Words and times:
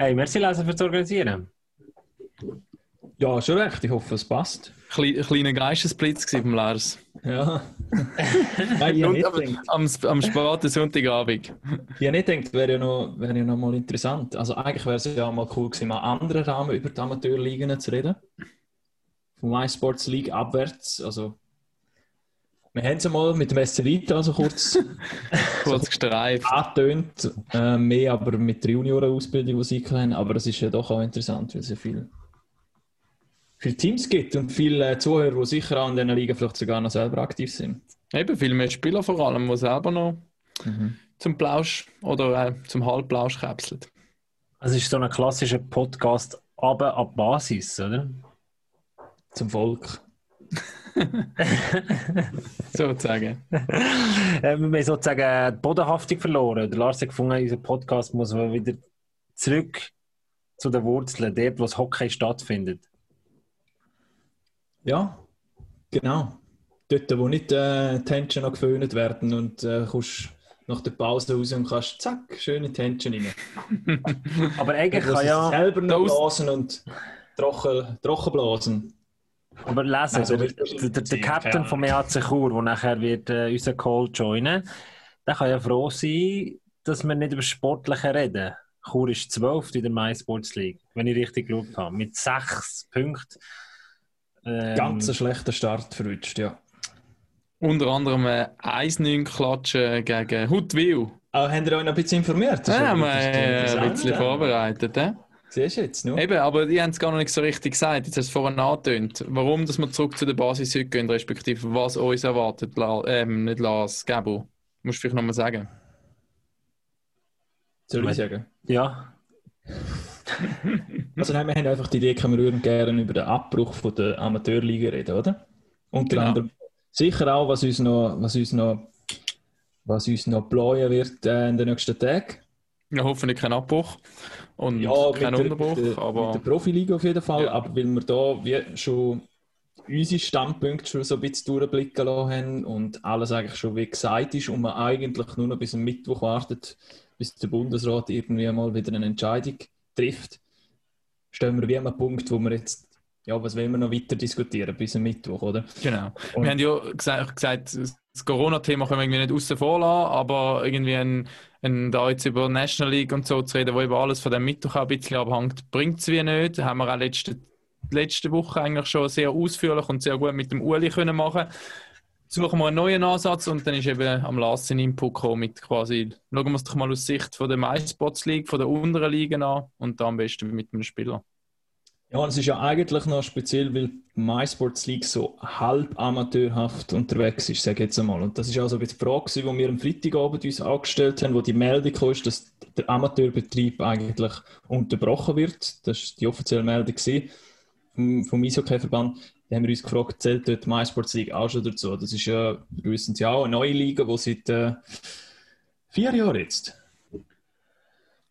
Hey, 0.00 0.14
merci 0.14 0.38
Leser 0.38 0.64
fürs 0.64 0.80
Organisieren. 0.80 1.50
Ja, 3.18 3.42
schon 3.42 3.58
recht. 3.58 3.84
Ich 3.84 3.90
hoffe, 3.90 4.14
es 4.14 4.24
passt. 4.24 4.72
Klein, 4.88 5.20
kleiner 5.20 5.52
Geistesblitz 5.52 6.24
gewesen 6.24 6.44
vom 6.44 6.54
Lars. 6.54 6.98
Ja. 7.22 7.60
Nein, 8.78 8.96
ich 8.96 9.06
nicht 9.06 9.30
gedacht, 9.30 9.58
am, 9.66 9.86
am 10.04 10.22
späten 10.22 10.70
Sonntagabend. 10.70 11.52
ich 11.98 12.06
habe 12.06 12.12
nicht 12.12 12.28
gedacht 12.28 12.54
wäre 12.54 12.72
ja, 12.72 12.78
noch, 12.78 13.14
wäre 13.18 13.36
ja 13.36 13.44
noch 13.44 13.58
mal 13.58 13.74
interessant. 13.74 14.36
Also 14.36 14.54
eigentlich 14.54 14.86
wäre 14.86 14.96
es 14.96 15.04
ja 15.04 15.30
mal 15.30 15.46
cool 15.54 15.68
gewesen, 15.68 15.88
mal 15.88 15.98
anderen 15.98 16.44
Rahmen 16.44 16.74
über 16.74 16.88
die 16.88 16.98
Amateurligen 16.98 17.78
zu 17.78 17.90
reden. 17.90 18.14
Vom 19.38 19.50
MySports 19.50 20.06
League 20.06 20.32
abwärts. 20.32 21.02
Also, 21.02 21.38
wir 22.72 22.82
haben 22.82 22.96
es 22.96 23.08
mal 23.08 23.34
mit 23.34 23.50
dem 23.50 23.64
SC 23.64 23.84
Vita 23.84 24.16
also 24.16 24.32
kurz 24.32 24.78
Kurz 25.64 25.86
gestreift. 25.86 26.46
angetönt. 26.46 27.32
Äh, 27.52 27.76
mehr 27.76 28.12
aber 28.12 28.38
mit 28.38 28.62
der 28.64 28.72
Juniorenausbildung, 28.72 29.58
die 29.58 29.64
sie 29.64 29.84
haben. 29.90 30.12
Aber 30.12 30.36
es 30.36 30.46
ist 30.46 30.60
ja 30.60 30.70
doch 30.70 30.90
auch 30.90 31.00
interessant, 31.00 31.54
weil 31.54 31.60
es 31.60 31.70
ja 31.70 31.76
viel, 31.76 32.08
viele 33.58 33.76
Teams 33.76 34.08
gibt 34.08 34.36
und 34.36 34.50
viele 34.50 34.92
äh, 34.92 34.98
Zuhörer, 34.98 35.38
die 35.40 35.46
sicher 35.46 35.82
auch 35.82 35.88
in 35.90 35.96
diesen 35.96 36.10
Ligen 36.10 36.36
vielleicht 36.36 36.56
sogar 36.56 36.80
noch 36.80 36.90
selber 36.90 37.18
aktiv 37.18 37.52
sind. 37.52 37.82
Eben, 38.12 38.36
viel 38.36 38.54
mehr 38.54 38.70
Spieler 38.70 39.02
vor 39.02 39.18
allem, 39.20 39.48
die 39.48 39.56
selber 39.56 39.90
noch 39.90 40.16
zum 41.18 41.36
Plausch 41.38 41.86
oder 42.02 42.46
äh, 42.48 42.54
zum 42.66 42.84
Halbplausch 42.84 43.38
käpseln. 43.40 43.80
Es 44.60 44.74
ist 44.74 44.90
so 44.90 44.98
ein 44.98 45.08
klassischer 45.10 45.58
Podcast 45.58 46.40
aber 46.56 46.94
ab 46.96 47.16
Basis, 47.16 47.80
oder? 47.80 48.10
Zum 49.32 49.48
Volk. 49.50 50.02
Sozusagen. 52.72 53.42
Äh, 53.50 53.60
wir 54.42 54.50
haben 54.52 54.82
sozusagen 54.82 55.54
die 55.54 55.60
Bodenhaftung 55.60 56.20
verloren. 56.20 56.70
Der 56.70 56.78
Lars 56.78 57.00
hat 57.00 57.08
gefunden, 57.08 57.40
unser 57.40 57.56
Podcast 57.56 58.14
muss 58.14 58.34
wieder 58.34 58.74
zurück 59.34 59.90
zu 60.56 60.70
den 60.70 60.84
Wurzeln, 60.84 61.34
dort, 61.34 61.58
wo 61.58 61.64
das 61.64 61.78
Hockey 61.78 62.10
stattfindet. 62.10 62.80
Ja, 64.84 65.18
genau. 65.90 66.38
Dort, 66.88 67.18
wo 67.18 67.28
nicht 67.28 67.52
äh, 67.52 68.00
Händchen 68.00 68.42
noch 68.42 68.52
geföhnt 68.52 68.94
werden 68.94 69.32
und 69.32 69.62
äh, 69.62 69.86
kommst 69.86 70.30
nach 70.66 70.80
der 70.80 70.92
Pause 70.92 71.36
raus 71.36 71.52
und 71.52 71.68
kannst 71.68 72.00
zack, 72.00 72.36
schöne 72.38 72.70
Händchen 72.74 73.14
rein. 73.14 74.02
Aber 74.58 74.74
eigentlich 74.74 75.04
kann 75.04 75.26
ja. 75.26 75.50
selber 75.50 75.80
noch 75.80 76.04
blasen 76.04 76.48
und 76.48 76.84
trocken, 77.36 77.98
trocken 78.02 78.32
blasen. 78.32 78.99
Aber 79.64 79.84
lesen, 79.84 80.16
Also, 80.16 80.36
der, 80.36 80.48
der, 80.48 81.02
der, 81.02 81.20
Captain 81.20 81.64
vom 81.64 81.84
EAC 81.84 82.20
Chur, 82.26 82.50
der 82.50 82.62
nachher 82.62 83.00
wird, 83.00 83.30
äh, 83.30 83.50
unseren 83.50 83.76
Call 83.76 84.08
joinen, 84.12 84.68
der 85.26 85.34
kann 85.34 85.50
ja 85.50 85.60
froh 85.60 85.90
sein, 85.90 86.58
dass 86.84 87.04
wir 87.04 87.14
nicht 87.14 87.32
über 87.32 87.42
Sportliche 87.42 88.14
reden. 88.14 88.54
Chur 88.90 89.08
ist 89.08 89.30
12 89.32 89.74
in 89.74 89.82
der 89.82 89.92
My 89.92 90.14
Sports 90.14 90.54
League, 90.54 90.80
wenn 90.94 91.06
ich 91.06 91.16
richtig 91.16 91.48
geschaut 91.48 91.76
habe, 91.76 91.96
mit 91.96 92.16
6 92.16 92.88
Punkten. 92.90 93.38
Ähm, 94.44 94.74
Ganz 94.74 95.08
ein 95.08 95.14
schlechter 95.14 95.52
Start 95.52 95.94
verrutscht, 95.94 96.38
ja. 96.38 96.58
Unter 97.58 97.88
anderem 97.88 98.26
äh, 98.26 98.48
1-9 98.62 99.24
klatschen 99.24 100.04
gegen 100.04 100.48
Huttwil. 100.48 101.10
Aber 101.32 101.52
habt 101.52 101.66
ihr 101.66 101.76
euch 101.76 101.84
noch 101.84 101.92
ein 101.92 101.94
bisschen 101.94 102.18
informiert? 102.18 102.66
Das 102.66 102.76
Ja, 102.76 102.88
haben 102.88 103.00
wir 103.00 103.64
ist 103.64 103.74
äh, 103.74 103.78
ein 103.78 103.90
bisschen 103.90 104.10
ja. 104.10 104.16
vorbereitet. 104.16 104.96
Äh? 104.96 105.12
Siehst 105.50 105.76
du 105.76 105.80
jetzt 105.82 106.06
noch? 106.06 106.16
Eben, 106.16 106.38
aber 106.38 106.66
die 106.66 106.80
haben 106.80 106.90
es 106.90 106.98
gar 106.98 107.10
noch 107.10 107.18
nicht 107.18 107.30
so 107.30 107.40
richtig 107.40 107.72
gesagt. 107.72 108.06
Jetzt 108.06 108.16
hast 108.16 108.28
du 108.28 108.28
es 108.28 108.30
vorhin 108.30 108.58
angetönt. 108.58 109.24
Warum 109.28 109.66
dass 109.66 109.78
wir 109.78 109.90
zurück 109.90 110.16
zu 110.16 110.24
der 110.24 110.34
Basis 110.34 110.74
heute 110.74 110.86
gehen, 110.86 111.10
respektive 111.10 111.74
was 111.74 111.96
uns 111.96 112.22
erwartet, 112.24 112.76
La 112.78 113.02
ähm, 113.06 113.44
nicht 113.44 113.58
Lars, 113.58 114.06
Gabo. 114.06 114.48
Musst 114.82 114.98
du 114.98 115.00
vielleicht 115.00 115.16
nochmal 115.16 115.34
sagen. 115.34 115.68
Soll 117.86 118.08
ich 118.08 118.16
sagen? 118.16 118.46
Ja, 118.64 119.12
Also 121.16 121.32
nein, 121.32 121.46
wir 121.46 121.54
haben 121.54 121.66
einfach 121.66 121.88
die 121.88 121.98
Idee, 121.98 122.14
können 122.14 122.36
wir 122.36 122.44
würden 122.44 122.62
gerne 122.62 123.00
über 123.02 123.12
den 123.12 123.24
Abbruch 123.24 123.74
von 123.74 123.94
der 123.94 124.18
Amateurliga 124.18 124.90
reden, 124.90 125.16
oder? 125.16 125.46
Unter 125.90 126.16
Genau. 126.16 126.28
anderem 126.28 126.50
sicher 126.92 127.34
auch, 127.34 127.48
was 127.48 127.62
uns 127.62 127.78
noch, 127.78 128.16
was 128.20 128.36
uns 128.36 128.52
noch, 128.52 128.88
was 129.84 130.08
uns 130.08 130.26
noch 130.26 130.48
bläuen 130.48 130.90
wird 130.90 131.26
äh, 131.26 131.48
in 131.48 131.58
den 131.58 131.68
nächsten 131.68 131.98
Tagen. 131.98 132.36
Ja, 132.90 133.04
hoffentlich 133.04 133.38
kein 133.38 133.52
Abbruch 133.52 133.98
und 134.60 134.82
kein 135.18 135.32
mit 135.32 135.40
Unterbruch, 135.40 135.74
der, 135.74 135.84
mit 135.84 135.96
der, 135.96 136.02
aber 136.02 136.26
mit 136.26 136.34
der 136.34 136.50
Profiliga 136.50 136.94
auf 136.96 137.04
jeden 137.04 137.22
Fall, 137.22 137.44
Ja. 137.44 137.52
aber 137.52 137.74
weil 137.74 137.84
wir 137.86 138.00
da 138.02 138.44
wie 138.44 138.76
schon 138.76 139.22
unsere 139.88 140.18
Standpunkte 140.20 140.86
schon 140.88 141.04
so 141.04 141.14
ein 141.16 141.20
bisschen 141.20 141.56
durchblicken 141.56 142.06
lassen 142.06 142.30
haben 142.30 142.64
und 142.64 143.04
alles 143.04 143.32
eigentlich 143.32 143.56
schon 143.56 143.74
wie 143.76 143.86
gesagt 143.86 144.34
ist 144.34 144.48
und 144.48 144.60
man 144.60 144.74
eigentlich 144.74 145.36
nur 145.36 145.46
noch 145.48 145.58
bis 145.58 145.74
am 145.74 145.80
Mittwoch 145.80 146.22
wartet, 146.22 146.76
bis 147.18 147.34
der 147.34 147.48
Bundesrat 147.48 148.10
irgendwie 148.10 148.50
mal 148.52 148.72
wieder 148.74 148.94
eine 148.94 149.06
Entscheidung 149.06 149.56
trifft, 149.96 150.38
stehen 151.30 151.60
wir 151.60 151.66
wie 151.68 151.78
an 151.78 151.86
einem 151.86 151.96
Punkt, 151.96 152.30
wo 152.30 152.38
wir 152.38 152.52
jetzt, 152.52 152.86
ja, 153.26 153.42
was 153.42 153.56
wollen 153.56 153.70
wir 153.72 153.78
noch 153.78 153.90
weiter 153.92 154.16
diskutieren 154.16 154.76
bis 154.76 154.94
am 154.96 155.02
Mittwoch, 155.02 155.42
oder? 155.42 155.64
genau. 155.82 156.12
Und- 156.34 156.44
wir 156.44 156.50
haben 156.50 156.58
ja 156.58 156.78
gesagt, 156.92 157.36
gesagt 157.36 157.74
das 158.12 158.24
Corona-Thema 158.24 158.86
können 158.86 159.00
wir 159.00 159.04
irgendwie 159.04 159.20
nicht 159.20 159.32
außen 159.32 159.56
vor 159.56 159.80
lassen, 159.80 160.12
aber 160.12 160.64
irgendwie 160.64 160.96
ein, 160.96 161.28
ein, 161.62 161.92
da 161.92 162.10
jetzt 162.10 162.26
über 162.26 162.48
National 162.48 162.92
League 162.92 163.12
und 163.12 163.26
so 163.26 163.42
zu 163.42 163.58
reden, 163.58 163.74
wo 163.74 163.80
eben 163.80 163.94
alles 163.94 164.20
von 164.20 164.32
dem 164.32 164.44
Mittwoch 164.44 164.76
ein 164.76 164.86
bisschen 164.88 165.16
abhängt, 165.16 165.70
bringt 165.70 166.00
es 166.00 166.08
wie 166.08 166.22
nicht. 166.22 166.58
Haben 166.58 166.78
wir 166.78 166.92
auch 166.92 166.98
letzte, 166.98 167.38
letzte 167.90 168.30
Woche 168.30 168.60
eigentlich 168.62 168.86
schon 168.86 169.08
sehr 169.08 169.30
ausführlich 169.30 169.88
und 169.88 170.02
sehr 170.02 170.18
gut 170.18 170.34
mit 170.34 170.50
dem 170.52 170.62
Uli 170.62 170.90
können 170.90 171.16
machen 171.16 171.48
Suchen 172.32 172.60
wir 172.60 172.68
einen 172.68 172.76
neuen 172.76 173.02
Ansatz 173.02 173.48
und 173.48 173.66
dann 173.66 173.74
ist 173.74 173.88
eben 173.88 174.24
am 174.24 174.38
Lars 174.38 174.68
sein 174.68 174.78
Input 174.78 175.14
gekommen 175.14 175.40
mit 175.40 175.60
quasi, 175.60 176.10
schauen 176.32 176.46
wir 176.46 176.54
es 176.54 176.62
doch 176.62 176.76
mal 176.76 176.88
aus 176.88 177.04
Sicht 177.04 177.34
von 177.34 177.48
der 177.48 177.58
MySpots 177.58 178.24
League, 178.24 178.48
von 178.48 178.60
der 178.60 178.68
unteren 178.68 179.10
Ligen 179.10 179.42
an 179.42 179.64
und 179.78 180.00
da 180.00 180.04
am 180.06 180.16
besten 180.16 180.54
mit 180.54 180.72
einem 180.72 180.84
Spieler. 180.84 181.24
Ja, 182.12 182.18
und 182.18 182.30
es 182.30 182.38
ist 182.38 182.46
ja 182.46 182.58
eigentlich 182.58 183.06
noch 183.06 183.22
speziell, 183.22 183.72
weil 183.72 183.88
die 183.88 184.20
MySports 184.20 184.86
League 184.86 185.04
so 185.04 185.38
halb 185.40 185.96
amateurhaft 185.96 186.92
unterwegs 186.92 187.48
ist, 187.48 187.62
sage 187.62 187.84
ich 187.84 187.90
jetzt 187.90 187.98
einmal. 188.00 188.20
Und 188.20 188.36
das 188.36 188.48
ist 188.48 188.58
auch 188.58 188.66
so 188.66 188.76
ein 188.76 188.80
bisschen 188.80 188.98
die 188.98 189.04
Frage, 189.04 189.30
die 189.32 189.58
wir 189.58 189.68
am 189.68 189.78
Freitagabend 189.78 190.44
uns 190.44 190.60
angestellt 190.60 191.22
haben, 191.22 191.34
wo 191.34 191.40
die 191.40 191.52
Meldung 191.52 191.92
kam, 191.92 192.12
dass 192.24 192.52
der 192.76 192.90
Amateurbetrieb 192.90 193.80
eigentlich 193.80 194.32
unterbrochen 194.66 195.36
wird. 195.36 195.86
Das 195.86 195.98
war 195.98 196.16
die 196.18 196.26
offizielle 196.26 196.64
Meldung 196.64 196.96
vom, 197.94 198.24
vom 198.24 198.42
Eishockey-Verband. 198.42 199.16
Da 199.48 199.56
haben 199.56 199.62
wir 199.62 199.70
uns 199.70 199.82
gefragt, 199.82 200.20
zählt 200.20 200.48
dort 200.48 200.64
die 200.64 200.68
MySports 200.68 201.14
League 201.14 201.32
auch 201.32 201.48
schon 201.48 201.62
dazu? 201.62 201.96
Das 201.96 202.12
ist 202.12 202.24
ja, 202.24 202.58
wir 202.70 202.90
wissen 202.90 203.14
ja 203.18 203.30
auch, 203.30 203.44
eine 203.44 203.52
neue 203.52 203.72
Liga, 203.72 204.02
die 204.02 204.18
seit 204.18 204.48
äh, 204.48 204.74
vier 205.90 206.12
Jahren 206.12 206.36
jetzt 206.36 206.79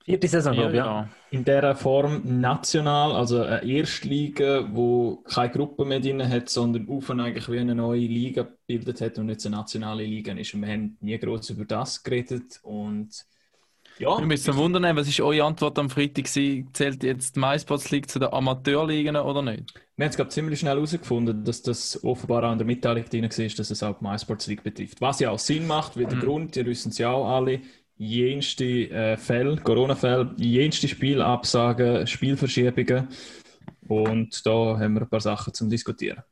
vierte 0.09 0.28
Saison, 0.28 0.53
glaube 0.53 0.72
ich. 0.72 0.78
Ja. 0.78 1.08
in 1.30 1.46
dieser 1.46 1.75
Form 1.75 2.22
national, 2.42 3.12
also 3.12 3.44
eine 3.44 3.64
Erstliga, 3.64 4.68
wo 4.72 5.18
keine 5.18 5.52
Gruppe 5.52 5.86
mehr 5.86 6.00
drin 6.00 6.28
hat, 6.28 6.50
sondern 6.50 6.90
auf 6.90 7.09
eigentlich 7.12 7.47
wie 7.50 7.59
eine 7.59 7.75
neue 7.75 8.00
Liga 8.00 8.44
gebildet 8.44 9.02
hat 9.02 9.19
und 9.19 9.30
jetzt 9.30 9.46
eine 9.46 9.58
nationale 9.58 10.03
Liga 10.03 10.34
ist. 10.34 10.53
Und 10.53 10.62
wir 10.62 10.69
haben 10.69 10.98
nie 11.02 11.18
groß 11.18 11.52
über 11.52 11.66
das 11.66 12.02
geredet 12.02 12.59
und 12.64 13.25
ja, 14.00 14.18
Wir 14.18 14.25
müssen 14.25 14.56
wundern, 14.56 14.96
was 14.96 15.09
ist 15.09 15.19
eure 15.19 15.44
Antwort 15.44 15.78
am 15.78 15.90
Freitag 15.90 16.24
gewesen? 16.24 16.69
Zählt 16.72 17.03
jetzt 17.03 17.36
die 17.36 17.40
MySpots 17.42 17.92
League 17.92 18.09
zu 18.09 18.18
den 18.18 18.31
Amateurligen 18.31 19.18
oder 19.18 19.42
nicht? 19.42 19.74
wir 20.00 20.06
haben 20.06 20.12
es 20.12 20.16
glaub, 20.16 20.31
ziemlich 20.31 20.58
schnell 20.58 20.75
herausgefunden, 20.75 21.44
dass 21.44 21.62
das 21.62 22.02
offenbar 22.06 22.46
auch 22.46 22.53
in 22.53 22.58
der 22.58 22.66
Mitteilung 22.66 23.03
drin 23.03 23.24
war, 23.24 23.30
dass 23.30 23.69
es 23.69 23.84
auch 23.84 24.00
die 24.00 24.06
MySports 24.06 24.48
League 24.48 24.64
betrifft. 24.64 25.02
Was 25.02 25.19
ja 25.19 25.30
auch 25.30 25.40
Sinn 25.40 25.68
macht, 25.68 25.98
weil 25.98 26.06
der 26.06 26.19
Grund, 26.19 26.56
ihr 26.56 26.66
wissen 26.66 26.92
es 26.92 27.00
ja 27.00 27.12
auch 27.12 27.28
alle, 27.28 27.59
jenste 28.00 28.90
äh, 28.90 29.18
Fälle, 29.18 29.58
Corona-Fälle, 29.58 30.34
jenste 30.38 30.88
Spielabsagen, 30.88 32.08
Spielverschiebungen 32.08 33.10
und 33.88 34.46
da 34.46 34.80
haben 34.80 34.94
wir 34.94 35.02
ein 35.02 35.10
paar 35.10 35.20
Sachen 35.20 35.54
zum 35.54 35.70
Diskutieren. 35.70 36.24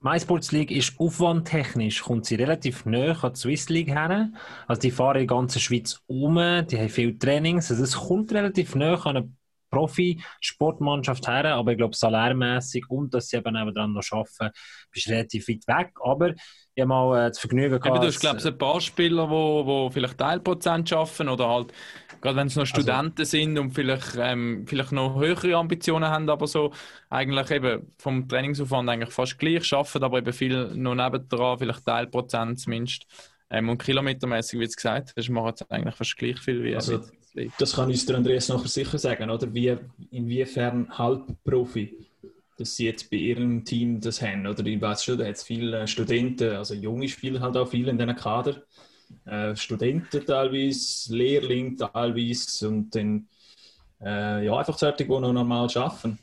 MySports 0.00 0.52
League 0.52 0.70
ist 0.70 0.98
aufwandtechnisch, 0.98 2.02
kommt 2.02 2.26
sie 2.26 2.34
relativ 2.34 2.84
nah 2.84 3.12
an 3.22 3.32
die 3.32 3.40
Swiss 3.40 3.70
League 3.70 3.88
her. 3.88 4.30
Also 4.66 4.82
die 4.82 4.90
fahren 4.90 5.16
in 5.16 5.26
der 5.26 5.36
ganzen 5.36 5.60
Schweiz 5.60 6.02
um, 6.06 6.34
die 6.34 6.78
haben 6.78 6.88
viele 6.90 7.16
Trainings, 7.16 7.70
also 7.70 7.84
es 7.84 7.96
kommt 7.96 8.32
relativ 8.32 8.74
nah 8.74 8.94
an 9.06 9.16
eine 9.16 9.32
Profi-Sportmannschaft 9.70 11.26
her, 11.26 11.54
aber 11.54 11.72
ich 11.72 11.78
glaube 11.78 11.96
salärmäßig 11.96 12.84
und 12.90 13.14
dass 13.14 13.28
sie 13.28 13.36
eben 13.38 13.54
nebenan 13.54 13.92
noch 13.92 14.02
arbeiten, 14.10 14.50
bist 14.90 15.08
relativ 15.08 15.48
weit 15.48 15.66
weg. 15.66 15.94
Aber 16.02 16.34
ich 16.74 16.80
habe 16.80 16.88
mal 16.88 17.26
äh, 17.26 17.28
das 17.28 17.38
Vergnügen 17.38 17.74
Eben, 17.74 17.82
du 17.82 17.90
gehabt, 17.90 18.06
hast, 18.06 18.20
glaube 18.20 18.38
ich, 18.38 18.46
ein 18.46 18.58
paar 18.58 18.80
Spieler, 18.80 19.26
die 19.26 19.30
wo, 19.30 19.66
wo 19.66 19.90
vielleicht 19.90 20.18
Teilprozent 20.18 20.88
schaffen 20.88 21.28
oder 21.28 21.48
halt, 21.48 21.72
gerade 22.20 22.36
wenn 22.36 22.48
es 22.48 22.56
noch 22.56 22.66
Studenten 22.66 23.24
sind 23.24 23.58
und 23.58 23.72
vielleicht, 23.72 24.16
ähm, 24.18 24.64
vielleicht 24.66 24.90
noch 24.90 25.20
höhere 25.20 25.56
Ambitionen 25.56 26.08
haben, 26.08 26.28
aber 26.28 26.48
so 26.48 26.72
eigentlich 27.10 27.50
eben 27.52 27.92
vom 27.98 28.28
Trainingsaufwand 28.28 28.88
eigentlich 28.90 29.12
fast 29.12 29.38
gleich 29.38 29.64
schaffen, 29.64 30.02
aber 30.02 30.18
eben 30.18 30.32
viel 30.32 30.74
noch 30.74 30.96
nebendran, 30.96 31.58
vielleicht 31.58 31.84
Teilprozent 31.84 32.58
zumindest. 32.58 33.06
Ähm, 33.50 33.68
und 33.68 33.78
kilometermäßig, 33.78 34.58
wie 34.58 34.66
du 34.66 34.72
gesagt 34.72 35.12
hast, 35.16 35.28
machen 35.28 35.52
sie 35.56 35.70
eigentlich 35.70 35.94
fast 35.94 36.16
gleich 36.16 36.40
viel 36.40 36.64
wie 36.64 36.74
Also. 36.74 37.02
Das 37.58 37.74
kann 37.74 37.88
uns 37.88 38.06
der 38.06 38.16
Andreas 38.16 38.48
nachher 38.48 38.68
sicher 38.68 38.96
sagen, 38.96 39.28
oder? 39.28 39.52
Wie, 39.52 39.76
inwiefern 40.10 40.88
Halbprofi, 40.96 42.06
dass 42.56 42.76
sie 42.76 42.86
jetzt 42.86 43.10
bei 43.10 43.16
ihrem 43.16 43.64
Team 43.64 44.00
das 44.00 44.22
haben. 44.22 44.46
Oder 44.46 44.64
ich 44.66 44.80
weiß 44.80 45.04
schon, 45.04 45.18
da 45.18 45.26
hat 45.26 45.36
es 45.36 45.42
viele 45.42 45.86
Studenten, 45.86 46.56
also 46.56 46.74
junge 46.74 47.08
Spieler 47.08 47.40
halt 47.40 47.56
auch 47.56 47.68
viele 47.68 47.90
in 47.90 47.98
diesen 47.98 48.16
Kader. 48.16 48.62
Äh, 49.26 49.54
Studenten 49.56 50.24
teilweise, 50.24 51.14
Lehrlinge 51.14 51.76
teilweise 51.76 52.68
und 52.68 52.94
dann 52.94 53.28
äh, 54.02 54.46
ja, 54.46 54.56
einfach 54.56 54.78
solche, 54.78 55.04
die 55.04 55.08
noch 55.08 55.32
normal 55.32 55.68
arbeiten. 55.74 56.18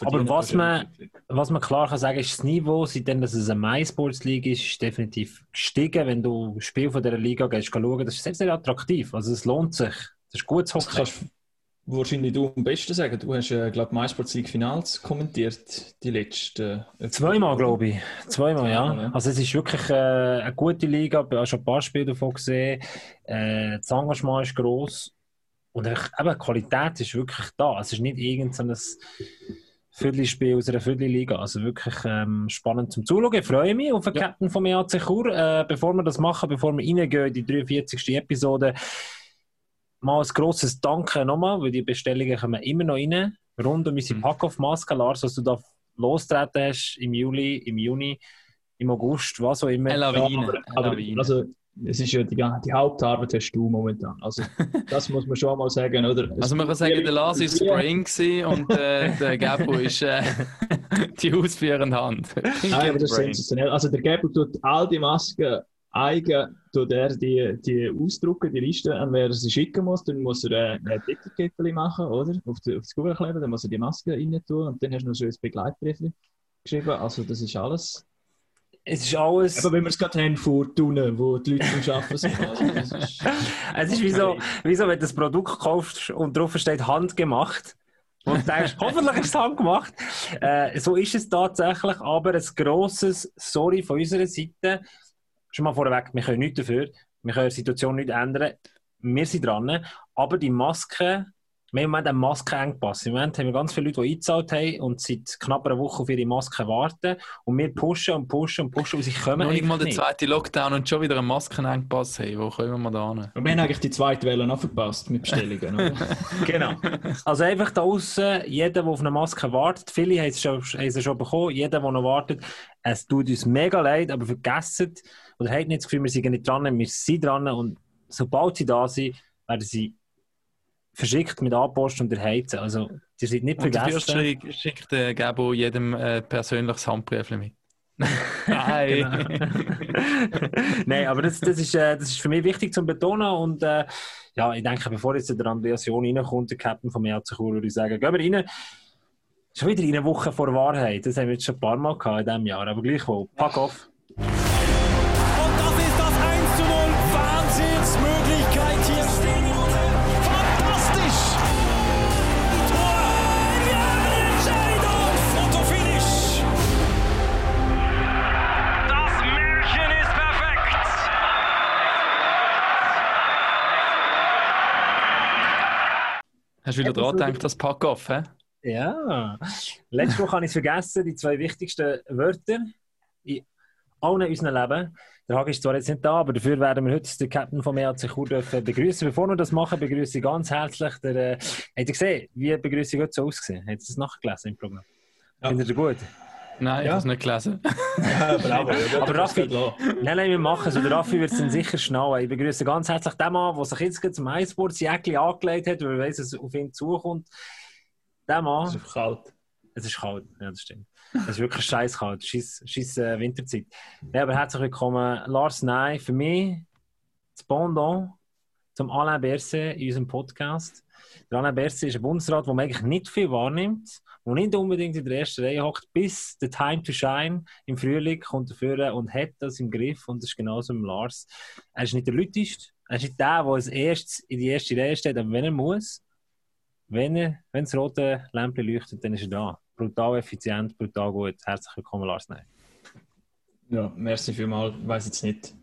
Aber 0.00 0.28
was 0.28 0.52
man, 0.52 0.88
was 1.28 1.50
man 1.50 1.62
klar 1.62 1.88
kann 1.88 1.98
sagen, 1.98 2.18
ist, 2.18 2.32
das 2.32 2.44
Niveau, 2.44 2.84
seitdem 2.84 3.20
dass 3.20 3.32
es 3.32 3.48
eine 3.48 3.60
MySports 3.60 4.24
League 4.24 4.46
ist, 4.46 4.64
ist 4.64 4.82
definitiv 4.82 5.44
gestiegen. 5.52 6.06
Wenn 6.06 6.22
du 6.22 6.54
ein 6.56 6.60
Spiel 6.60 6.90
von 6.90 7.02
dieser 7.02 7.16
Liga 7.16 7.46
gehst, 7.46 7.68
schauen, 7.72 8.04
das 8.04 8.16
ist 8.16 8.24
sehr, 8.24 8.34
sehr 8.34 8.52
attraktiv. 8.52 9.14
Also 9.14 9.32
es 9.32 9.44
lohnt 9.44 9.74
sich. 9.74 9.94
Das 10.30 10.40
ist 10.40 10.46
gut 10.46 10.66
zu 10.66 10.80
hocken 10.80 11.30
wahrscheinlich 11.96 12.32
du 12.32 12.52
am 12.54 12.64
besten 12.64 12.94
sagen. 12.94 13.18
Du 13.18 13.34
hast, 13.34 13.50
äh, 13.50 13.70
glaube 13.70 13.90
ich, 13.92 14.00
MySports 14.00 14.34
League 14.34 14.48
Finals 14.48 15.02
kommentiert, 15.02 16.02
die 16.02 16.10
letzten. 16.10 16.84
Äh, 16.98 17.08
Zweimal, 17.08 17.56
glaube 17.56 17.88
ich. 17.88 17.96
Zweimal, 18.26 18.70
ja. 18.70 18.94
ja. 18.94 19.10
Also, 19.12 19.30
es 19.30 19.38
ist 19.38 19.54
wirklich 19.54 19.88
äh, 19.90 19.94
eine 19.94 20.54
gute 20.54 20.86
Liga. 20.86 21.20
Ich 21.20 21.36
habe 21.36 21.46
schon 21.46 21.60
ein 21.60 21.64
paar 21.64 21.82
Spiele 21.82 22.06
davon 22.06 22.34
gesehen. 22.34 22.82
Äh, 23.24 23.78
das 23.78 23.90
Engagement 23.90 24.46
ist 24.46 24.54
gross. 24.54 25.14
Und 25.72 25.86
eben, 25.86 25.98
die 25.98 26.34
Qualität 26.38 27.00
ist 27.00 27.14
wirklich 27.14 27.48
da. 27.56 27.78
Es 27.80 27.92
ist 27.92 28.00
nicht 28.00 28.18
irgendein 28.18 28.76
Viertelspiel 29.90 30.56
aus 30.56 30.68
einer 30.68 30.80
Viertelliga. 30.80 31.36
Also 31.36 31.62
wirklich 31.62 31.94
ähm, 32.04 32.48
spannend 32.48 32.92
zum 32.92 33.04
Zuschauen. 33.04 33.34
Ich 33.34 33.46
freue 33.46 33.74
mich 33.74 33.92
auf 33.92 34.04
den 34.04 34.14
ja. 34.14 34.22
Captain 34.22 34.50
vom 34.50 34.66
EAC 34.66 35.00
Chur. 35.04 35.26
Äh, 35.26 35.64
bevor 35.68 35.92
wir 35.94 36.02
das 36.02 36.18
machen, 36.18 36.48
bevor 36.48 36.76
wir 36.76 36.84
reingehen 36.84 37.26
in 37.26 37.32
die 37.32 37.46
43. 37.46 38.16
Episode, 38.16 38.74
mal 40.00 40.20
ein 40.20 40.28
grosses 40.28 40.80
Danke 40.80 41.24
nochmal, 41.24 41.60
weil 41.60 41.70
die 41.70 41.82
Bestellungen 41.82 42.38
kommen 42.38 42.62
immer 42.62 42.84
noch 42.84 42.94
rein. 42.94 43.36
Rund 43.62 43.88
um 43.88 43.94
unsere 43.94 44.18
mhm. 44.18 44.22
Pack-Off-Maske, 44.22 44.94
Lars, 44.94 45.22
was 45.22 45.34
du 45.34 45.42
da 45.42 45.58
lostreten 45.96 46.62
hast 46.62 46.96
im 46.98 47.12
Juli, 47.12 47.56
im 47.56 47.78
Juni, 47.78 48.20
im 48.78 48.90
August, 48.90 49.40
was 49.42 49.64
auch 49.64 49.68
immer. 49.68 49.96
Lawine. 49.96 50.62
Aber, 50.76 50.88
aber 50.90 50.96
also, 51.18 51.44
es 51.84 52.00
ist 52.00 52.12
ja 52.12 52.22
die, 52.22 52.36
die 52.36 52.72
Hauptarbeit 52.72 53.34
hast 53.34 53.50
du 53.52 53.68
momentan. 53.68 54.16
Also, 54.20 54.42
das 54.88 55.08
muss 55.08 55.26
man 55.26 55.36
schon 55.36 55.58
mal 55.58 55.68
sagen, 55.70 56.04
oder? 56.04 56.28
Also, 56.40 56.54
man 56.54 56.66
kann 56.66 56.76
sagen, 56.76 57.02
der 57.02 57.12
Lars 57.12 57.40
ist 57.40 57.56
Spring 57.56 58.06
und 58.46 58.70
äh, 58.70 59.16
der 59.16 59.38
Gabo 59.38 59.72
ist 59.74 60.02
äh, 60.02 60.22
die 61.20 61.32
ausführende 61.34 62.00
Hand. 62.00 62.34
Nein, 62.62 62.90
aber 62.90 62.98
das 62.98 63.10
ist 63.10 63.16
sensationell. 63.16 63.70
Also, 63.70 63.88
der 63.88 64.02
Gabo 64.02 64.28
tut 64.28 64.56
all 64.62 64.88
die 64.88 65.00
Masken 65.00 65.60
eigen 65.90 66.56
tut 66.72 66.92
er 66.92 67.16
die, 67.16 67.58
die 67.64 67.90
ausdrucken, 67.90 68.52
die 68.52 68.60
Liste, 68.60 68.94
an 68.94 69.12
wer 69.12 69.26
er 69.26 69.32
sie 69.32 69.50
schicken 69.50 69.84
muss. 69.84 70.04
Dann 70.04 70.20
muss 70.20 70.44
er 70.44 70.74
äh, 70.74 70.78
ein 70.84 71.02
Etikett 71.06 71.52
machen, 71.74 72.06
oder? 72.06 72.34
Auf, 72.44 72.60
die, 72.60 72.76
auf 72.76 72.82
das 72.82 72.94
Google 72.94 73.14
kleben, 73.14 73.40
dann 73.40 73.50
muss 73.50 73.64
er 73.64 73.70
die 73.70 73.78
Maske 73.78 74.12
rein 74.12 74.40
tun 74.46 74.68
und 74.68 74.82
dann 74.82 74.92
hast 74.92 75.02
du 75.02 75.08
noch 75.08 75.14
so 75.14 75.24
ein 75.24 75.34
Begleitbrief 75.40 75.98
geschrieben. 76.62 76.90
Also, 76.90 77.22
das 77.24 77.40
ist 77.40 77.56
alles. 77.56 78.04
Es 78.84 79.04
ist 79.04 79.16
alles. 79.16 79.64
Aber 79.64 79.76
wenn 79.76 79.84
wir 79.84 79.90
es 79.90 79.98
gerade 79.98 80.22
haben 80.22 80.36
vor 80.36 80.74
Tunen, 80.74 81.18
wo 81.18 81.38
die 81.38 81.52
Leute 81.52 81.82
zum 81.82 81.94
Arbeiten 81.94 82.16
sind. 82.16 82.38
Also, 83.74 83.92
ist 83.92 83.92
es 83.92 83.92
ist 83.92 84.02
wie 84.02 84.10
so, 84.10 84.36
wie 84.64 84.74
so, 84.74 84.84
wenn 84.84 84.98
du 84.98 85.00
das 85.00 85.12
Produkt 85.12 85.58
kaufst 85.58 86.10
und 86.10 86.36
drauf 86.36 86.56
steht 86.56 86.86
handgemacht. 86.86 87.76
Und 88.24 88.46
denkst, 88.46 88.76
hoffentlich 88.80 89.16
ist 89.18 89.26
es 89.26 89.34
handgemacht. 89.34 89.94
Äh, 90.40 90.78
so 90.80 90.96
ist 90.96 91.14
es 91.14 91.28
tatsächlich, 91.28 91.98
aber 92.00 92.34
ein 92.34 92.42
grosses 92.56 93.32
Sorry 93.36 93.82
von 93.82 93.98
unserer 93.98 94.26
Seite 94.26 94.82
schon 95.50 95.64
mal 95.64 95.74
vorweg, 95.74 96.10
wir 96.12 96.22
können 96.22 96.38
nichts 96.40 96.58
dafür, 96.58 96.88
wir 97.22 97.34
können 97.34 97.48
die 97.48 97.54
Situation 97.54 97.96
nicht 97.96 98.10
ändern, 98.10 98.54
wir 99.00 99.26
sind 99.26 99.44
dran, 99.44 99.84
aber 100.14 100.38
die 100.38 100.50
Maske, 100.50 101.26
wir 101.70 101.82
haben 101.82 101.94
einen 101.94 102.16
Maskenengpass. 102.16 103.04
Im 103.04 103.12
Moment 103.12 103.38
haben 103.38 103.46
wir 103.46 103.52
ganz 103.52 103.74
viele 103.74 103.86
Leute, 103.88 104.00
die 104.00 104.12
eingezahlt 104.12 104.52
haben 104.52 104.80
und 104.80 105.00
seit 105.00 105.36
knapp 105.38 105.66
einer 105.66 105.78
Woche 105.78 106.02
auf 106.02 106.08
ihre 106.08 106.24
Maske 106.24 106.66
warten. 106.66 107.16
Und 107.44 107.58
wir 107.58 107.74
pushen 107.74 108.14
und 108.14 108.28
pushen 108.28 108.66
und 108.66 108.70
pushen 108.70 108.96
und 108.96 109.02
sie 109.02 109.12
kommen 109.12 109.46
Noch 109.46 109.52
nicht 109.52 109.66
mal 109.66 109.78
der 109.78 109.90
zweite 109.90 110.24
Lockdown 110.24 110.72
und 110.72 110.88
schon 110.88 111.02
wieder 111.02 111.18
einen 111.18 111.26
Maskenengpass 111.26 112.20
haben. 112.20 112.38
Wo 112.38 112.48
kommen 112.48 112.82
wir 112.82 112.90
da 112.90 113.12
hin? 113.12 113.28
wir 113.34 113.52
haben 113.52 113.60
eigentlich 113.60 113.80
die 113.80 113.90
zweite 113.90 114.26
Welle 114.26 114.46
noch 114.46 114.60
verpasst 114.60 115.10
mit 115.10 115.22
Bestellungen. 115.22 115.94
genau. 116.46 116.74
Also 117.26 117.44
einfach 117.44 117.70
da 117.70 117.82
außen, 117.82 118.42
jeder, 118.46 118.82
der 118.82 118.86
auf 118.86 119.00
eine 119.00 119.10
Maske 119.10 119.52
wartet, 119.52 119.90
viele 119.90 120.18
haben 120.20 120.28
es 120.28 120.40
schon, 120.40 120.62
haben 120.62 120.90
sie 120.90 121.02
schon 121.02 121.18
bekommen, 121.18 121.54
jeder, 121.54 121.80
der 121.80 121.92
noch 121.92 122.02
wartet, 122.02 122.42
es 122.82 123.06
tut 123.06 123.28
uns 123.28 123.44
mega 123.44 123.80
leid, 123.80 124.10
aber 124.10 124.24
vergessen, 124.24 124.94
oder 125.38 125.50
habt 125.50 125.68
nicht 125.68 125.82
das 125.82 125.88
Gefühl, 125.88 126.02
wir 126.02 126.10
sind 126.10 126.30
nicht 126.30 126.48
dran, 126.48 126.78
wir 126.78 126.86
sind 126.86 127.24
dran 127.24 127.46
und 127.48 127.78
sobald 128.08 128.56
sie 128.56 128.64
da 128.64 128.88
sind, 128.88 129.16
werden 129.46 129.60
sie 129.60 129.97
verschickt 130.98 131.40
mit 131.42 131.54
Anpost 131.54 132.00
und 132.00 132.12
erheizen. 132.12 132.58
Also, 132.58 132.90
die 133.20 133.26
sind 133.26 133.44
nicht 133.44 133.62
und 133.62 133.72
vergessen. 133.72 134.36
Dafür 134.40 134.52
schickt 134.52 134.90
der 134.90 135.14
Gabo 135.14 135.52
jedem 135.52 135.94
äh, 135.94 136.22
persönliches 136.22 136.88
Handbrief 136.88 137.30
mit. 137.30 137.52
Nein. 138.46 139.38
Nein, 140.86 141.06
aber 141.06 141.22
das, 141.22 141.38
das, 141.38 141.58
ist, 141.58 141.74
äh, 141.76 141.96
das 141.96 142.08
ist 142.08 142.20
für 142.20 142.28
mich 142.28 142.42
wichtig 142.42 142.72
zu 142.74 142.84
betonen 142.84 143.28
und 143.28 143.62
äh, 143.62 143.84
ja, 144.34 144.52
ich 144.54 144.62
denke, 144.62 144.90
bevor 144.90 145.14
jetzt 145.14 145.30
der 145.30 145.46
Andreas 145.46 145.86
John 145.86 146.04
reinkommt, 146.04 146.50
der 146.50 146.58
Captain 146.58 146.90
von 146.90 147.02
mir 147.02 147.22
zu 147.22 147.36
Chur, 147.36 147.52
würde 147.52 147.66
ich 147.68 147.74
sagen, 147.74 147.98
gehen 147.98 148.12
wir 148.12 148.38
rein. 148.38 148.44
Schon 149.56 149.68
wieder 149.68 149.82
eine 149.82 150.04
Woche 150.04 150.32
vor 150.32 150.52
Wahrheit. 150.52 151.06
Das 151.06 151.16
haben 151.16 151.26
wir 151.26 151.34
jetzt 151.34 151.44
schon 151.44 151.56
ein 151.56 151.60
paar 151.60 151.76
Mal 151.76 151.96
gehabt 151.96 152.20
in 152.20 152.26
diesem 152.26 152.46
Jahr, 152.46 152.66
aber 152.66 152.82
gleichwohl. 152.82 153.28
Pack 153.36 153.56
auf. 153.56 153.88
Hast 176.68 176.76
du 176.76 176.82
wieder 176.82 176.92
dran 176.92 177.16
gedacht, 177.16 177.42
das 177.42 177.56
Pack-Off, 177.56 178.10
hä? 178.10 178.24
Ja. 178.62 179.38
Letzte 179.88 180.22
Woche 180.22 180.32
habe 180.32 180.44
ich 180.44 180.50
es 180.50 180.52
vergessen, 180.52 181.02
die 181.02 181.14
zwei 181.14 181.38
wichtigsten 181.38 182.00
Wörter 182.10 182.58
in 183.24 183.46
allen 184.02 184.28
unseren 184.28 184.54
Leben. 184.54 184.94
Der 185.26 185.36
Hag 185.38 185.48
ist 185.48 185.62
zwar 185.62 185.74
jetzt 185.76 185.88
nicht 185.88 186.04
da, 186.04 186.16
aber 186.16 186.34
dafür 186.34 186.60
werden 186.60 186.84
wir 186.84 186.92
heute 186.92 187.16
den 187.16 187.30
Captain 187.30 187.62
von 187.62 187.78
EAC 187.78 188.10
Chur 188.12 188.26
begrüßen. 188.26 189.08
Bevor 189.08 189.28
wir 189.28 189.36
das 189.36 189.50
machen, 189.50 189.80
begrüße 189.80 190.18
ich 190.18 190.22
ganz 190.22 190.50
herzlich 190.50 190.94
der. 190.98 191.16
Äh, 191.16 191.32
habt 191.38 191.78
ihr 191.78 191.84
gesehen, 191.86 192.28
wie 192.34 192.54
begrüße 192.54 192.96
ich 192.96 193.02
heute 193.02 193.12
so 193.14 193.24
ausgesehen? 193.24 193.60
Habt 193.60 193.70
ihr 193.70 193.86
das 193.86 193.96
nachgelesen 193.96 194.50
im 194.50 194.56
Programm? 194.58 194.84
Ja. 195.40 195.48
Findet 195.48 195.70
ihr 195.70 195.74
gut? 195.74 195.96
Nein, 196.60 196.84
ich 196.84 196.88
habe 196.90 196.98
es 196.98 197.04
nicht 197.04 197.22
gelesen. 197.22 197.60
ja, 197.98 198.36
bravo. 198.36 198.72
Aber 199.00 199.14
Raffi, 199.14 199.46
nein, 199.46 200.16
nein, 200.16 200.30
wir 200.30 200.38
machen 200.38 200.68
es. 200.68 200.74
Der 200.74 200.90
Raffi 200.90 201.20
wird 201.20 201.30
es 201.30 201.38
dann 201.38 201.50
sicher 201.50 201.78
schnallen. 201.78 202.24
Ich 202.24 202.28
begrüße 202.28 202.64
ganz 202.64 202.88
herzlich 202.88 203.14
den 203.14 203.32
Mann, 203.32 203.54
der 203.54 203.64
sich 203.64 203.78
jetzt 203.78 204.14
zum 204.14 204.28
Jäckchen 204.28 205.16
angelegt 205.16 205.66
hat, 205.68 205.80
weil 205.82 205.92
er 205.92 205.98
weiss, 205.98 206.16
dass 206.16 206.32
es 206.32 206.38
auf 206.38 206.52
ihn 206.54 206.72
zukommt. 206.72 207.28
Der 208.26 208.42
Mann. 208.42 208.66
Es 208.66 208.74
ist 208.74 208.92
kalt. 208.92 209.32
Es 209.74 209.84
ist 209.84 210.00
kalt, 210.00 210.24
ja, 210.40 210.50
das 210.50 210.60
stimmt. 210.60 210.86
Es 211.14 211.28
ist 211.28 211.38
wirklich 211.38 211.64
scheiß 211.64 211.96
kalt. 211.96 212.24
Scheiß, 212.24 212.62
scheiß 212.66 212.98
äh, 212.98 213.18
Winterzeit. 213.20 213.66
Ja, 214.12 214.24
aber 214.24 214.34
herzlich 214.34 214.62
willkommen, 214.62 215.22
Lars 215.26 215.62
Ney. 215.62 216.00
Für 216.00 216.12
mich 216.12 216.58
das 217.36 217.44
Pendant 217.44 218.10
zum 218.74 218.90
Alain 218.90 219.20
Berset 219.20 219.76
in 219.76 219.86
unserem 219.86 220.08
Podcast. 220.08 220.84
Der 221.30 221.38
Alain 221.38 221.54
Berset 221.54 221.90
ist 221.90 221.96
ein 221.96 222.02
Bundesrat, 222.02 222.46
der 222.46 222.54
man 222.54 222.64
eigentlich 222.64 222.82
nicht 222.82 223.08
viel 223.08 223.30
wahrnimmt 223.30 224.02
der 224.28 224.44
nicht 224.44 224.54
unbedingt 224.54 224.96
in 224.96 225.04
der 225.04 225.20
ersten 225.20 225.44
Reihe 225.44 225.62
hockt, 225.62 225.88
bis 225.92 226.36
der 226.38 226.50
Time 226.50 226.82
to 226.82 226.92
Shine 226.92 227.44
im 227.66 227.76
Frühling 227.76 228.20
kommt 228.20 228.54
er 228.62 228.94
und 228.94 229.12
hat 229.12 229.30
das 229.38 229.60
im 229.60 229.70
Griff 229.70 230.06
und 230.08 230.22
das 230.22 230.30
ist 230.30 230.36
genauso 230.36 230.74
mit 230.74 230.84
Lars. 230.84 231.26
Er 231.72 231.84
ist 231.84 231.94
nicht 231.94 232.06
der 232.06 232.14
Lütist, 232.14 232.72
er 232.88 232.96
ist 232.96 233.02
nicht 233.02 233.20
der, 233.20 233.42
der 233.42 233.52
als 233.52 233.68
erstes 233.68 234.20
in 234.28 234.38
die 234.38 234.48
erste 234.48 234.76
Reihe 234.76 234.96
steht, 234.96 235.16
aber 235.16 235.30
wenn 235.30 235.44
er 235.44 235.50
muss, 235.50 236.02
wenn, 236.88 237.16
er, 237.16 237.38
wenn 237.52 237.64
das 237.64 237.74
rote 237.74 238.24
Lämpchen 238.32 238.66
leuchtet, 238.66 239.04
dann 239.04 239.14
ist 239.14 239.22
er 239.22 239.28
da. 239.28 239.58
Brutal 239.76 240.18
effizient, 240.18 240.76
brutal 240.76 241.12
gut. 241.12 241.36
Herzlich 241.44 241.76
willkommen, 241.76 242.06
Lars 242.06 242.28
Ney. 242.28 242.40
Ja, 243.70 243.92
merci 243.94 244.32
vielmals. 244.32 244.74
Ich 244.80 244.88
weiß 244.88 245.06
jetzt 245.06 245.22
nicht. 245.22 245.54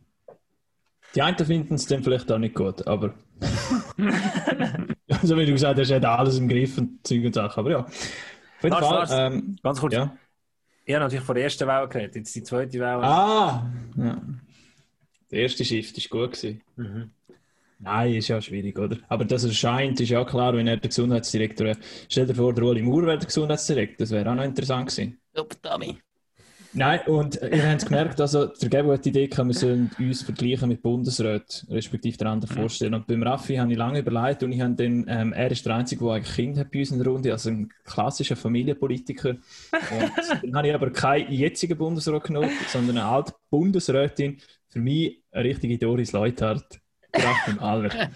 Die 1.16 1.22
einen 1.22 1.38
finden 1.38 1.76
es 1.76 1.88
dann 1.88 2.04
vielleicht 2.04 2.32
auch 2.32 2.38
nicht 2.38 2.56
gut, 2.56 2.86
aber. 2.88 3.14
so 5.24 5.38
wie 5.38 5.46
du 5.46 5.52
gesagt 5.52 5.80
hast, 5.80 5.90
er 5.90 5.98
hat 5.98 6.06
alles 6.06 6.38
im 6.38 6.48
Griff 6.48 6.78
und 6.78 7.06
Zeug 7.06 7.26
und 7.26 7.34
Sachen. 7.34 7.60
Aber 7.60 7.72
ja, 7.72 7.86
jeden 8.66 8.82
Lars, 8.82 8.88
Fall, 8.88 8.98
Lars, 8.98 9.34
ähm, 9.34 9.58
ganz 9.64 9.80
kurz. 9.80 9.94
Ja. 9.94 10.18
Ich 10.86 10.94
habe 10.94 11.04
natürlich 11.04 11.26
von 11.26 11.36
der 11.36 11.44
ersten 11.46 11.68
Welle 11.68 11.88
geredet, 11.88 12.16
jetzt 12.16 12.36
die 12.36 12.44
zweite 12.44 12.80
Welle. 12.80 13.04
Ah! 13.04 13.72
Ja. 13.98 14.22
Der 15.32 15.40
erste 15.40 15.66
Shift 15.66 15.98
war 16.14 16.28
gut. 16.28 16.44
Mhm. 16.76 17.12
Nein, 17.80 18.14
ist 18.14 18.28
ja 18.30 18.42
schwierig, 18.42 18.78
oder? 18.80 18.98
Aber 19.10 19.26
dass 19.26 19.44
er 19.44 19.52
scheint, 19.52 20.00
ist 20.00 20.10
ja 20.10 20.24
klar, 20.24 20.56
wenn 20.56 20.68
er 20.68 20.78
der 20.78 20.90
Gesundheitsdirektor 20.90 21.68
wäre. 21.68 21.78
Stell 22.08 22.26
dir 22.26 22.36
vor, 22.36 22.54
der 22.54 22.64
Oli 22.64 22.82
Maurer 22.82 23.08
wäre 23.08 23.18
der 23.18 23.28
Gesundheitsdirektor, 23.28 23.98
das 23.98 24.12
wäre 24.12 24.30
auch 24.30 24.36
noch 24.36 24.44
interessant 24.44 24.90
gewesen. 24.90 25.20
Super, 25.34 25.56
Dummy. 25.62 25.98
Nein, 26.78 27.00
und 27.08 27.40
ihr 27.42 27.70
habt 27.70 27.86
gemerkt, 27.86 28.20
also 28.20 28.48
der 28.48 28.70
Gebo 28.70 28.92
hat 28.92 29.06
die 29.06 29.10
Idee, 29.10 29.30
wir 29.30 29.54
sollen 29.54 29.90
uns 29.98 30.24
vergleichen 30.24 30.68
mit 30.68 30.82
Bundesräten, 30.82 31.70
respektive 31.70 32.18
der 32.18 32.28
anderen 32.28 32.54
vorstellen. 32.54 32.94
Und 32.94 33.08
beim 33.08 33.24
Raffi 33.24 33.56
habe 33.56 33.72
ich 33.72 33.78
lange 33.78 34.00
überlegt 34.00 34.44
und 34.44 34.52
ich 34.52 34.60
habe 34.60 34.74
dann, 34.76 35.06
ähm, 35.08 35.32
er 35.32 35.50
ist 35.50 35.66
der 35.66 35.76
Einzige, 35.76 36.04
der 36.04 36.16
eigentlich 36.16 36.36
Kind 36.36 36.58
hat 36.58 36.72
bei 36.72 36.80
uns 36.80 36.92
in 36.92 37.00
der 37.00 37.08
Runde, 37.08 37.32
also 37.32 37.50
ein 37.50 37.70
klassischer 37.86 38.36
Familienpolitiker. 38.36 39.30
Und 39.30 39.42
dann 40.44 40.56
habe 40.56 40.68
ich 40.68 40.74
aber 40.74 40.90
keinen 40.92 41.32
jetzigen 41.32 41.78
Bundesrat 41.78 42.26
genommen, 42.26 42.52
sondern 42.68 42.98
eine 42.98 43.08
alte 43.08 43.34
Bundesrätin. 43.50 44.42
Für 44.68 44.80
mich 44.80 45.24
eine 45.32 45.46
richtige 45.46 45.78
Doris 45.78 46.12
Leuthard. 46.12 46.82
Kraft 47.14 47.48
im 47.48 47.60
Alter. 47.60 48.10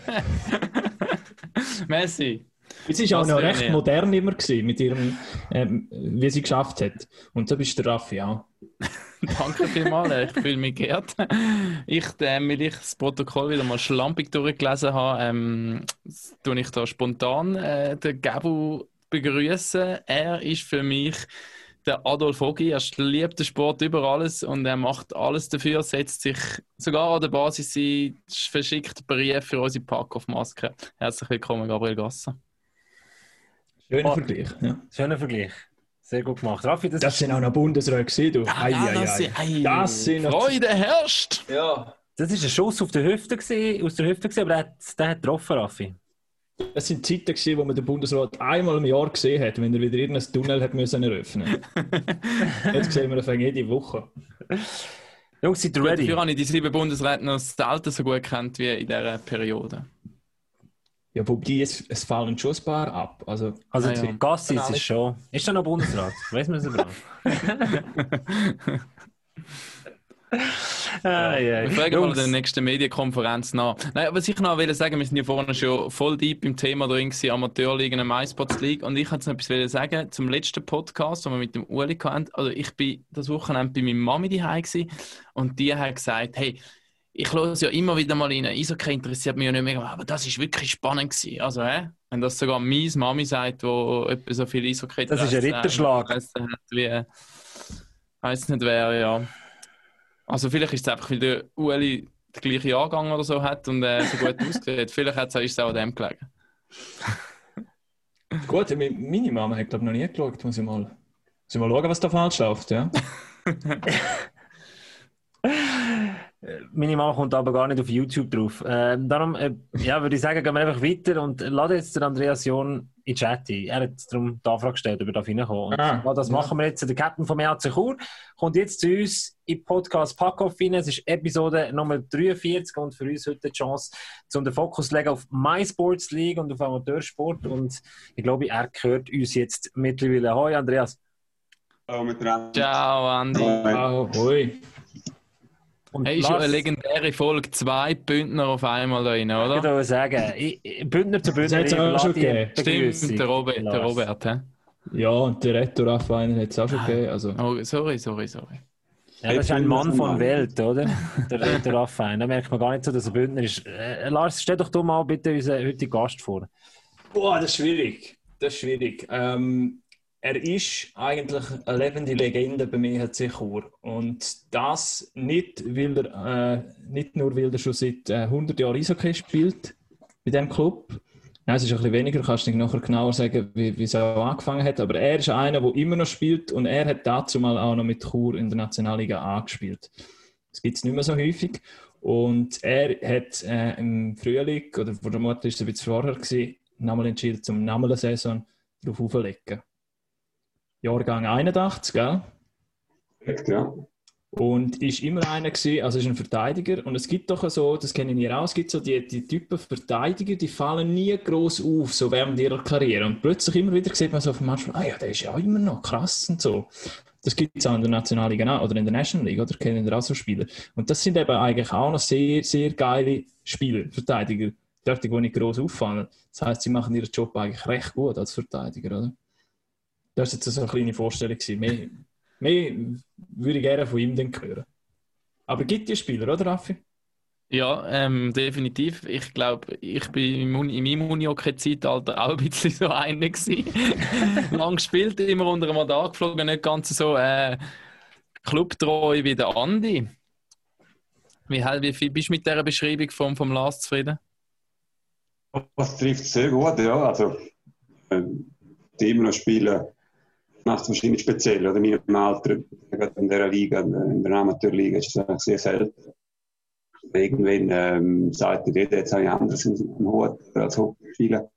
Messi. 1.87 2.48
Es 2.87 3.11
war 3.11 3.21
auch 3.21 3.27
noch 3.27 3.41
recht 3.41 3.61
ja. 3.61 3.71
modern 3.71 4.11
immer 4.13 4.33
gewesen, 4.33 4.65
mit 4.65 4.79
ihrem, 4.79 5.17
ähm, 5.51 5.87
wie 5.91 6.29
sie 6.29 6.41
geschafft 6.41 6.81
hat. 6.81 7.07
Und 7.33 7.49
da 7.49 7.55
bist 7.55 7.77
der 7.77 7.85
Raffi 7.85 8.21
auch. 8.21 8.45
Danke 9.37 9.67
vielmals, 9.67 10.31
ich 10.31 10.41
fühle 10.41 10.57
mich 10.57 10.75
geehrt. 10.75 11.15
Ich, 11.85 12.05
äh, 12.19 12.39
weil 12.39 12.61
ich 12.61 12.75
das 12.75 12.95
Protokoll 12.95 13.51
wieder 13.51 13.63
mal 13.63 13.77
schlampig 13.77 14.31
durchgelesen 14.31 14.93
habe, 14.93 15.23
ähm, 15.23 15.85
tue 16.43 16.59
ich 16.59 16.69
da 16.71 16.87
spontan 16.87 17.55
äh, 17.55 17.97
den 17.97 18.21
Gabu 18.21 18.85
begrüßen. 19.09 19.99
Er 20.05 20.41
ist 20.41 20.63
für 20.63 20.83
mich 20.83 21.15
der 21.85 22.05
Adolf 22.05 22.41
Ogi. 22.41 22.69
Er 22.69 22.81
liebt 22.97 23.39
den 23.39 23.45
Sport 23.45 23.81
über 23.81 24.03
alles 24.03 24.43
und 24.43 24.65
er 24.65 24.77
macht 24.77 25.15
alles 25.15 25.49
dafür, 25.49 25.83
setzt 25.83 26.21
sich 26.21 26.37
sogar 26.77 27.15
an 27.15 27.21
der 27.21 27.29
Basis 27.29 27.75
ein, 27.75 28.21
verschickt 28.27 29.05
Briefe 29.07 29.41
für 29.41 29.61
unsere 29.61 29.83
Pack-Off-Maske. 29.83 30.73
Herzlich 30.97 31.29
willkommen, 31.29 31.67
Gabriel 31.67 31.95
Gasser. 31.95 32.37
Schöner 33.89 34.13
Vergleich. 34.13 34.47
Ja. 34.61 34.79
Schöner 34.91 35.17
Vergleich. 35.17 35.51
Sehr 36.01 36.23
gut 36.23 36.39
gemacht. 36.41 36.65
Raffi, 36.65 36.89
das, 36.89 37.01
das 37.01 37.19
sind 37.19 37.31
auch 37.31 37.39
noch 37.39 37.53
Bundesräte 37.53 38.05
gesehen, 38.05 38.33
du. 38.33 38.41
Ja, 38.41 38.67
ja, 38.67 38.93
das, 38.93 39.19
ei, 39.19 39.61
das 39.63 40.05
sind 40.05 40.25
Freude 40.25 40.67
herrscht. 40.67 41.43
Ja. 41.47 41.93
Das 42.15 42.29
war 42.31 42.37
ein 42.37 42.49
Schuss 42.49 42.81
auf 42.81 42.91
der 42.91 43.03
Hüfte, 43.03 43.37
gewesen, 43.37 43.85
aus 43.85 43.95
der 43.95 44.07
Hüfte, 44.07 44.27
gewesen, 44.27 44.41
aber 44.41 44.49
der 44.49 44.57
hat, 44.57 44.99
der 44.99 45.09
hat 45.09 45.21
getroffen, 45.21 45.57
Raffi. 45.57 45.95
Das 46.73 46.87
sind 46.87 47.05
Zeiten, 47.05 47.25
gewesen, 47.25 47.57
wo 47.57 47.63
man 47.63 47.75
den 47.75 47.85
Bundesrat 47.85 48.39
einmal 48.41 48.77
im 48.77 48.85
Jahr 48.85 49.09
gesehen 49.09 49.41
hat, 49.41 49.61
wenn 49.61 49.73
er 49.73 49.79
wieder 49.79 49.97
irgendein 49.97 50.33
Tunnel 50.33 50.61
hat 50.61 50.73
müssen 50.73 51.03
eröffnen 51.03 51.61
Jetzt 52.73 52.91
sehen 52.91 53.09
wir 53.09 53.27
ihn 53.27 53.39
jede 53.39 53.69
Woche. 53.69 54.09
Jungs, 55.41 55.61
seid 55.61 55.77
ihr 55.77 55.83
ready? 55.83 56.07
Dafür 56.07 56.19
habe 56.19 56.31
ich 56.31 56.37
die 56.37 56.43
sieben 56.43 56.71
Bundesräte 56.71 57.23
noch 57.23 57.39
selten 57.39 57.91
so 57.91 58.03
gut 58.03 58.23
kennt 58.23 58.59
wie 58.59 58.69
in 58.69 58.87
dieser 58.87 59.17
Periode. 59.19 59.85
Ja, 61.13 61.27
wobei 61.27 61.61
es, 61.61 61.83
es 61.89 62.03
fallen 62.03 62.37
schon 62.37 62.55
ein 62.55 62.63
paar 62.63 62.93
ab. 62.93 63.23
Also, 63.25 63.53
also 63.71 63.89
ah, 63.89 63.93
ja. 63.93 64.11
Gassis 64.11 64.69
ist 64.69 64.83
schon. 64.83 65.15
Ist 65.31 65.47
da 65.47 65.53
noch 65.53 65.63
Bundesrat? 65.63 66.13
Weiß 66.31 66.47
man 66.47 66.59
es 66.59 66.65
überhaupt? 66.65 66.93
ah. 71.03 71.35
Wir 71.39 71.71
fragen 71.71 71.93
Jungs. 71.95 72.15
mal 72.15 72.23
der 72.23 72.27
nächsten 72.27 72.63
Medienkonferenz 72.63 73.55
nach. 73.55 73.75
Nein, 73.95 74.09
was 74.11 74.27
ich 74.27 74.39
noch 74.39 74.59
will 74.59 74.71
sagen, 74.75 74.99
wir 74.99 75.05
sind 75.05 75.17
ja 75.17 75.23
vorhin 75.23 75.55
schon 75.55 75.89
voll 75.89 76.15
deep 76.15 76.45
im 76.45 76.55
Thema 76.55 76.87
drin 76.87 77.09
gewesen, 77.09 77.31
Amateurliga, 77.31 78.03
MySpots 78.03 78.61
League. 78.61 78.83
Und 78.83 78.95
ich 78.95 79.11
wollte 79.11 79.31
noch 79.31 79.39
etwas 79.39 79.71
sagen 79.71 80.11
zum 80.11 80.29
letzten 80.29 80.63
Podcast, 80.63 81.25
den 81.25 81.31
wir 81.31 81.39
mit 81.39 81.55
dem 81.55 81.63
Uli 81.63 81.95
hatten. 81.95 82.27
Also 82.33 82.51
ich 82.51 82.75
bin 82.75 83.03
das 83.09 83.29
Wochenende 83.29 83.73
bei 83.73 83.81
meiner 83.81 83.97
Mami 83.97 84.29
daheim 84.29 84.63
und 85.33 85.57
die 85.57 85.73
hat 85.73 85.95
gesagt, 85.95 86.37
hey, 86.37 86.59
ich 87.13 87.33
höre 87.33 87.53
ja 87.53 87.69
immer 87.69 87.97
wieder 87.97 88.15
mal 88.15 88.27
rein. 88.27 88.45
Eishockey 88.45 88.93
interessiert 88.93 89.35
mich 89.35 89.45
ja 89.45 89.51
nicht 89.51 89.63
mehr, 89.63 89.81
aber 89.81 90.05
das 90.05 90.25
ist 90.25 90.39
wirklich 90.39 90.71
spannend 90.71 91.11
gewesen. 91.11 91.41
Also, 91.41 91.63
hä? 91.63 91.89
wenn 92.09 92.21
das 92.21 92.37
sogar 92.37 92.59
meine 92.59 92.91
Mami 92.95 93.25
sagt, 93.25 93.63
wo 93.63 94.05
etwa 94.09 94.33
so 94.33 94.45
viel 94.45 94.65
Eishockey 94.65 95.05
Das 95.05 95.21
ist 95.21 95.33
ein 95.33 95.53
Ritterschlag. 95.53 96.09
Äh, 96.09 96.21
wie, 96.71 97.03
weiß 98.21 98.49
nicht 98.49 98.61
wer, 98.61 98.93
ja. 98.93 99.27
Also 100.25 100.49
vielleicht 100.49 100.73
ist 100.73 100.87
es 100.87 100.91
einfach, 100.91 101.09
weil 101.11 101.19
der 101.19 101.45
Ueli 101.55 102.07
den 102.35 102.41
gleichen 102.41 102.69
Jahrgang 102.69 103.11
oder 103.11 103.23
so 103.23 103.41
hat 103.41 103.67
und 103.67 103.83
äh, 103.83 104.05
so 104.05 104.17
gut 104.17 104.39
aussieht. 104.47 104.91
Vielleicht 104.91 105.17
ist 105.17 105.35
es 105.35 105.59
auch 105.59 105.69
an 105.69 105.75
dem 105.75 105.95
gelegen. 105.95 106.29
gut, 108.47 108.75
meine 108.75 109.31
Mama 109.31 109.55
hat 109.55 109.69
glaube 109.69 109.85
ich 109.85 109.91
noch 109.91 109.97
nie 109.97 110.07
geschaut. 110.07 110.43
Muss 110.43 110.57
ich 110.57 110.63
mal, 110.63 110.81
muss 110.81 110.89
ich 111.49 111.59
mal 111.59 111.69
schauen, 111.69 111.89
was 111.89 111.99
da 111.99 112.09
falsch 112.09 112.39
läuft, 112.39 112.71
ja? 112.71 112.89
Meine 116.71 116.95
Mama 116.95 117.13
kommt 117.13 117.33
aber 117.33 117.53
gar 117.53 117.67
nicht 117.67 117.79
auf 117.79 117.89
YouTube 117.89 118.31
drauf. 118.31 118.63
Äh, 118.65 118.97
darum 118.99 119.35
äh, 119.35 119.53
ja, 119.77 120.01
würde 120.01 120.15
ich 120.15 120.21
sagen, 120.21 120.43
gehen 120.43 120.53
wir 120.53 120.61
einfach 120.61 120.81
weiter 120.81 121.21
und 121.21 121.41
lade 121.41 121.75
jetzt 121.75 121.95
den 121.95 122.03
Andreas 122.03 122.45
John 122.45 122.89
in 123.05 123.13
den 123.13 123.15
Chat 123.15 123.49
ein. 123.49 123.65
Er 123.65 123.81
hat 123.81 123.91
darum 124.11 124.39
die 124.43 124.49
Anfrage 124.49 124.73
gestellt, 124.73 125.01
ob 125.01 125.07
er 125.07 125.13
da 125.13 125.19
reinkommen 125.21 125.73
Und 125.73 125.79
ah, 125.79 126.13
das 126.13 126.29
ja. 126.29 126.35
machen 126.35 126.57
wir 126.57 126.65
jetzt. 126.65 126.87
Der 126.87 126.95
Captain 126.95 127.25
vom 127.25 127.39
EHC 127.39 127.71
Chur 127.73 127.97
kommt 128.37 128.55
jetzt 128.55 128.79
zu 128.79 128.87
uns 128.87 129.37
im 129.45 129.63
Podcast 129.65 130.17
Packoff 130.17 130.55
rein. 130.61 130.75
Es 130.75 130.87
ist 130.87 131.01
Episode 131.07 131.71
Nummer 131.73 131.99
43 131.99 132.77
und 132.77 132.95
für 132.95 133.05
uns 133.05 133.25
heute 133.27 133.49
die 133.49 133.51
Chance, 133.51 133.91
um 134.35 134.43
den 134.43 134.53
Fokus 134.53 134.89
zu 134.89 134.95
legen 134.95 135.09
auf 135.09 135.25
MySports 135.31 136.11
League 136.11 136.39
und 136.39 136.51
auf 136.53 136.61
Amateursport. 136.61 137.47
Und 137.47 137.81
ich 138.15 138.23
glaube, 138.23 138.47
er 138.47 138.67
gehört 138.67 139.09
uns 139.11 139.33
jetzt 139.33 139.71
mittlerweile. 139.75 140.35
Hoi, 140.35 140.55
Andreas. 140.55 140.99
Hallo 141.87 142.03
miteinander. 142.03 142.53
Ciao, 142.53 143.07
Andi. 143.07 143.39
Ciao, 143.39 144.09
hoi. 144.15 144.61
Und 145.91 146.07
hey, 146.07 146.19
ist 146.19 146.27
schon 146.27 146.35
eine 146.35 146.47
legendäre 146.47 147.11
Folge, 147.11 147.49
zwei 147.51 147.95
Bündner 147.95 148.47
auf 148.47 148.63
einmal 148.63 149.03
da 149.03 149.11
rein, 149.11 149.31
oder? 149.31 149.57
Ich 149.57 149.63
würde 149.63 149.83
sagen, 149.83 150.33
Bündner 150.85 151.23
zu 151.23 151.33
Bündner. 151.33 151.63
Das 151.63 151.73
hat 151.73 151.79
es 151.79 151.85
auch 151.95 151.99
schon 151.99 152.13
gegeben. 152.13 152.51
Stimmt, 152.93 153.19
der 153.19 153.25
Robert, 153.25 153.57
der 153.57 153.83
Robert 153.83 154.23
he? 154.23 154.99
Ja, 154.99 155.09
und 155.09 155.43
der 155.43 155.53
Retto 155.55 155.83
Raffainer 155.83 156.41
hat 156.41 156.49
es 156.49 156.59
auch 156.59 156.69
schon 156.69 156.85
gegeben. 156.85 157.09
Also. 157.09 157.33
Oh, 157.37 157.63
sorry, 157.63 157.97
sorry, 157.97 158.27
sorry. 158.27 158.59
Ja, 159.21 159.33
das 159.33 159.45
ist 159.45 159.51
ein 159.51 159.67
Mann 159.67 159.93
von 159.93 160.17
Welt, 160.17 160.57
oder? 160.59 160.85
Der 161.29 161.41
Retto 161.41 161.71
Raffainer. 161.71 162.19
Da 162.19 162.27
merkt 162.27 162.49
man 162.49 162.59
gar 162.59 162.71
nicht 162.71 162.85
so, 162.85 162.91
dass 162.91 163.05
er 163.05 163.11
Bündner 163.11 163.43
ist. 163.43 163.65
Äh, 163.67 164.07
Lars, 164.07 164.41
stell 164.41 164.55
doch 164.55 164.69
du 164.69 164.81
mal 164.81 165.03
bitte 165.03 165.33
unseren 165.33 165.65
heutigen 165.65 165.91
Gast 165.91 166.21
vor. 166.21 166.47
Boah, 167.13 167.35
das 167.35 167.49
ist 167.49 167.57
schwierig. 167.57 168.17
Das 168.39 168.53
ist 168.53 168.61
schwierig. 168.61 169.05
Ähm, 169.09 169.81
er 170.21 170.35
ist 170.35 170.91
eigentlich 170.95 171.43
eine 171.65 171.77
lebende 171.77 172.13
Legende 172.13 172.67
bei 172.67 172.77
mir 172.77 173.01
hat 173.01 173.15
sich 173.15 173.33
Chur. 173.33 173.71
Und 173.81 174.53
das 174.53 175.11
nicht, 175.15 175.63
weil 175.65 176.05
er, 176.05 176.53
äh, 176.55 176.63
nicht 176.89 177.15
nur, 177.15 177.35
weil 177.35 177.51
er 177.51 177.57
schon 177.57 177.73
seit 177.73 178.09
äh, 178.09 178.23
100 178.23 178.59
Jahren 178.59 178.75
Eishockey 178.75 179.13
spielt 179.13 179.75
bei 180.25 180.31
diesem 180.31 180.49
Club. 180.49 180.99
Nein, 181.45 181.55
es 181.55 181.63
ist 181.63 181.71
ein 181.71 181.77
bisschen 181.77 181.93
weniger, 181.93 182.21
kannst 182.21 182.47
du 182.47 182.55
nachher 182.55 182.81
genauer 182.81 183.13
sagen, 183.13 183.49
wie, 183.53 183.75
wie 183.77 183.83
es 183.83 183.95
auch 183.95 184.25
angefangen 184.25 184.63
hat. 184.63 184.79
Aber 184.79 184.99
er 184.99 185.19
ist 185.19 185.29
einer, 185.29 185.61
der 185.61 185.75
immer 185.75 185.95
noch 185.95 186.05
spielt 186.05 186.51
und 186.51 186.65
er 186.65 186.85
hat 186.85 187.07
dazu 187.07 187.39
mal 187.39 187.57
auch 187.57 187.75
noch 187.75 187.85
mit 187.85 188.03
Chur 188.03 188.35
in 188.35 188.49
der 188.49 188.57
Nationalliga 188.57 189.21
angespielt. 189.21 189.89
Das 190.51 190.61
gibt 190.61 190.77
es 190.77 190.83
nicht 190.83 190.93
mehr 190.93 191.03
so 191.03 191.15
häufig. 191.15 191.61
Und 192.01 192.63
er 192.63 192.89
hat 193.01 193.43
äh, 193.43 193.79
im 193.79 194.15
Frühling, 194.17 194.73
oder 194.77 194.93
vor 194.93 195.11
der 195.11 195.19
Mutter 195.19 195.47
ist 195.47 195.55
es 195.55 195.61
ein 195.61 195.67
bisschen 195.67 195.91
vorher, 195.93 196.13
gewesen, 196.13 196.55
nochmal 196.77 197.07
entschieden, 197.07 197.43
zum 197.43 197.63
Namen 197.63 197.89
der 197.89 197.97
Saison 197.97 198.45
darauf 198.81 198.99
aufzulegen. 198.99 199.61
Jahrgang 200.81 201.25
81, 201.25 201.93
gell? 201.93 202.21
Ja. 203.47 203.73
Und 204.31 204.81
ist 204.83 205.01
immer 205.01 205.27
einer 205.27 205.49
gewesen, 205.49 205.83
also 205.83 205.97
ist 205.97 206.05
ein 206.05 206.15
Verteidiger. 206.15 206.85
Und 206.85 206.95
es 206.95 207.07
gibt 207.07 207.31
doch 207.31 207.49
so, 207.49 207.77
das 207.77 207.93
kennen 207.93 208.15
wir 208.15 208.37
auch, 208.37 208.43
es 208.43 208.53
gibt 208.53 208.69
so 208.69 208.79
die, 208.79 209.05
die 209.07 209.25
Typen 209.25 209.57
Verteidiger, 209.57 210.35
die 210.35 210.47
fallen 210.47 210.93
nie 210.93 211.17
groß 211.17 211.65
auf, 211.65 211.93
so 211.93 212.11
während 212.11 212.39
ihrer 212.39 212.63
Karriere. 212.63 213.07
Und 213.07 213.21
plötzlich 213.21 213.55
immer 213.55 213.73
wieder 213.73 213.93
sieht 213.93 214.11
man 214.11 214.21
so 214.21 214.29
auf 214.29 214.37
dem 214.37 214.47
Match, 214.47 214.69
ah 214.71 214.83
ja, 214.83 214.97
der 214.97 215.09
ist 215.09 215.21
ja 215.21 215.35
immer 215.35 215.57
noch 215.57 215.81
krass 215.81 216.29
und 216.29 216.41
so. 216.41 216.67
Das 217.23 217.35
gibt 217.35 217.57
es 217.57 217.65
auch 217.65 217.75
in 217.75 217.81
der 217.81 217.89
Nationalliga 217.89 218.61
oder 218.61 218.75
in 218.75 218.85
der 218.85 218.93
National 218.93 219.27
League, 219.27 219.41
oder 219.41 219.57
kennen 219.57 219.83
wir 219.83 219.97
auch 219.97 220.01
so 220.01 220.13
Spieler. 220.13 220.45
Und 220.75 220.89
das 220.89 221.03
sind 221.03 221.17
eben 221.17 221.31
eigentlich 221.31 221.73
auch 221.73 221.91
noch 221.91 221.99
sehr, 221.99 222.43
sehr 222.43 222.71
geile 222.73 223.23
Spieler, 223.43 223.89
Verteidiger, 223.89 224.51
dort, 224.85 225.03
die 225.03 225.09
nicht 225.09 225.35
groß 225.35 225.59
auffallen. 225.59 226.07
Das 226.31 226.43
heißt, 226.43 226.61
sie 226.61 226.69
machen 226.69 226.95
ihren 226.95 227.09
Job 227.11 227.35
eigentlich 227.35 227.65
recht 227.65 227.93
gut 227.93 228.17
als 228.17 228.33
Verteidiger, 228.33 228.97
oder? 228.97 229.13
Das 230.19 230.33
war 230.33 230.35
jetzt 230.37 230.51
so 230.51 230.61
eine 230.61 230.69
kleine 230.69 230.93
Vorstellung. 230.93 231.37
Mehr, 231.59 231.87
mehr 232.39 232.71
würde 233.15 233.59
ich 233.59 233.63
gerne 233.63 233.87
von 233.87 233.99
ihm 233.99 234.17
dann 234.17 234.33
hören. 234.37 234.65
Aber 235.45 235.63
gibt 235.63 235.89
es 235.89 235.99
Spieler, 235.99 236.33
oder 236.33 236.45
Raffi? 236.45 236.75
Ja, 237.47 237.87
ähm, 237.87 238.33
definitiv. 238.33 239.05
Ich 239.07 239.33
glaube, 239.33 239.77
ich 239.79 240.11
bin 240.11 240.41
in 240.41 240.83
meinem 240.83 241.09
Unihockey-Zeitalter 241.09 242.21
auch 242.21 242.31
ein 242.31 242.37
bisschen 242.37 242.71
so 242.71 242.89
einer 242.89 243.29
Lang 244.51 244.75
gespielt, 244.75 245.21
immer 245.21 245.45
unter 245.45 245.67
einem 245.67 245.77
Mandat 245.77 246.11
geflogen, 246.11 246.47
nicht 246.47 246.63
ganz 246.63 246.89
so 246.89 247.15
äh, 247.15 247.57
clubtreu 248.43 249.23
wie 249.23 249.35
der 249.35 249.55
Andi. 249.55 250.09
Wie, 251.47 251.63
wie 251.63 251.93
viel 251.93 252.11
bist 252.11 252.27
du 252.27 252.33
mit 252.33 252.45
dieser 252.45 252.63
Beschreibung 252.63 253.09
vom, 253.09 253.37
vom 253.37 253.53
Lars 253.53 253.79
zufrieden? 253.79 254.19
Das 255.77 255.97
trifft 255.97 256.25
sehr 256.25 256.49
gut, 256.49 256.77
ja. 256.77 257.05
Also, 257.05 257.37
äh, 258.09 258.21
die 258.99 259.11
immer 259.11 259.23
noch 259.23 259.33
spielen 259.33 259.87
macht 260.69 260.83
es 260.83 260.89
wahrscheinlich 260.89 261.21
speziell. 261.21 261.65
Oder 261.67 261.77
in 261.77 261.89
meinem 261.89 262.15
Alter, 262.15 262.57
in 263.15 263.29
der 263.29 263.47
Liga, 263.49 263.81
in 263.81 264.23
der 264.23 264.33
Amateurliga, 264.33 264.99
ist 264.99 265.15
es 265.15 265.43
sehr 265.43 265.59
selten. 265.59 266.13
Irgendwann 267.13 267.69
ähm, 267.71 268.33
sagt 268.33 268.67
jeder, 268.67 268.97
jetzt 268.97 269.13
habe 269.13 269.23
ich 269.23 269.29
anderes 269.29 269.65
im 269.65 269.97
Hut 269.99 270.39
als 270.55 270.77
Hockeyspieler. 270.77 271.49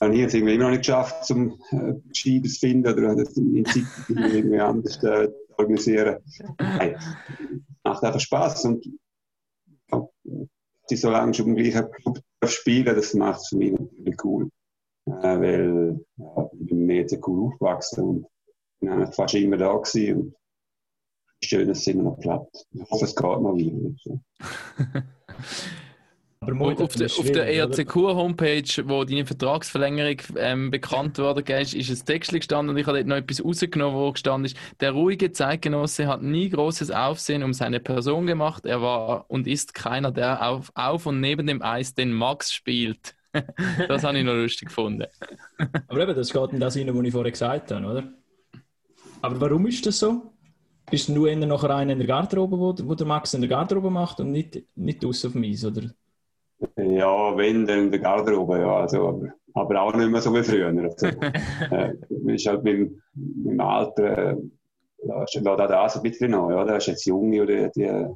Ich 0.00 0.18
jetzt 0.18 0.34
irgendwie 0.34 0.54
immer 0.54 0.64
noch 0.64 0.70
nicht 0.70 0.80
geschafft, 0.80 1.24
zum 1.24 1.60
äh, 1.70 1.94
zu 2.12 2.60
finden 2.60 2.92
oder 2.92 3.16
das 3.16 3.36
in 3.36 3.64
Zeit 3.64 3.84
irgendwie 4.08 4.60
anders 4.60 5.02
äh, 5.02 5.28
organisieren. 5.56 6.18
Nein, 6.58 6.96
macht 7.82 8.04
einfach 8.04 8.20
Spaß 8.20 8.66
und 8.66 8.86
ja, 9.90 10.08
die 10.90 10.96
so 10.96 11.10
lange 11.10 11.34
schon 11.34 11.46
im 11.48 11.56
gleichen 11.56 11.90
Club 11.90 12.20
spielen, 12.46 12.94
das 12.94 13.14
macht 13.14 13.40
es 13.40 13.48
für 13.48 13.56
mich 13.56 13.72
natürlich 13.72 14.24
cool. 14.24 14.50
Äh, 15.22 15.40
weil 15.40 16.00
ja, 16.16 16.50
ich 16.58 16.66
bin 16.66 16.86
mehr 16.86 17.08
sehr 17.08 17.20
cool 17.26 17.48
aufgewachsen 17.48 18.04
und 18.04 18.26
bin 18.80 18.90
eigentlich 18.90 19.14
fast 19.14 19.34
immer 19.34 19.56
da 19.56 19.72
gewesen 19.76 20.20
und 20.20 20.34
schön, 21.42 21.68
dass 21.68 21.78
es 21.78 21.86
immer 21.86 22.04
noch 22.04 22.20
klappt. 22.20 22.66
Ich 22.72 22.90
hoffe, 22.90 23.04
es 23.04 23.14
geht 23.14 23.40
mal 23.40 23.56
wieder. 23.56 23.94
Aber 26.40 26.82
auf, 26.82 26.94
der, 26.94 27.06
auf 27.06 27.30
der 27.30 27.52
ERCQ-Homepage, 27.52 28.88
wo 28.88 29.04
deine 29.04 29.26
Vertragsverlängerung 29.26 30.16
ähm, 30.36 30.70
bekannt 30.70 31.18
worden 31.18 31.44
ist, 31.60 31.74
ist 31.74 31.90
ein 31.90 32.06
Text 32.06 32.32
gestanden 32.32 32.70
und 32.70 32.78
ich 32.78 32.86
habe 32.86 32.98
dort 32.98 33.08
noch 33.08 33.16
etwas 33.16 33.44
rausgenommen, 33.44 33.98
wo 33.98 34.12
gestanden 34.12 34.46
ist, 34.46 34.56
der 34.80 34.92
ruhige 34.92 35.32
Zeitgenosse 35.32 36.06
hat 36.06 36.22
nie 36.22 36.48
großes 36.48 36.90
Aufsehen 36.90 37.42
um 37.42 37.52
seine 37.52 37.80
Person 37.80 38.26
gemacht. 38.26 38.64
Er 38.66 38.80
war 38.80 39.26
und 39.28 39.46
ist 39.46 39.74
keiner, 39.74 40.12
der 40.12 40.48
auf, 40.48 40.70
auf 40.74 41.06
und 41.06 41.20
neben 41.20 41.46
dem 41.46 41.60
Eis 41.60 41.94
den 41.94 42.12
Max 42.12 42.52
spielt. 42.52 43.14
das 43.88 44.04
habe 44.04 44.18
ich 44.18 44.24
noch 44.24 44.34
lustig 44.34 44.68
gefunden. 44.68 45.06
Aber 45.88 46.00
eben, 46.00 46.14
das 46.14 46.32
geht 46.32 46.52
in 46.52 46.60
das 46.60 46.76
rein, 46.76 46.94
was 46.94 47.04
ich 47.04 47.12
vorher 47.12 47.32
gesagt 47.32 47.70
habe, 47.70 47.86
oder? 47.86 48.04
Aber 49.20 49.40
warum 49.40 49.66
ist 49.66 49.84
das 49.86 49.98
so? 49.98 50.32
Bist 50.90 51.08
du 51.08 51.12
nur 51.12 51.34
nachher 51.34 51.74
einer 51.74 51.92
in 51.92 51.98
der 51.98 52.06
Garderobe, 52.06 52.58
wo, 52.58 52.74
wo 52.82 52.94
der 52.94 53.06
Max 53.06 53.34
in 53.34 53.42
der 53.42 53.50
Garderobe 53.50 53.90
macht 53.90 54.20
und 54.20 54.32
nicht, 54.32 54.62
nicht 54.74 55.02
draußen 55.02 55.28
auf 55.28 55.32
dem 55.34 55.44
Eis, 55.44 55.64
oder? 55.64 55.90
Ja, 56.76 57.36
wenn, 57.36 57.66
dann 57.66 57.84
in 57.84 57.90
der 57.90 58.00
Garderobe, 58.00 58.58
ja. 58.58 58.80
Also, 58.80 59.08
aber, 59.08 59.28
aber 59.54 59.82
auch 59.82 59.94
nicht 59.94 60.10
mehr 60.10 60.20
so 60.20 60.32
wie 60.34 60.42
früher. 60.42 60.68
Also, 60.68 61.06
äh, 61.70 62.34
ist 62.34 62.46
halt 62.46 62.64
mit, 62.64 62.90
mit 63.14 63.52
dem 63.52 63.60
Alter, 63.60 64.30
äh, 64.30 64.36
da 65.06 65.22
ist 65.22 65.40
da 65.44 65.56
das 65.56 65.96
ein 65.96 66.02
bisschen 66.02 66.30
noch, 66.30 66.50
ja. 66.50 66.64
Da 66.64 66.76
ist 66.76 66.86
jetzt 66.86 67.04
Junge 67.06 67.42
oder 67.42 67.68
die 67.68 68.06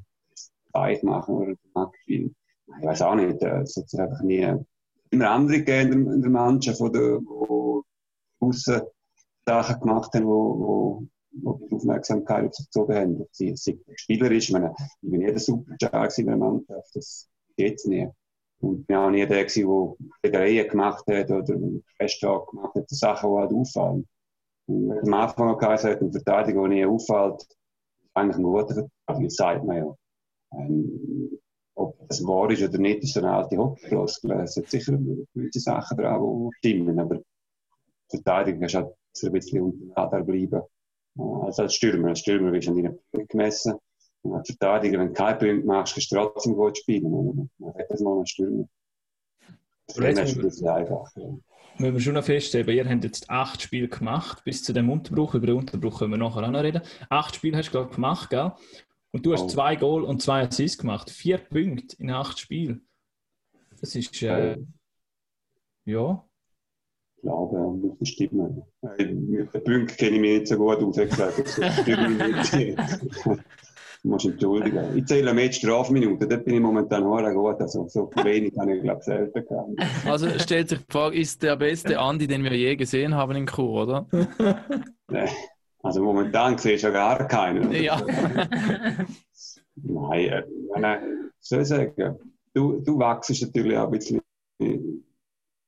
Zeit 0.73 1.03
machen 1.03 1.35
oder 1.35 1.53
mag 1.75 1.95
viel. 2.05 2.35
Ich 2.81 2.87
weiß 2.87 3.03
auch 3.03 3.15
nicht, 3.15 3.43
äh, 3.43 3.61
es 3.61 3.77
hat 3.77 4.01
einfach 4.01 4.23
nie 4.23 4.55
immer 5.13 5.31
andere 5.31 5.59
gegeben 5.59 6.11
in 6.11 6.23
der 6.23 6.31
Mannschaft, 6.31 6.81
die 6.81 7.19
außen 8.41 8.83
Sachen 9.47 9.81
gemacht 9.81 10.15
haben, 10.15 10.27
wo, 10.27 11.09
wo, 11.33 11.59
die 11.69 11.75
Aufmerksamkeit 11.75 12.47
auf 12.47 12.55
sich 12.55 12.67
gezogen 12.67 12.95
haben. 12.95 13.27
Sie, 13.33 13.57
sie 13.57 13.81
spielerisch, 13.95 14.49
ich 14.49 14.53
meine, 14.53 14.75
ich 15.03 15.11
bin 15.11 15.21
jeder 15.21 15.39
Superstar 15.39 16.09
in 16.17 16.27
der 16.27 16.37
Mannschaft, 16.37 16.95
das 16.95 17.29
geht 17.57 17.81
nicht. 17.87 18.11
Und 18.61 18.83
ich 18.83 18.89
war 18.95 19.07
auch 19.07 19.11
nie 19.11 19.27
der, 19.27 19.45
der 19.45 19.95
Federeien 20.25 20.69
gemacht 20.69 21.05
hat 21.09 21.31
oder 21.31 21.59
Festtag 21.99 22.47
gemacht 22.49 22.75
hat, 22.75 22.91
die 22.91 22.95
Sachen, 22.95 23.31
die 23.31 23.37
halt 23.37 23.53
auffallen. 23.53 24.09
Und 24.67 24.93
am 24.93 25.15
Anfang 25.15 25.51
auch 25.51 25.59
gesagt 25.59 25.85
hat, 25.85 26.01
eine 26.01 26.13
Verteidigung, 26.13 26.71
die 26.71 26.77
nie 26.77 26.87
auffällt, 26.87 27.43
ist 27.43 27.57
eigentlich 28.15 28.37
ein 28.37 28.43
guter 28.45 28.89
Verteidiger, 29.07 29.31
sagt 29.31 29.65
man 29.65 29.77
ja. 29.77 29.95
Ähm, 30.53 31.42
ob 31.75 31.97
das 32.09 32.25
wahr 32.27 32.51
ist 32.51 32.63
oder 32.63 32.79
nicht, 32.79 33.03
ist 33.03 33.17
eine 33.17 33.31
alte 33.31 33.57
Hockeyfloskel. 33.57 34.33
Es 34.33 34.57
hat 34.57 34.69
sicher 34.69 34.99
gewisse 35.35 35.61
Sachen 35.61 35.97
dran, 35.97 36.21
die 36.21 36.57
stimmen, 36.59 36.99
aber 36.99 37.17
die 37.17 38.17
Verteidigung 38.17 38.63
ist 38.63 38.75
halt 38.75 38.95
ein 39.23 39.33
bisschen 39.33 39.63
unter 39.63 39.97
Radar 39.97 40.23
bleiben. 40.23 40.63
Also 41.19 41.63
als 41.63 41.75
Stürmer, 41.75 42.09
als 42.09 42.21
Stürmer 42.21 42.53
wirst 42.53 42.69
du 42.69 42.73
an 42.73 42.83
deinen 42.83 42.99
Punkten 43.11 43.29
gemessen. 43.29 43.75
Und 44.23 44.35
als 44.35 44.49
Verteidiger, 44.49 44.99
wenn 44.99 45.09
du 45.09 45.15
keine 45.15 45.39
Punkte 45.39 45.67
machst, 45.67 45.95
kannst 45.95 46.13
du 46.13 46.17
trotzdem 46.17 46.55
gut 46.55 46.79
spielen. 46.79 47.51
Man 47.59 47.75
hat 47.75 47.91
das 47.91 48.01
mal 48.01 48.17
einen 48.17 48.27
Stürmer. 48.27 48.69
Das 49.87 49.97
ist 49.97 50.37
ein 50.37 50.43
bisschen 50.43 50.69
einfach. 50.69 51.11
Ja. 51.17 51.37
Müssen 51.79 51.95
wir 51.95 52.01
schon 52.01 52.15
noch 52.15 52.25
feststellen, 52.25 52.69
ihr 52.69 52.89
habt 52.89 53.05
jetzt 53.05 53.31
acht 53.31 53.63
Spiele 53.63 53.89
gemacht, 53.89 54.45
bis 54.45 54.63
zu 54.63 54.73
dem 54.73 54.91
Unterbruch. 54.91 55.35
Über 55.35 55.47
den 55.47 55.57
Unterbruch 55.57 55.99
können 55.99 56.13
wir 56.13 56.19
nachher 56.19 56.45
auch 56.45 56.51
noch 56.51 56.63
reden. 56.63 56.83
Acht 57.09 57.35
Spiele 57.35 57.57
hast 57.57 57.69
du, 57.69 57.73
glaube 57.73 57.89
ich, 57.91 57.95
gemacht, 57.95 58.31
gell? 58.31 58.53
Und 59.13 59.27
du 59.27 59.33
hast 59.33 59.43
oh. 59.43 59.49
zwei 59.49 59.77
Goal 59.77 60.05
und 60.05 60.23
zwei 60.23 60.43
Assists 60.43 60.79
gemacht. 60.79 61.11
Vier 61.11 61.39
Punkte 61.39 61.97
in 61.99 62.11
acht 62.11 62.39
Spielen. 62.39 62.87
Das 63.81 63.95
ist, 63.95 64.23
äh, 64.23 64.59
ja. 65.85 66.25
Ich 67.17 67.23
glaube, 67.23 67.57
ja, 67.57 67.95
das 67.99 68.09
stimmt. 68.09 68.33
Mit 68.81 69.55
den 69.55 69.65
Punkten 69.65 69.97
kenne 69.97 70.17
ich 70.17 70.21
mich 70.21 70.39
nicht 70.39 70.47
so 70.49 70.57
gut 70.57 70.79
aus. 70.79 70.97
Ich 70.97 71.11
gesagt, 71.11 71.39
das 71.39 71.81
stimmt 71.83 72.19
nicht. 72.19 72.79
Du 74.03 74.09
musst 74.09 74.27
entschuldigen. 74.27 74.97
Ich 74.97 75.07
zähle 75.07 75.33
mehr 75.33 75.53
Strafminuten, 75.53 76.29
dort 76.29 76.45
bin 76.45 76.55
ich 76.55 76.61
momentan 76.61 77.05
auch 77.05 77.33
gut. 77.33 77.61
Also 77.61 77.87
so 77.87 78.11
wenig 78.25 78.53
habe 78.59 78.77
ich, 78.77 78.83
glaube 78.83 78.99
ich, 78.99 79.05
selten 79.05 79.45
gehabt. 79.45 80.07
Also 80.07 80.29
stellt 80.41 80.71
sich 80.71 80.81
die 80.81 80.93
Frage, 80.93 81.17
ist 81.17 81.43
der 81.43 81.55
beste 81.55 82.01
Andi, 82.01 82.27
den 82.27 82.43
wir 82.43 82.53
je 82.53 82.75
gesehen 82.75 83.15
haben 83.15 83.37
in 83.37 83.47
Chur, 83.47 83.83
oder? 83.83 84.07
Nein. 85.09 85.29
Also 85.83 86.03
momentan 86.03 86.59
siehst 86.59 86.85
du 86.85 86.89
ja 86.89 86.93
gar 86.93 87.27
keinen. 87.27 87.73
Ja. 87.73 88.01
Nein, 89.75 90.29
äh, 90.29 90.45
meine, 90.71 91.31
soll 91.41 91.63
ich 91.63 91.69
sagen, 91.69 92.19
du, 92.55 92.81
du 92.81 92.99
wachst 92.99 93.43
natürlich 93.43 93.77
auch 93.77 93.87
ein 93.87 93.91
bisschen 93.91 94.21
in, 94.59 95.05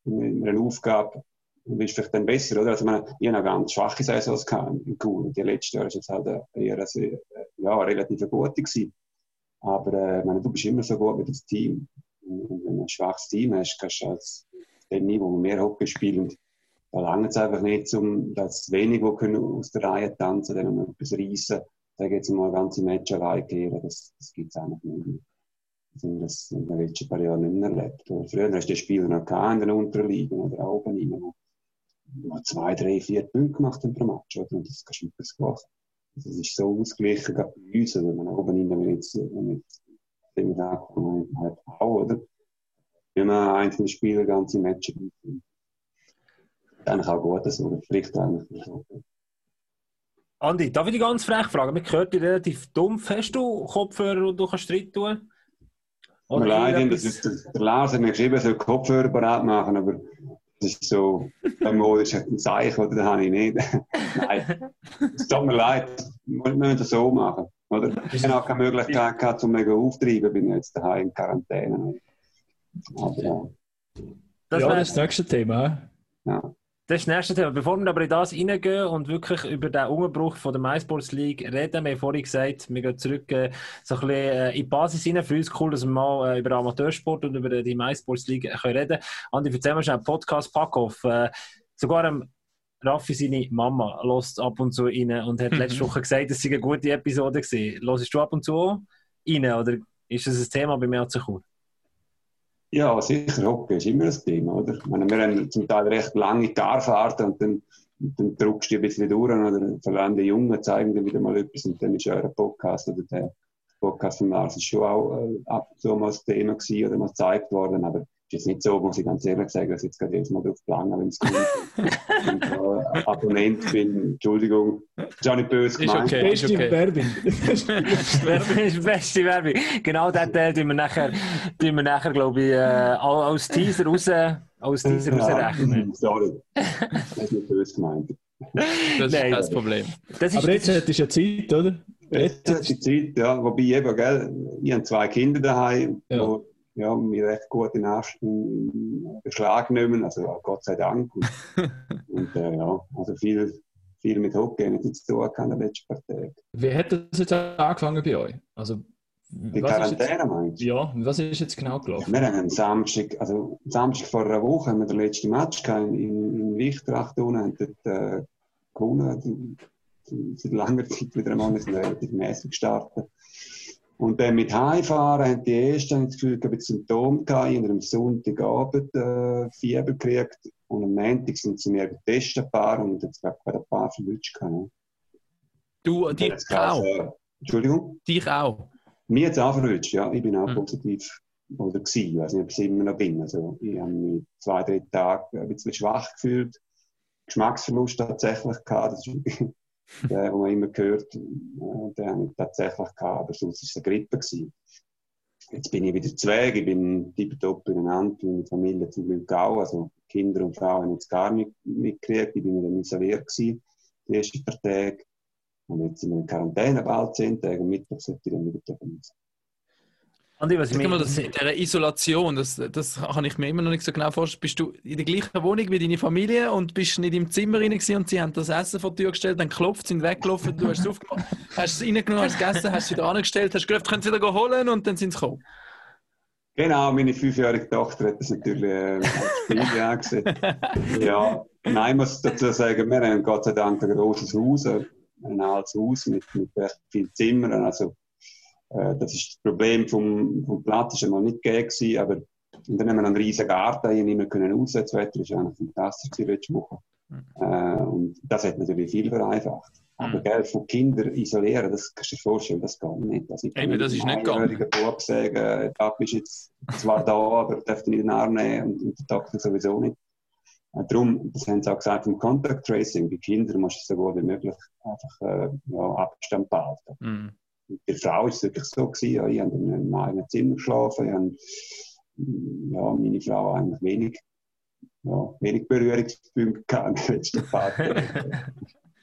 in 0.05 0.49
einer 0.49 0.61
Aufgabe 0.61 1.25
und 1.65 1.79
bist 1.79 1.95
vielleicht 1.95 2.15
dann 2.15 2.27
besser, 2.27 2.61
oder? 2.61 2.73
Also, 2.73 2.85
meine, 2.85 3.05
ich 3.19 3.29
habe 3.29 3.39
eine 3.39 3.45
ganz 3.45 3.73
schwache 3.73 4.05
Saisons 4.05 4.45
in 4.85 4.99
Chur. 4.99 5.33
Die 5.33 5.43
letzte 5.43 5.79
Jahr 5.79 5.87
war 5.87 5.93
jetzt 5.93 6.09
halt 6.09 6.27
eher 6.53 6.77
eine, 6.77 7.21
ja, 7.57 7.77
relativ 7.79 8.31
gute 8.31 8.63
gewesen. 8.63 8.93
Aber 9.61 9.93
äh, 9.95 10.25
meine, 10.25 10.43
du 10.43 10.51
bist 10.51 10.65
immer 10.67 10.83
so 10.83 10.99
gut 10.99 11.19
mit 11.19 11.29
dem 11.29 11.35
Team. 11.47 11.89
Und 12.27 12.51
wenn 12.51 12.77
du 12.77 12.83
ein 12.83 12.89
schwaches 12.89 13.29
Team 13.29 13.55
hast, 13.55 13.79
kannst 13.81 14.03
du 14.03 14.09
als 14.09 14.47
dem 14.91 15.07
Niveau 15.07 15.37
mehr 15.37 15.61
Hockey 15.61 15.87
spielen. 15.87 16.37
Da 16.95 17.01
langt 17.01 17.31
es 17.31 17.37
einfach 17.37 17.61
nicht, 17.61 17.93
um 17.95 18.35
das 18.35 18.71
wenig, 18.71 19.03
die 19.03 19.17
können 19.17 19.43
aus 19.43 19.73
der 19.73 19.83
Reihe 19.83 20.17
tanzen, 20.17 20.55
dann 20.55 20.77
noch 20.77 20.91
etwas 20.91 21.13
reissen. 21.15 21.61
Da 21.97 22.07
geht 22.07 22.23
es 22.23 22.29
mal 22.29 22.53
ganze 22.53 22.85
Match 22.85 23.11
allein 23.11 23.45
gehen. 23.49 23.77
Das, 23.83 24.15
das 24.17 24.33
gibt 24.33 24.51
es 24.51 24.57
einfach 24.57 24.81
nicht 24.85 25.05
mehr. 25.05 25.19
Das 25.93 26.03
haben 26.05 26.21
das 26.21 26.51
in 26.53 26.67
den 26.69 26.79
letzten 26.79 27.09
paar 27.09 27.21
Jahren 27.21 27.41
nicht 27.41 27.61
mehr 27.61 27.71
erlebt. 27.71 28.31
Früher 28.31 28.53
hast 28.53 28.69
du 28.69 28.75
die 28.75 28.77
Spieler 28.77 29.09
noch 29.09 29.29
in 29.29 29.59
den 29.59 29.73
Unterliegen 29.73 30.39
oder 30.39 30.71
oben 30.71 30.97
rein, 30.97 31.33
noch 32.23 32.43
zwei, 32.45 32.77
drei, 32.77 33.01
vier 33.01 33.25
Punkte 33.25 33.57
gemacht 33.57 33.83
haben 33.83 33.95
pro 33.95 34.05
Match. 34.05 34.37
Oder? 34.37 34.53
Und 34.53 34.69
das 34.69 34.85
kannst 34.85 35.03
du 35.03 35.07
nicht 35.07 35.41
machen. 35.41 35.65
Das 36.15 36.27
ist 36.27 36.55
so 36.55 36.79
ausgeglichen, 36.79 37.35
gerade 37.35 37.55
bei 37.57 37.81
uns, 37.81 37.97
wenn 37.97 38.15
man 38.15 38.29
oben 38.29 38.51
rein, 38.51 38.71
wenn 38.71 38.95
jetzt, 38.95 39.17
wenn 39.17 40.49
wir 40.49 40.55
da 40.55 40.89
halt 41.41 41.59
auch, 41.67 42.03
oder? 42.05 42.21
Wenn 43.17 43.27
man 43.27 43.57
einzelne 43.57 43.89
Spieler 43.89 44.25
ganze 44.25 44.61
Matches 44.61 44.95
eigentlich 46.89 47.09
auch 47.09 47.23
gut, 47.23 47.45
dass 47.47 47.59
man 47.59 47.81
vielleicht 47.83 48.15
Andi, 50.39 50.71
darf 50.71 50.87
ich 50.87 50.93
dich 50.93 51.01
ganz 51.01 51.25
frech 51.25 51.47
fragen? 51.47 51.73
Man 51.73 51.91
hört 51.91 52.13
dich 52.13 52.21
relativ 52.21 52.67
dumpf. 52.73 53.09
Hast 53.09 53.33
du 53.33 53.65
Kopfhörer, 53.65 54.31
die 54.31 54.37
du 54.37 54.47
kannst 54.47 54.69
drin 54.69 54.93
tun 54.93 55.31
Oder 56.29 56.47
Nein, 56.47 56.91
das 56.91 57.05
ist, 57.05 57.25
der 57.25 57.61
Lars 57.63 57.95
hat 57.95 58.01
mir 58.01 58.11
geschrieben, 58.11 58.35
er 58.35 58.41
soll 58.41 58.57
Kopfhörer 58.57 59.09
bereit 59.09 59.45
machen, 59.45 59.77
aber 59.77 60.01
das 60.61 60.73
ist 60.73 60.85
so, 60.85 61.31
ein 61.65 62.39
Zeichen, 62.39 62.81
oder 62.81 62.97
das 62.97 63.05
habe 63.05 63.25
ich 63.25 63.31
nicht. 63.31 63.57
Nein, 64.17 64.71
es 65.15 65.29
tut 65.29 65.47
mir 65.47 65.55
leid, 65.55 65.89
wir 66.27 66.55
müssen 66.55 66.79
das 66.79 66.91
so 66.91 67.11
machen. 67.11 67.47
Oder? 67.71 68.05
Ich 68.13 68.23
habe 68.25 68.37
auch 68.37 68.47
keine 68.47 68.65
Möglichkeit 68.65 69.19
gehabt, 69.19 69.43
um 69.45 69.51
mega 69.51 69.73
aufzutreiben, 69.73 70.33
bin 70.33 70.51
jetzt 70.51 70.77
daheim 70.77 71.09
in 71.09 71.15
Quarantäne. 71.15 71.95
Aber, 72.97 73.23
ja. 73.23 73.43
Das 74.49 74.61
ja, 74.61 74.69
das 74.69 74.95
nächste 74.95 75.25
Thema. 75.25 75.89
Ja. 76.25 76.55
Das 76.87 77.01
ist 77.01 77.09
das 77.09 77.17
nächste 77.17 77.35
Thema. 77.35 77.51
Bevor 77.51 77.79
wir 77.79 77.89
aber 77.89 78.03
in 78.03 78.11
das 78.11 78.35
reingehen 78.35 78.87
und 78.89 79.09
wirklich 79.09 79.43
über 79.45 79.71
den 79.71 79.87
Umbruch 79.87 80.37
von 80.37 80.53
der 80.53 80.61
MySports 80.61 81.13
League 81.13 81.41
reden, 81.41 81.83
wir 81.83 81.93
haben 81.93 81.99
vorhin 81.99 82.23
gesagt, 82.23 82.69
wir 82.69 82.83
gehen 82.83 82.99
zurück 82.99 83.33
äh, 83.33 83.51
so 83.83 83.95
ein 83.95 84.01
bisschen 84.03 84.15
äh, 84.17 84.51
in 84.51 84.57
die 84.57 84.63
Basis 84.65 85.07
rein. 85.07 85.25
Für 85.25 85.35
uns 85.35 85.51
cool, 85.59 85.71
dass 85.71 85.83
wir 85.87 85.91
mal 85.91 86.35
äh, 86.35 86.41
über 86.41 86.55
Amateursport 86.57 87.25
und 87.25 87.37
über 87.37 87.63
die 87.63 87.75
MySports 87.75 88.29
League 88.29 88.51
können 88.61 88.77
reden 88.77 88.99
Andi, 89.33 89.51
erzähl 89.51 89.75
mal 89.75 89.83
schnell, 89.83 89.99
Podcast 90.01 90.53
Packoff. 90.53 91.03
Äh, 91.05 91.31
sogar 91.75 92.05
ähm, 92.05 92.29
Raffi, 92.83 93.15
seine 93.15 93.49
Mama, 93.51 94.03
lost 94.03 94.39
ab 94.39 94.61
und 94.61 94.73
zu 94.73 94.85
rein 94.85 95.11
und 95.11 95.41
hat 95.41 95.57
letzte 95.57 95.81
Woche 95.81 96.03
gesagt, 96.03 96.31
es 96.31 96.43
sei 96.43 96.51
eine 96.51 96.61
gute 96.61 96.91
Episode 96.91 97.41
gewesen. 97.41 97.81
Hörst 97.83 98.13
du 98.13 98.21
ab 98.21 98.35
und 98.35 98.45
zu 98.45 98.85
rein 99.27 99.53
oder 99.55 99.79
ist 100.09 100.27
das 100.27 100.39
ein 100.39 100.51
Thema 100.51 100.77
bei 100.77 100.87
mir 100.87 101.09
zu 101.09 101.19
Chur? 101.19 101.43
Ja, 102.75 103.01
sicher, 103.01 103.45
Hockey 103.45 103.77
ist 103.77 103.87
immer 103.87 104.07
ein 104.07 104.11
Thema, 104.11 104.55
oder? 104.57 104.75
Ich 104.75 104.87
meine, 104.87 105.09
wir 105.09 105.23
haben 105.23 105.49
zum 105.49 105.69
Teil 105.69 105.87
recht 105.87 106.13
lange 106.17 106.53
Garfahrten 106.53 107.27
und 107.27 107.41
dann, 107.41 107.63
dann 108.01 108.37
drückst 108.37 108.73
du 108.73 108.75
ein 108.75 108.83
bisschen 108.83 109.09
durch 109.09 109.33
oder 109.33 110.09
die 110.09 110.23
Jungen, 110.23 110.61
zeigen 110.61 110.93
dir 110.93 111.05
wieder 111.05 111.21
mal 111.21 111.37
etwas 111.37 111.67
und 111.67 111.81
dann 111.81 111.95
ist 111.95 112.09
ein 112.09 112.35
Podcast 112.35 112.89
oder 112.89 113.05
der 113.05 113.33
Podcast 113.79 114.19
von 114.19 114.31
Lars 114.31 114.61
schon 114.61 114.83
auch 114.83 115.21
äh, 115.21 115.39
ab 115.47 115.69
und 115.71 115.81
zu 115.81 115.95
mal 115.95 116.09
das 116.09 116.25
Thema 116.25 116.55
gewesen 116.55 116.89
oder 116.89 116.99
mal 116.99 117.07
gezeigt 117.07 117.53
worden, 117.53 117.85
aber 117.85 118.09
ist 118.29 118.33
jetzt 118.33 118.47
nicht 118.47 118.63
so, 118.63 118.81
muss 118.81 118.99
ich 118.99 119.05
ganz 119.05 119.25
ehrlich 119.27 119.49
sagen, 119.51 119.71
dass 119.71 119.83
ich 119.83 119.89
jetzt 119.89 119.99
gerade 119.99 120.15
jedes 120.15 120.31
Mal 120.31 120.43
drauf 120.43 120.59
planen, 120.65 120.99
wenn 120.99 121.09
es 121.09 121.19
gut 121.19 121.31
ist. 121.31 122.53
äh, 122.53 123.03
Abonnent 123.07 123.73
bin, 123.73 124.13
Entschuldigung, 124.13 124.83
ist 124.97 125.29
auch 125.29 125.37
nicht 125.37 125.51
böse 125.51 125.79
gemeint. 125.79 126.07
Ist 126.07 126.13
okay, 126.13 126.31
beste 126.31 126.55
okay. 126.55 126.71
Werbung. 126.71 127.05
Werbung 128.25 128.59
ist 128.65 128.85
beste 128.85 129.25
Werbung. 129.25 129.53
Genau 129.83 130.11
den 130.11 130.33
Teil 130.33 130.53
tun 130.55 130.69
wir 130.69 130.75
nachher, 130.75 131.13
tun 131.59 131.77
wir 131.77 131.83
nachher 131.83 132.13
glaube 132.13 132.43
ich, 132.43 132.51
äh, 132.51 132.57
als 132.57 133.49
Teaser 133.49 133.85
raus, 133.85 134.09
als 134.09 134.83
Teaser 134.83 135.17
ja, 135.17 135.19
rausrechnen. 135.19 135.95
Sorry, 135.95 136.33
das 136.55 137.19
ist 137.19 137.33
nicht 137.33 137.49
böse 137.49 137.75
gemeint. 137.75 138.11
Das 138.99 139.13
Nein, 139.13 139.33
ist 139.33 139.39
das 139.39 139.51
Problem. 139.51 139.87
Das 140.19 140.33
ist, 140.33 140.39
Aber 140.39 140.53
jetzt 140.53 140.69
hättest 140.69 140.99
du 140.99 141.03
ja 141.03 141.09
Zeit, 141.09 141.53
oder? 141.53 141.79
Jetzt 142.11 142.49
ist 142.49 142.69
die 142.69 142.81
Zeit, 142.81 143.19
ja. 143.19 143.43
Wobei 143.43 143.63
eben, 143.63 143.97
gell, 143.97 144.35
ich 144.63 144.73
habe 144.73 144.83
zwei 144.83 145.09
Kinder 145.09 145.41
daheim, 145.41 146.03
ja. 146.09 146.21
wo 146.21 146.47
ja, 146.75 146.95
mir 146.95 147.27
recht 147.27 147.49
gut 147.49 147.75
in 147.75 147.85
ersten 147.85 149.21
Beschlag 149.23 149.71
nehmen, 149.71 150.05
also 150.05 150.41
Gott 150.43 150.65
sei 150.65 150.75
Dank. 150.75 151.15
Und, 151.15 151.27
und 152.09 152.37
äh, 152.37 152.57
ja, 152.57 152.81
also 152.97 153.15
viel, 153.17 153.61
viel 154.01 154.19
mit 154.19 154.35
Hockey 154.35 154.71
nicht 154.71 154.97
zu 154.97 155.15
tun 155.15 155.31
in 155.39 155.51
den 155.51 155.59
letzten 155.61 155.87
paar 155.89 156.03
Tagen. 156.07 156.35
Wie 156.53 156.75
hat 156.75 156.93
das 156.93 157.19
jetzt 157.19 157.33
angefangen 157.33 158.03
bei 158.03 158.17
euch? 158.17 158.35
Also, 158.55 158.81
Die 159.31 159.61
Quarantäne 159.61 160.27
meinst 160.27 160.61
du? 160.61 160.67
Ja, 160.67 160.93
was 160.97 161.19
ist 161.19 161.41
jetzt 161.41 161.57
genau 161.57 161.79
gelaufen? 161.81 162.13
Wir 162.13 162.27
haben 162.27 162.39
am 162.39 162.51
Samstag, 162.51 163.17
also 163.21 163.59
am 163.65 163.71
Samstag 163.71 164.09
vor 164.09 164.25
einer 164.25 164.43
Woche 164.43 164.71
haben 164.71 164.81
wir 164.81 164.87
den 164.87 164.99
letzten 164.99 165.31
Match 165.31 165.63
gehabt 165.63 165.87
in, 165.87 165.95
in, 165.95 166.41
in 166.41 166.57
Wichtracht 166.59 167.19
unten, 167.19 167.39
haben 167.39 167.57
dort 167.57 167.87
äh, 167.87 168.23
gewonnen. 168.75 169.57
Seit 170.37 170.53
langer 170.53 170.85
Zeit 170.85 171.17
wieder 171.17 171.31
einmal, 171.31 171.55
wir 171.55 171.63
sind 171.63 171.75
relativ 171.75 172.11
mäßig 172.11 172.51
gestartet. 172.51 173.07
Und 174.05 174.21
dann 174.21 174.35
mit 174.35 174.53
Heimfahren 174.53 175.25
haben 175.25 175.45
die 175.45 175.71
Ersten 175.71 176.05
das 176.05 176.17
Gefühl, 176.17 176.39
ein 176.43 176.51
bisschen 176.51 176.77
Symptome 176.77 177.25
gehabt. 177.25 177.51
Ich 177.53 177.57
habe 177.57 177.71
am 177.71 177.81
Sonntagabend 177.81 178.95
äh, 178.95 179.51
Fieber 179.53 179.83
gekriegt 179.83 180.39
und 180.67 180.85
am 180.85 180.95
Montag 180.95 181.39
sind 181.39 181.59
sie 181.59 181.71
mir 181.71 181.89
getestet, 181.89 182.53
paar, 182.53 182.85
und 182.85 183.03
jetzt 183.03 183.23
glaube 183.23 183.39
ich 183.47 183.55
ein 183.55 183.65
paar 183.71 183.91
verwünscht 183.91 184.37
ne? 184.43 184.71
Du, 185.85 186.13
dich 186.13 186.29
jetzt 186.29 186.55
auch. 186.55 186.85
äh, 186.85 187.09
Entschuldigung? 187.41 187.99
Dich 188.07 188.29
auch. 188.29 188.69
Mir 189.09 189.29
hat 189.29 189.33
es 189.33 189.39
auch 189.39 189.55
verwünscht, 189.55 189.95
ja. 189.95 190.13
Ich 190.13 190.23
bin 190.23 190.37
auch 190.37 190.49
Mhm. 190.51 190.55
positiv 190.55 191.21
oder 191.57 191.81
gewesen. 191.81 192.09
Ich 192.13 192.19
weiß 192.19 192.33
nicht, 192.35 192.43
ob 192.43 192.51
ich 192.51 192.59
immer 192.59 192.85
noch 192.85 192.99
bin. 192.99 193.23
Also, 193.23 193.57
ich 193.63 193.81
habe 193.81 193.91
mich 193.91 194.23
zwei, 194.39 194.63
drei 194.65 194.83
Tage 194.93 195.41
ein 195.41 195.49
bisschen 195.49 195.73
schwach 195.73 196.13
gefühlt. 196.13 196.61
Geschmacksverlust 197.25 197.97
tatsächlich 197.97 198.65
gehabt. 198.67 198.93
Das 198.93 199.07
ist 199.07 199.41
der, 200.09 200.31
den 200.31 200.39
man 200.39 200.51
immer 200.51 200.69
hört. 200.73 201.15
äh, 201.15 201.19
Den 201.97 202.09
habe 202.09 202.27
ich 202.27 202.37
tatsächlich 202.37 202.95
gehabt. 202.95 203.03
Aber 203.03 203.35
sonst 203.35 203.63
war 203.63 203.67
es 203.69 203.77
eine 203.77 203.83
Grippe. 203.83 204.19
Gewesen. 204.19 204.53
Jetzt 205.51 205.71
bin 205.71 205.85
ich 205.85 205.95
wieder 205.95 206.17
zu 206.17 206.29
Weg. 206.29 206.57
Ich 206.57 206.65
bin 206.65 207.15
tiptop 207.15 207.65
beieinander. 207.65 208.17
Meine 208.23 208.47
Familie 208.47 208.91
zum 208.91 209.07
Glück 209.07 209.31
auch. 209.33 209.59
Also, 209.59 209.91
Kinder 210.09 210.45
und 210.45 210.57
Frauen 210.57 210.85
haben 210.85 210.93
jetzt 210.93 211.09
gar 211.09 211.31
nicht 211.33 211.51
mitgekriegt. 211.65 212.37
Ich 212.37 212.43
bin 212.43 212.63
wieder 212.63 212.81
isoliert 212.81 213.27
gewesen. 213.27 213.63
Die 214.09 214.15
ersten 214.15 214.45
paar 214.45 214.61
Tage. 214.61 215.05
Und 215.67 215.83
jetzt 215.87 216.01
sind 216.01 216.11
wir 216.11 216.19
in 216.19 216.27
Quarantäne, 216.27 216.83
bald 216.83 217.15
zehn 217.15 217.41
Tage. 217.41 217.61
Am 217.61 217.69
Mittwoch 217.69 218.01
sollte 218.01 218.21
ich 218.25 218.33
dann 218.33 218.47
wieder 218.47 218.61
dürfen. 220.49 220.63
Andi, 220.63 220.77
was 220.77 220.81
ich 220.83 220.89
mal, 220.89 220.99
das, 220.99 221.15
dieser 221.15 221.57
Isolation, 221.57 222.37
das, 222.37 222.61
das 222.71 223.01
kann 223.01 223.25
ich 223.25 223.39
mir 223.39 223.49
immer 223.49 223.63
noch 223.63 223.71
nicht 223.71 223.83
so 223.83 223.93
genau 223.93 224.11
vorstellen. 224.11 224.41
Bist 224.41 224.61
du 224.61 224.73
in 224.83 224.97
der 224.97 225.05
gleichen 225.05 225.43
Wohnung 225.43 225.71
wie 225.71 225.79
deine 225.79 225.99
Familie 225.99 226.53
und 226.53 226.75
bist 226.75 226.99
nicht 226.99 227.15
im 227.15 227.31
Zimmer 227.31 227.61
rein 227.61 227.71
gewesen 227.71 227.97
und 227.97 228.09
sie 228.09 228.21
haben 228.21 228.33
das 228.33 228.49
Essen 228.49 228.81
vor 228.81 228.91
die 228.93 229.03
Tür 229.03 229.13
gestellt, 229.13 229.41
dann 229.41 229.49
geklopft, 229.49 229.89
sind 229.89 230.03
weggelaufen, 230.03 230.57
du 230.57 230.69
hast 230.69 230.81
es 230.81 230.87
aufgemacht, 230.87 231.25
hast 231.57 231.81
es 231.81 231.83
reingenommen, 231.83 232.25
hast 232.25 232.35
es 232.35 232.39
gegessen, 232.39 232.73
hast 232.73 232.85
es 232.85 232.91
wieder 232.91 233.05
angestellt, 233.05 233.55
hast 233.55 233.67
gesagt, 233.67 233.89
könnt 233.89 234.05
ihr 234.07 234.13
wieder 234.13 234.33
holen 234.33 234.69
und 234.69 234.87
dann 234.87 234.97
sind 234.97 235.13
sie 235.13 235.19
gekommen. 235.19 235.43
Genau, 236.57 236.93
meine 236.93 237.13
fünfjährige 237.13 237.69
Tochter 237.69 238.09
hat 238.09 238.21
das 238.21 238.31
natürlich 238.31 238.63
äh, 238.63 238.97
als 238.97 239.09
Spiel 239.45 239.61
angesehen. 239.81 240.25
Ja, 241.01 241.45
nein, 241.65 241.91
ich 241.91 241.97
muss 241.97 242.23
dazu 242.23 242.53
sagen, 242.53 242.89
wir 242.89 243.01
haben 243.01 243.23
Gott 243.25 243.45
sei 243.45 243.53
Dank 243.53 243.83
ein 243.83 243.91
großes 243.91 244.35
Haus, 244.35 244.65
ein 244.67 244.87
ein 245.25 245.41
altes 245.41 245.75
Haus 245.75 246.07
mit, 246.07 246.25
mit 246.35 246.51
recht 246.57 246.79
vielen 246.91 247.13
Zimmern. 247.15 247.65
Also, 247.65 247.97
äh, 248.71 248.97
das 248.97 249.15
ist 249.15 249.35
das 249.35 249.39
Problem 249.43 249.89
vom, 249.89 250.45
vom 250.45 250.63
Platz, 250.63 250.95
ist 250.95 251.05
einmal 251.05 251.23
nicht 251.23 251.43
gegeben 251.43 251.99
aber 251.99 252.23
und 252.67 252.79
dann 252.79 252.89
haben 252.89 252.97
wir 252.97 253.05
einen 253.07 253.17
riesen 253.17 253.49
Garten, 253.49 253.91
hier 253.91 254.05
nicht 254.05 254.17
mehr 254.17 254.29
können 254.29 254.53
raus, 254.53 254.73
das 254.73 254.95
Wetter 254.95 255.21
ist 255.21 255.33
eigentlich 255.33 255.59
fantastisch 255.59 256.27
letzte 256.27 256.55
Woche. 256.55 256.79
Äh, 257.37 257.83
und 257.83 258.17
das 258.23 258.45
hat 258.45 258.59
natürlich 258.59 258.91
viel 258.91 259.11
vereinfacht. 259.11 259.73
Aber 259.97 260.19
Mhm. 260.19 260.25
gell, 260.25 260.45
von 260.45 260.67
Kindern 260.67 261.15
isolieren, 261.15 261.71
das 261.71 261.95
kannst 261.95 262.13
du 262.13 262.17
dir 262.17 262.23
vorstellen, 262.23 262.61
das 262.61 262.79
geht 262.79 262.99
nicht. 263.01 263.31
Also, 263.31 263.47
ich 263.47 263.55
kann 263.55 263.65
Eben, 263.65 263.79
das 263.79 263.93
ist 263.93 264.05
nicht 264.05 264.25
gegangen. 264.25 264.67
Bub 264.83 265.01
sagen, 265.01 265.35
der 265.35 265.75
Tag 265.75 265.95
ist 266.01 266.13
jetzt 266.13 266.53
zwar 266.79 267.05
da, 267.05 267.13
aber 267.17 267.61
darf 267.65 267.87
ihn 267.87 267.91
nicht 267.91 268.01
in 268.01 268.07
den 268.07 268.11
Arm 268.11 268.35
nehmen 268.35 268.73
und, 268.73 268.83
und 268.83 268.99
der 268.99 269.07
Doktor 269.07 269.39
sowieso 269.39 269.81
nicht. 269.81 269.97
Äh, 270.73 270.83
darum, 270.89 271.31
das 271.33 271.47
haben 271.47 271.63
sie 271.63 271.71
auch 271.71 271.77
gesagt, 271.77 272.07
im 272.09 272.19
Contact 272.19 272.67
Tracing, 272.67 273.09
bei 273.09 273.19
Kindern 273.19 273.61
musst 273.61 273.89
du 273.89 273.95
so 273.95 273.97
gut 273.97 274.17
wie 274.17 274.23
möglich 274.23 274.57
einfach 274.83 275.21
äh, 275.21 275.49
ja, 275.67 275.95
Abstand 275.95 276.51
behalten. 276.51 276.97
Mhm. 276.99 277.33
Bei 277.69 277.77
der 277.89 277.97
Frau 277.97 278.23
war 278.23 278.29
es 278.29 278.43
wirklich 278.43 278.65
so, 278.65 278.89
gewesen, 278.89 279.15
ja, 279.15 279.27
ich 279.29 279.41
habe 279.41 279.55
in 279.57 279.73
einem 279.73 279.95
eigenen 279.95 280.29
Zimmer 280.29 280.55
geschlafen, 280.55 281.07
ich 281.07 281.13
habe, 281.13 281.37
ja, 282.71 282.95
meine 282.95 283.21
Frau 283.21 283.53
eigentlich 283.55 283.83
wenig, 283.83 284.21
ja, 285.03 285.35
wenig 285.41 285.69
Berührungspunkte 285.69 286.65
gehabt 286.67 287.01
in 287.01 287.07
den 287.07 287.15
letzten 287.17 287.47
paar. 287.47 287.73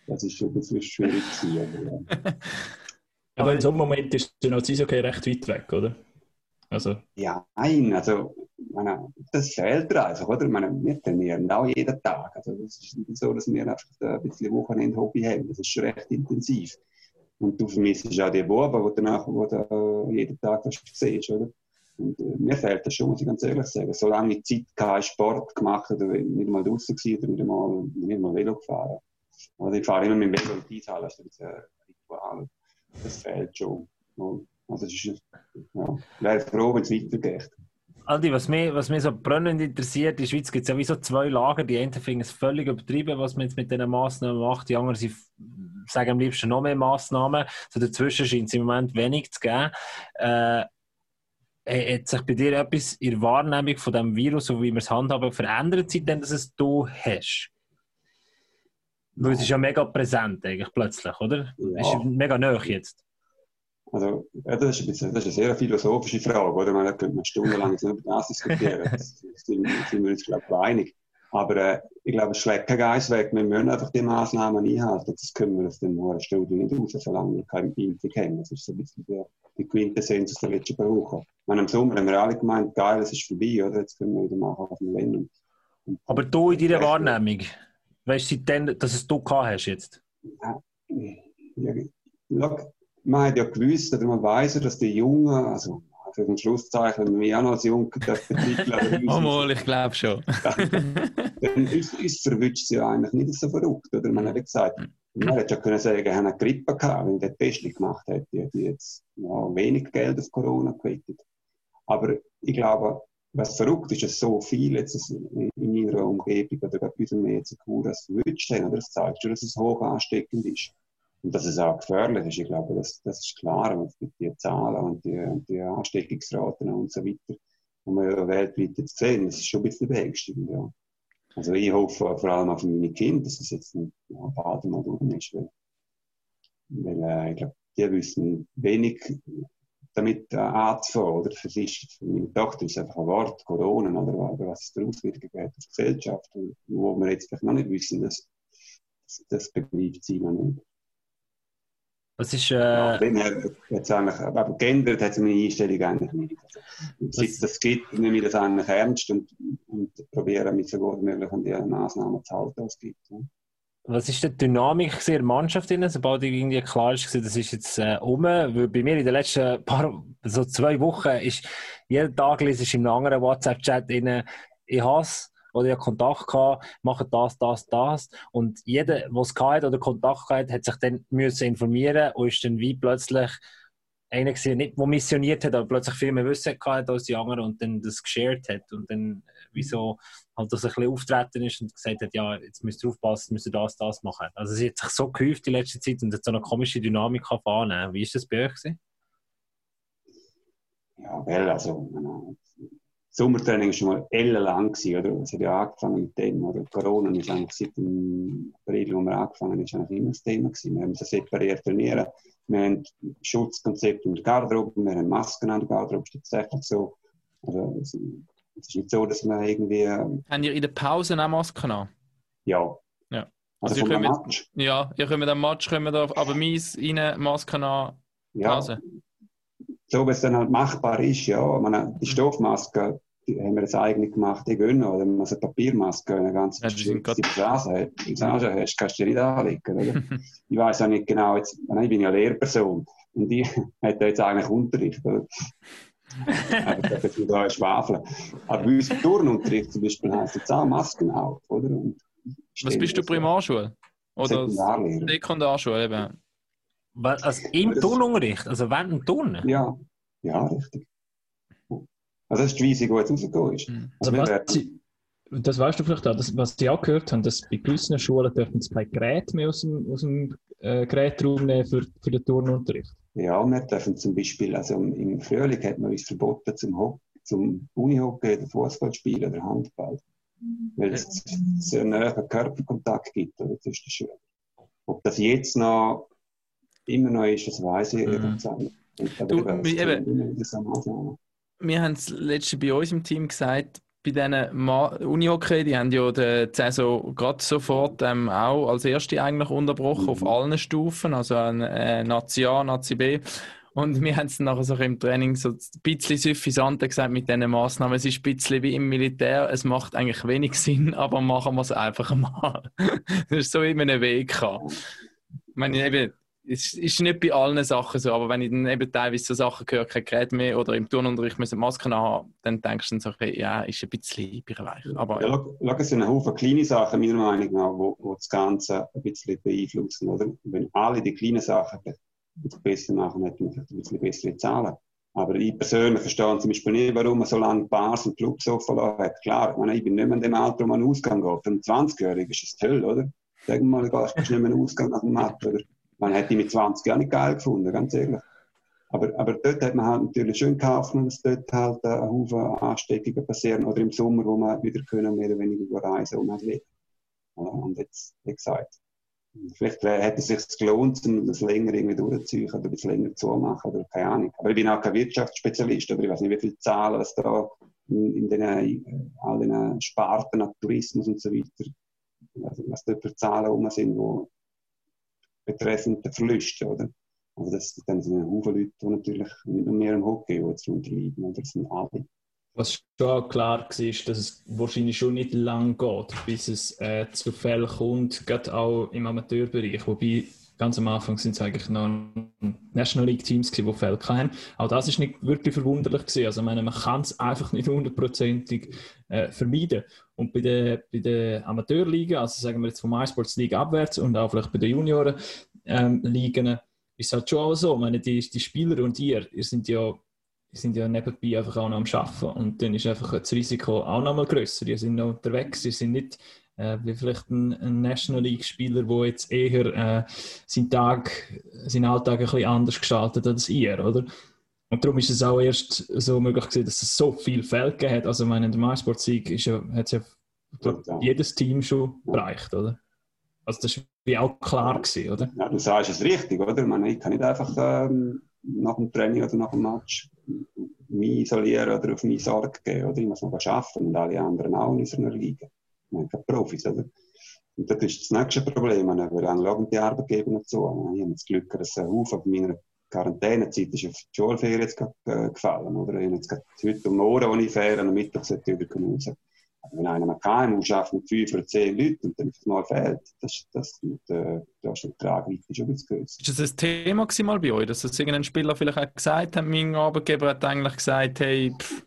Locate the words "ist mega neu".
61.82-62.58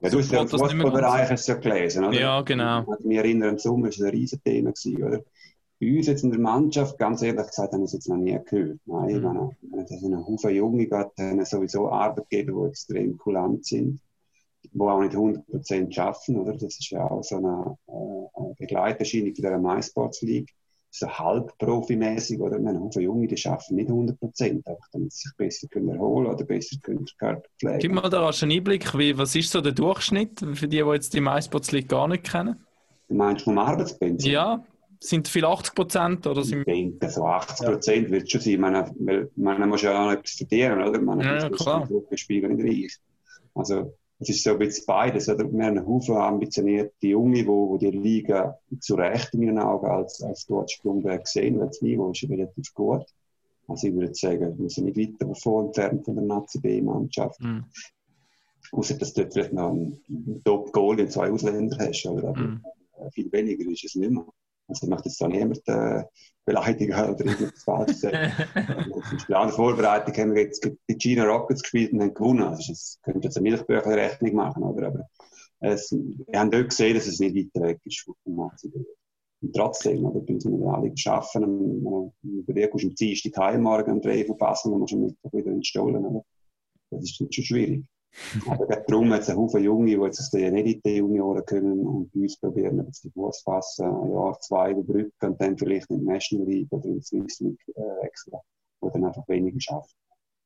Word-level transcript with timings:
ja, 0.00 0.10
du 0.10 0.18
hast 0.18 0.32
ja 0.32 0.42
im 0.42 0.48
Fußballbereich 0.48 1.30
es 1.30 1.46
ja 1.46 1.54
gelesen, 1.54 2.04
oder? 2.04 2.20
Ja, 2.20 2.40
genau. 2.42 2.86
Ich 2.98 3.04
mich 3.04 3.18
erinnere, 3.18 3.50
im 3.50 3.58
Sommer 3.58 3.84
war 3.84 3.88
es 3.88 4.00
ein 4.00 4.10
Riesenthema, 4.10 4.72
oder? 4.96 5.24
Bei 5.80 5.96
uns 5.96 6.06
jetzt 6.08 6.24
in 6.24 6.30
der 6.30 6.40
Mannschaft, 6.40 6.98
ganz 6.98 7.22
ehrlich 7.22 7.46
gesagt, 7.46 7.72
habe 7.72 7.82
ich 7.82 7.88
es 7.88 7.92
jetzt 7.92 8.08
noch 8.08 8.16
nie 8.16 8.38
gehört. 8.44 8.80
Nein, 8.86 9.20
mhm. 9.20 9.50
wenn 9.70 9.84
es 9.84 10.04
einen 10.04 10.26
Haufen 10.26 10.54
Junge 10.54 10.86
gibt, 10.86 11.18
dann 11.18 11.44
sowieso 11.44 11.88
Arbeitgeber, 11.88 12.64
die 12.64 12.68
extrem 12.70 13.16
kulant 13.16 13.64
sind, 13.64 14.00
die 14.64 14.80
auch 14.80 15.00
nicht 15.00 15.14
100% 15.14 16.00
arbeiten, 16.00 16.36
oder? 16.36 16.52
Das 16.54 16.78
ist 16.78 16.90
ja 16.90 17.08
auch 17.08 17.22
so 17.22 17.36
eine, 17.36 17.76
äh, 17.86 18.54
Begleiterscheinung 18.58 19.32
in 19.32 19.42
der 19.42 19.58
MySports 19.58 20.22
League 20.22 20.52
so 20.90 21.06
halb 21.08 21.56
profimäßig 21.58 22.40
oder 22.40 22.58
wir 22.58 22.68
haben 22.68 22.90
Junge, 22.90 23.26
die 23.26 23.36
schaffen 23.36 23.76
nicht 23.76 23.88
100 23.88 24.18
Prozent, 24.18 24.66
damit 24.92 25.12
sie 25.12 25.28
sich 25.28 25.36
besser 25.36 25.68
können 25.68 25.90
erholen 25.90 26.26
oder 26.26 26.44
besser 26.44 26.76
können 26.82 27.06
Körper 27.18 27.48
pflegen. 27.58 27.78
Gib 27.78 27.92
mal 27.92 28.08
da 28.08 28.20
rasch 28.20 28.42
einen 28.42 28.52
Einblick, 28.52 28.96
wie, 28.96 29.16
was 29.16 29.34
ist 29.34 29.50
so 29.50 29.60
der 29.60 29.72
Durchschnitt 29.72 30.40
für 30.54 30.68
die, 30.68 30.82
die 30.82 30.90
jetzt 30.90 31.14
die 31.14 31.20
League 31.20 31.88
gar 31.88 32.08
nicht 32.08 32.24
kennen? 32.24 32.64
Du 33.08 33.14
meinst 33.14 33.44
vom 33.44 33.58
Arbeitspensum? 33.58 34.30
Ja, 34.30 34.64
sind 35.00 35.28
viele 35.28 35.48
80 35.48 35.74
Prozent 35.74 36.26
oder 36.26 36.42
sind... 36.42 36.60
Ich 36.60 36.66
denke, 36.66 37.08
so 37.10 37.24
80 37.24 37.66
Prozent 37.66 38.04
ja. 38.06 38.10
wird 38.10 38.24
es 38.24 38.30
schon 38.30 38.40
sein. 38.40 38.60
Man, 38.60 39.28
man, 39.36 39.60
man 39.60 39.68
muss 39.68 39.82
ja 39.82 39.98
auch 39.98 40.06
noch 40.06 40.12
etwas 40.12 40.32
verdienen, 40.32 40.82
oder? 40.82 41.00
Man 41.00 41.20
ja, 41.20 41.38
ja 41.38 41.50
klar. 41.50 41.88
Spielen 42.14 42.56
nicht 42.56 42.66
reich. 42.66 42.98
Also 43.54 43.94
es 44.20 44.28
ist 44.30 44.42
so 44.42 44.50
ein 44.50 44.58
bisschen 44.58 44.84
beides. 44.86 45.28
Oder? 45.28 45.44
Wir 45.44 45.64
haben 45.64 45.78
einen 45.78 45.86
Haufen 45.86 46.16
ambitionierte 46.16 47.06
Junge, 47.06 47.46
wo, 47.46 47.70
wo 47.70 47.78
die 47.78 47.90
Liga 47.90 48.58
zu 48.80 48.94
Recht 48.94 49.32
in 49.34 49.40
meinen 49.40 49.58
Augen 49.58 49.86
als, 49.86 50.22
als 50.22 50.46
dort 50.46 50.70
Sprungberg 50.70 51.26
sehen, 51.28 51.58
weil 51.60 51.68
das 51.68 51.82
Niveau 51.82 52.10
ist 52.10 52.28
relativ 52.28 52.74
gut. 52.74 53.04
Also 53.68 53.86
ich 53.86 53.94
würde 53.94 54.14
sagen, 54.14 54.58
wir 54.58 54.70
sind 54.70 54.86
nicht 54.86 55.20
weit 55.20 55.28
davon 55.28 55.66
entfernt 55.66 56.04
von 56.04 56.16
der 56.16 56.24
Nazi 56.24 56.58
B-Mannschaft. 56.58 57.40
Mhm. 57.40 57.66
Außer 58.72 58.98
dass 58.98 59.12
du 59.12 59.22
dort 59.22 59.34
vielleicht 59.34 59.52
noch 59.52 59.70
einen 59.70 60.42
Top-Goal 60.44 61.00
in 61.00 61.10
zwei 61.10 61.30
Ausländer 61.30 61.76
hast. 61.78 62.06
Oder? 62.06 62.28
Aber 62.28 62.40
mhm. 62.40 62.62
viel 63.12 63.30
weniger 63.30 63.70
ist 63.70 63.84
es 63.84 63.94
nicht 63.94 64.10
mehr. 64.10 64.24
Also 64.68 64.86
ich 64.86 64.90
möchte 64.90 65.08
jetzt 65.08 65.20
da 65.20 65.28
niemand 65.28 65.66
äh, 65.66 66.04
beleidigen 66.44 66.92
oder 66.92 67.24
irgendwas 67.24 67.62
falsch 67.64 67.96
sagen. 67.96 68.32
An 68.54 69.48
der 69.48 69.48
Vorbereitung 69.48 70.14
haben 70.14 70.34
wir 70.34 70.42
jetzt 70.42 70.68
die 70.88 70.98
China 70.98 71.24
Rockets 71.24 71.62
gespielt 71.62 71.92
und 71.92 72.02
haben 72.02 72.14
gewonnen. 72.14 72.42
Also 72.42 72.72
das 72.72 72.98
könnte 73.02 73.26
jetzt 73.26 73.36
eine 73.36 73.50
Milchbücherrechnung 73.50 74.34
machen, 74.34 74.62
oder? 74.62 74.88
Aber 74.88 75.08
es, 75.60 75.90
wir 75.90 76.38
haben 76.38 76.50
dort 76.50 76.70
gesehen, 76.70 76.94
dass 76.94 77.06
es 77.06 77.18
nicht 77.18 77.34
weiter 77.34 77.66
weg 77.66 77.80
ist 77.84 78.00
vom 78.00 78.36
Nazi 78.36 78.70
Und 79.40 79.54
trotzdem, 79.54 80.04
oder, 80.04 80.20
müssen 80.32 80.60
wir 80.60 80.72
alle 80.72 80.92
arbeiten. 81.06 81.44
Und, 81.84 82.12
über 82.22 82.52
die 82.52 82.68
kommst 82.68 82.84
du 82.84 82.88
am 82.88 82.94
Dienstag 82.94 83.36
heimmorgen 83.38 83.94
um 83.94 84.00
drei 84.00 84.24
verpassen 84.24 84.72
und 84.72 84.80
musst 84.80 84.94
am 84.94 85.00
Mittwoch 85.00 85.32
wieder 85.32 85.50
in 85.50 85.60
die 85.60 85.66
Stollen, 85.66 86.04
oder? 86.04 86.24
Das 86.90 87.02
ist 87.02 87.16
schon 87.16 87.44
schwierig. 87.44 87.84
Aber 88.46 88.66
darum 88.66 89.12
hat 89.12 89.22
es 89.22 89.28
einen 89.28 89.38
Haufen 89.38 89.62
Junge, 89.62 89.96
die 89.96 90.02
jetzt 90.02 90.20
aus 90.20 90.30
den 90.30 90.56
Elite-Junioren 90.56 91.44
können 91.44 91.86
und 91.86 92.12
bei 92.12 92.20
uns 92.20 92.38
probieren, 92.38 92.80
ein 92.80 92.86
bisschen 92.86 93.12
Fuß 93.12 93.42
fassen, 93.42 93.86
ein 93.86 94.12
Jahr, 94.12 94.38
zwei 94.40 94.72
überbrücken 94.72 95.30
und 95.30 95.40
dann 95.40 95.56
vielleicht 95.56 95.90
in 95.90 96.00
die 96.00 96.06
National 96.06 96.46
League 96.46 96.68
oder 96.70 96.84
in 96.86 96.96
die 96.96 97.02
Swiss 97.02 97.40
League 97.40 97.62
äh, 97.74 98.04
wechseln, 98.04 98.38
wo 98.80 98.90
dann 98.90 99.04
einfach 99.04 99.26
weniger 99.28 99.60
schaffen. 99.60 99.94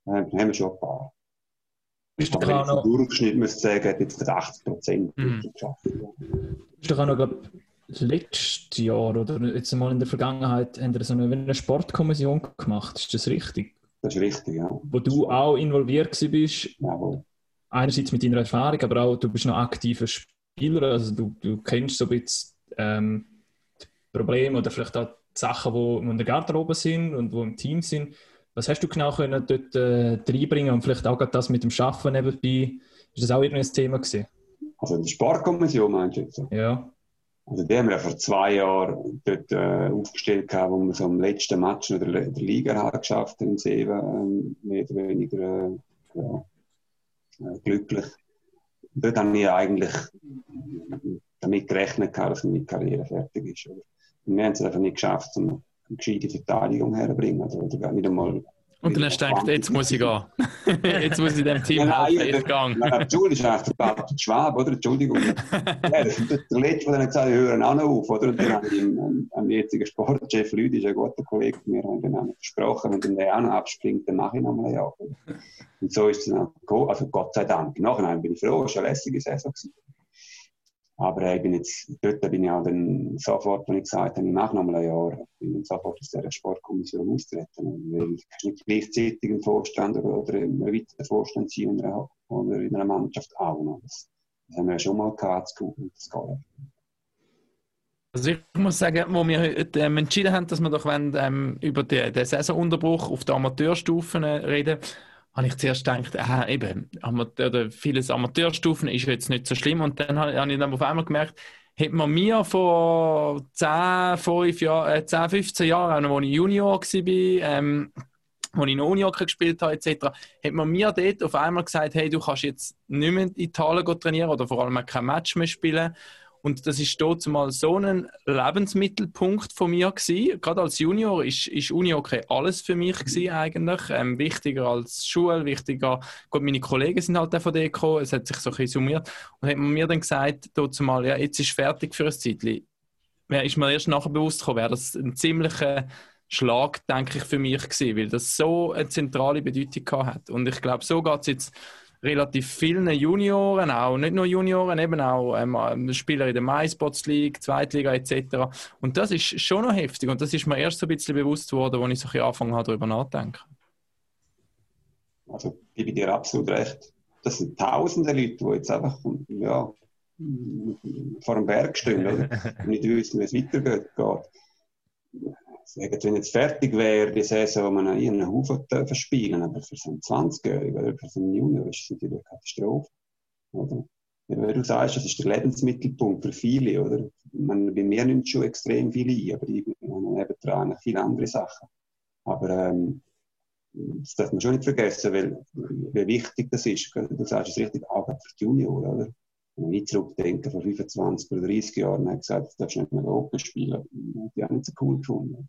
Äh, 0.07 0.25
dann 0.31 0.41
haben 0.41 0.49
wir 0.49 0.55
schon 0.55 0.73
ein 0.73 0.81
paar. 0.81 1.13
Ist 2.19 2.35
Aber 2.37 2.47
wenn 2.47 2.77
ich 2.77 2.83
Durchschnitt 2.83 3.37
müsste 3.37 3.61
sagen, 3.61 3.89
hat 3.89 4.01
jetzt 4.01 4.29
80 4.29 4.65
Prozent 4.65 5.17
mhm. 5.17 5.41
geschafft. 5.53 5.87
Ist 5.87 6.91
doch 6.91 6.99
auch 6.99 7.07
noch, 7.07 7.17
glaube 7.17 7.43
letztes 7.89 8.79
Jahr 8.79 9.15
oder 9.15 9.39
jetzt 9.55 9.73
mal 9.73 9.93
in 9.93 9.99
der 9.99 10.09
Vergangenheit 10.09 10.81
haben 10.81 10.95
wir 10.95 11.05
so 11.05 11.13
eine, 11.13 11.25
eine 11.25 11.55
Sportkommission 11.55 12.41
gemacht. 12.57 12.99
Ist 12.99 13.13
das 13.13 13.27
richtig? 13.29 13.75
Das 14.01 14.15
ist 14.15 14.21
richtig, 14.21 14.55
ja. 14.55 14.81
Wo 14.83 14.99
du 14.99 15.29
auch 15.29 15.57
involviert 15.57 16.19
bist. 16.31 16.71
Jawohl 16.79 17.23
einerseits 17.73 18.13
mit 18.13 18.23
deiner 18.23 18.39
Erfahrung, 18.39 18.81
aber 18.83 19.03
auch 19.03 19.17
du 19.17 19.29
bist 19.29 19.47
noch 19.47 19.57
aktiver 19.57 20.07
Spieler, 20.07 20.93
also 20.93 21.15
du, 21.15 21.35
du 21.41 21.57
kennst 21.59 21.99
so 21.99 22.05
ein 22.05 22.11
bisschen 22.11 22.55
ähm, 22.77 23.25
die 23.81 23.87
Probleme 24.13 24.59
oder 24.59 24.71
vielleicht 24.71 24.97
auch 24.97 25.07
die 25.07 25.39
Sachen, 25.39 25.73
die 25.73 26.11
in 26.11 26.19
der 26.19 26.27
Garderobe 26.27 26.75
sind 26.75 27.15
und 27.15 27.33
die 27.33 27.39
im 27.39 27.57
Team 27.57 27.83
sind. 27.83 28.15
Was 28.55 28.69
hast 28.69 28.81
du 28.81 28.89
genau 28.89 29.11
können 29.13 29.47
dort 29.47 29.75
äh, 29.75 30.19
reinbringen 30.29 30.75
und 30.75 30.83
vielleicht 30.83 31.07
auch 31.07 31.19
das 31.25 31.49
mit 31.49 31.63
dem 31.63 31.71
Schaffen 31.71 32.13
nebenbei? 32.13 32.75
Ist 33.15 33.25
das 33.25 33.31
auch 33.31 33.43
irgendein 33.43 33.73
Thema 33.73 33.97
gewesen? 33.99 34.27
Also 34.77 34.99
die 34.99 35.09
Sportkommission 35.09 35.91
meinst 35.91 36.19
du 36.19 36.21
jetzt? 36.21 36.43
Ja. 36.51 36.89
Also 37.47 37.65
die 37.65 37.77
haben 37.77 37.89
wir 37.89 37.97
ja 37.97 37.99
vor 37.99 38.17
zwei 38.19 38.55
Jahren 38.55 39.23
dort 39.25 39.51
äh, 39.51 39.89
aufgestellt, 39.91 40.49
gehabt, 40.49 40.71
wo 40.71 40.79
wir 40.79 40.95
so 40.95 41.07
am 41.07 41.21
letzten 41.21 41.61
Match 41.61 41.89
der, 41.89 41.99
der 41.99 42.31
Liga 42.33 42.91
geschafft 42.91 43.41
haben, 43.41 43.53
in 43.53 43.59
Seven, 43.59 43.99
ähm, 43.99 44.57
mehr 44.63 44.85
oder 44.85 45.09
weniger 45.09 45.39
äh, 45.39 45.71
ja, 46.15 46.45
glücklich. 47.65 48.07
Dort 48.95 49.19
habe 49.19 49.39
ich 49.39 49.49
eigentlich 49.49 49.93
damit 51.41 51.69
gerechnet, 51.69 52.17
dass 52.17 52.45
meine 52.45 52.65
Karriere 52.65 53.05
fertig 53.05 53.47
ist. 53.47 53.71
Wir 54.25 54.45
haben 54.45 54.53
es 54.53 54.61
einfach 54.61 54.79
nicht 54.79 54.95
geschafft, 54.95 55.37
eine 55.37 55.63
gescheite 55.89 56.29
Verteidigung 56.29 56.95
herzubringen. 56.95 57.43
Also, 57.43 57.59
oder 57.61 57.93
nicht 57.93 58.07
einmal 58.07 58.45
und 58.83 59.01
dann 59.01 59.09
gedacht, 59.09 59.47
jetzt 59.47 59.71
muss 59.71 59.91
ich 59.93 60.01
gehen. 60.01 60.23
jetzt 60.83 61.21
muss 61.21 61.39
ich 61.39 61.45
dem 61.45 61.63
Team 61.63 61.89
helfen, 61.89 62.21
ich 62.21 62.45
gehe. 62.45 63.07
Jules 63.09 63.39
ist 63.39 63.45
eigentlich 63.45 63.77
der 63.77 64.19
Schwab, 64.19 64.57
oder? 64.57 64.73
Entschuldigung. 64.73 65.19
ja, 65.53 65.69
der, 65.91 66.05
der 66.05 66.59
Letzte, 66.59 66.91
der 66.91 66.99
dann 66.99 67.07
gesagt 67.07 67.27
hat, 67.27 67.33
wir 67.33 67.41
hören 67.41 67.63
auch 67.63 67.75
noch 67.75 67.85
auf, 67.85 68.11
oder? 68.11 68.29
Und 68.29 68.41
dann 68.41 68.53
habe 68.55 68.67
ich 68.67 68.73
dem, 68.73 69.31
dem 69.37 69.51
jetzigen 69.51 69.87
Sportchef 69.87 70.51
Lüdi, 70.53 70.79
ist 70.79 70.87
ein 70.87 70.95
guter 70.95 71.23
Kollege 71.23 71.59
von 71.61 71.73
mir, 71.73 71.83
haben 71.85 72.03
dann 72.03 72.35
versprochen, 72.35 73.03
wenn 73.03 73.17
der 73.17 73.37
auch 73.37 73.41
noch 73.41 73.51
abspringt, 73.51 74.09
dann 74.09 74.17
mache 74.17 74.39
ich 74.39 74.43
noch 74.43 74.53
mal 74.53 74.67
ein 74.67 74.75
Jahr. 74.75 74.93
Und 75.81 75.93
so 75.93 76.09
ist 76.09 76.27
es 76.27 76.35
dann 76.35 76.49
gekommen. 76.61 76.91
Also 76.91 77.07
Gott 77.07 77.35
sei 77.35 77.45
Dank. 77.45 77.79
Nachher 77.79 78.17
bin 78.17 78.33
ich 78.33 78.41
froh, 78.41 78.65
es 78.65 78.75
war 78.75 78.83
eine 78.83 78.91
lässige 78.91 79.21
Saison. 79.21 79.53
Gewesen. 79.53 79.73
Aber 80.97 81.23
äh, 81.23 81.37
ich 81.37 81.43
bin 81.43 81.55
jetzt, 81.55 81.91
dort 82.01 82.21
bin 82.21 82.45
ich 82.45 82.51
auch 82.51 82.63
dann 82.63 83.17
sofort, 83.19 83.69
wenn 83.69 83.79
ich 83.79 83.85
gesagt 83.85 84.17
habe, 84.17 84.27
ich 84.27 84.33
mache 84.33 84.55
noch 84.55 84.63
mal 84.63 84.77
ein 84.77 84.87
Jahr, 84.87 85.27
bin 85.39 85.61
ich 85.61 85.67
sofort 85.67 85.99
aus 85.99 86.11
dieser 86.11 86.31
Sportkommission 86.31 87.09
austreten. 87.11 87.93
Weil 87.93 88.17
kannst 88.31 88.45
nicht 88.45 88.65
gleichzeitig 88.67 89.31
ein 89.31 89.43
Vorstand 89.43 89.97
oder, 89.97 90.19
oder 90.19 90.35
ein 90.35 90.61
weiterer 90.61 91.05
Vorstand 91.05 91.51
sein 91.51 91.79
in 91.79 91.93
oder 92.29 92.61
in 92.61 92.75
einer 92.75 92.85
Mannschaft 92.85 93.35
auch 93.39 93.63
noch. 93.63 93.81
Das, 93.83 94.09
das 94.49 94.59
haben 94.59 94.67
wir 94.67 94.75
ja 94.75 94.79
schon 94.79 94.97
mal 94.97 95.15
gehabt, 95.17 95.49
das 95.49 95.55
geht. 95.55 95.77
Geht. 95.77 96.39
Also 98.15 98.31
ich 98.31 98.39
muss 98.59 98.79
sagen, 98.79 99.07
wo 99.09 99.27
wir 99.27 99.75
ähm, 99.77 99.97
entschieden 99.97 100.35
haben, 100.35 100.47
dass 100.47 100.61
wir 100.61 100.69
doch 100.69 100.85
wollen, 100.85 101.15
ähm, 101.17 101.57
über 101.63 101.83
den, 101.83 102.13
Saisonunterbruch 102.13 103.11
auf 103.11 103.25
der 103.25 103.37
Amateurstufe 103.37 104.21
reden, 104.21 104.79
habe 105.35 105.47
ich 105.47 105.57
zuerst 105.57 105.85
gedacht, 105.85 106.15
äh, 106.15 106.53
eben, 106.53 106.91
oder 107.03 107.71
vieles 107.71 108.11
Amateurstufen 108.11 108.89
ist 108.89 109.07
jetzt 109.07 109.31
nicht 109.31 109.47
so 109.47 109.55
schlimm. 109.55 109.81
Und 109.81 109.99
dann 110.01 110.19
habe 110.19 110.53
ich 110.53 110.59
dann 110.59 110.73
auf 110.75 110.83
einmal 110.83 111.05
gemerkt, 111.05 111.41
hätte 111.75 111.95
man 111.95 112.11
mir 112.11 112.45
vor 112.45 113.43
10, 113.53 114.19
5 114.19 114.61
Jahr, 114.61 114.95
äh, 114.95 115.07
10 115.07 115.29
15 115.31 115.69
Jahren, 115.69 116.05
als 116.05 116.25
ich 116.25 116.35
Junior 116.35 116.81
war, 116.81 116.89
ähm, 117.59 117.93
wo 118.55 118.65
ich 118.67 118.77
noch 118.77 118.89
Unihockey 118.89 119.25
gespielt 119.25 119.63
habe, 119.63 119.73
etc., 119.73 120.13
hat 120.45 120.53
man 120.53 120.69
mir 120.69 120.93
dort 120.93 121.23
auf 121.23 121.35
einmal 121.35 121.65
gesagt, 121.65 121.95
hey, 121.95 122.11
du 122.11 122.21
kannst 122.21 122.43
jetzt 122.43 122.77
nicht 122.89 123.13
mehr 123.13 123.25
in 123.25 123.33
Italien 123.37 124.01
trainieren 124.01 124.31
oder 124.31 124.47
vor 124.47 124.63
allem 124.63 124.85
kein 124.85 125.07
Match 125.07 125.37
mehr 125.37 125.47
spielen. 125.47 125.97
Und 126.43 126.67
das 126.67 126.81
ist 126.81 127.01
dort 127.01 127.25
mal 127.29 127.53
so 127.53 127.79
ein 127.79 128.09
Lebensmittelpunkt 128.27 129.53
von 129.53 129.71
mir 129.71 129.93
gewesen. 129.93 130.41
Gerade 130.41 130.61
als 130.63 130.81
Junior 130.81 131.25
ist, 131.25 131.47
ist 131.47 131.71
Unihockey 131.71 132.23
alles 132.29 132.61
für 132.61 132.75
mich 132.75 132.99
gewesen 132.99 133.31
eigentlich. 133.31 133.81
Ähm, 133.91 134.19
wichtiger 134.19 134.67
als 134.67 135.07
Schule, 135.07 135.45
wichtiger. 135.45 136.01
Gut, 136.31 136.43
meine 136.43 136.59
Kollegen 136.59 137.01
sind 137.01 137.17
halt 137.17 137.35
auch 137.35 137.41
von 137.43 137.53
der 137.53 137.65
gekommen. 137.65 138.03
Es 138.03 138.13
hat 138.13 138.27
sich 138.27 138.37
so 138.39 138.51
ein 138.51 138.57
bisschen 138.57 138.83
summiert. 138.83 139.09
Und 139.41 139.49
hat 139.49 139.57
man 139.57 139.71
mir 139.71 139.87
dann 139.87 140.01
gesagt, 140.01 140.51
dort 140.55 140.79
mal, 140.81 141.07
ja, 141.07 141.17
jetzt 141.17 141.39
ist 141.39 141.53
fertig 141.53 141.95
für 141.95 142.07
ein 142.07 142.13
Zeitchen. 142.13 142.67
Ist 143.29 143.57
mir 143.57 143.73
erst 143.73 143.89
nachher 143.89 144.11
bewusst 144.11 144.41
gekommen, 144.41 144.59
wäre 144.59 144.71
das 144.71 144.95
ein 144.95 145.15
ziemlicher 145.17 145.87
Schlag, 146.29 146.85
denke 146.87 147.19
ich, 147.19 147.25
für 147.25 147.39
mich 147.39 147.63
gewesen, 147.63 147.97
weil 147.97 148.09
das 148.09 148.37
so 148.37 148.73
eine 148.73 148.89
zentrale 148.89 149.43
Bedeutung 149.43 150.07
hat. 150.07 150.29
Und 150.29 150.49
ich 150.49 150.61
glaube, 150.61 150.85
so 150.85 151.03
geht 151.03 151.21
es 151.21 151.27
jetzt 151.29 151.53
relativ 152.03 152.53
vielen 152.53 152.89
Junioren, 152.89 153.71
auch 153.71 153.97
nicht 153.97 154.15
nur 154.15 154.27
Junioren, 154.27 154.79
eben 154.79 155.01
auch 155.01 155.37
ähm, 155.37 155.93
Spieler 155.93 156.27
in 156.27 156.35
der 156.35 156.43
MySpots 156.43 157.07
League, 157.07 157.43
Zweitliga 157.43 157.95
etc. 157.95 158.49
Und 158.81 158.97
das 158.97 159.13
ist 159.13 159.41
schon 159.41 159.65
noch 159.65 159.75
heftig 159.75 160.09
und 160.09 160.21
das 160.21 160.35
ist 160.35 160.47
mir 160.47 160.59
erst 160.59 160.79
so 160.79 160.87
ein 160.87 160.89
bisschen 160.89 161.15
bewusst 161.15 161.51
geworden, 161.51 161.83
als 161.83 161.93
ich 161.93 162.01
so 162.01 162.09
ein 162.09 162.13
bisschen 162.13 162.25
angefangen 162.25 162.55
habe, 162.55 162.65
darüber 162.65 162.87
nachzudenken. 162.87 163.41
Also 165.29 165.59
gebe 165.75 165.91
ich 165.91 165.95
dir 165.95 166.13
absolut 166.13 166.51
recht. 166.51 166.93
Das 167.23 167.39
sind 167.39 167.59
tausende 167.59 168.13
Leute, 168.13 168.37
die 168.37 168.55
jetzt 168.55 168.71
einfach 168.71 168.99
ja, 169.29 169.73
vor 171.21 171.35
dem 171.37 171.47
Berg 171.47 171.79
stehen 171.79 172.07
oder? 172.07 172.29
und 172.59 172.69
nicht 172.69 172.83
wissen, 172.83 173.21
wie 173.21 173.25
es 173.25 173.33
weitergeht 173.33 173.89
sagen, 175.75 175.99
wenn 176.03 176.17
jetzt 176.17 176.33
fertig 176.33 176.77
wäre, 176.77 177.13
die 177.13 177.23
Saison, 177.23 177.75
man 177.75 177.89
einen 177.89 178.27
Haufen 178.27 178.65
verspielen 178.69 179.43
aber 179.43 179.61
für 179.63 179.77
so 179.77 179.91
einen 179.91 180.01
20-Jährigen 180.01 180.77
oder 180.77 180.99
für 180.99 181.09
so 181.09 181.21
einen 181.21 181.35
Junior 181.35 181.67
ist 181.69 181.81
es 181.81 181.91
natürlich 181.91 182.15
eine 182.15 182.23
Katastrophe. 182.23 182.91
Oder? 183.53 183.85
wie 184.29 184.53
du 184.53 184.65
sagst, 184.65 184.97
das 184.97 185.05
ist 185.05 185.23
der 185.23 185.37
Lebensmittelpunkt 185.37 186.25
für 186.25 186.33
viele, 186.33 186.83
oder? 186.83 187.09
Man, 187.33 187.75
bei 187.75 187.83
mir 187.83 188.05
nimmt 188.05 188.29
schon 188.29 188.45
extrem 188.45 188.93
viele 188.93 189.13
ein, 189.13 189.35
aber 189.35 189.49
ich 189.49 189.67
habe 189.67 190.15
nebendran 190.15 190.77
viele 190.79 191.03
andere 191.03 191.27
Sachen. 191.27 191.69
Aber 192.25 192.49
ähm, 192.49 193.03
das 193.73 194.15
darf 194.15 194.33
man 194.33 194.41
schon 194.41 194.53
nicht 194.53 194.65
vergessen, 194.65 195.13
weil, 195.13 195.47
wie 195.53 196.07
wichtig 196.07 196.51
das 196.51 196.67
ist. 196.67 196.95
Du 196.95 197.25
sagst 197.25 197.53
es 197.53 197.59
richtig, 197.59 197.89
Arbeit 197.91 198.23
für 198.23 198.37
die 198.37 198.45
Junior, 198.45 198.83
oder? 198.83 199.09
Wenn 199.57 199.73
ich 199.73 199.87
zurückdenke, 199.87 200.51
vor 200.51 200.63
25 200.63 201.31
oder 201.31 201.43
30 201.43 201.77
Jahren, 201.77 202.09
ich 202.09 202.19
gesagt, 202.19 202.53
du 202.53 202.57
darfst 202.59 202.77
nicht 202.77 202.93
mehr 202.93 203.05
Open 203.05 203.39
spielen. 203.39 203.83
Das 203.83 204.23
habe 204.23 204.33
ich 204.35 204.45
auch 204.45 204.51
nicht 204.51 204.65
so 204.65 204.73
cool 204.81 204.97
gefunden. 204.99 205.49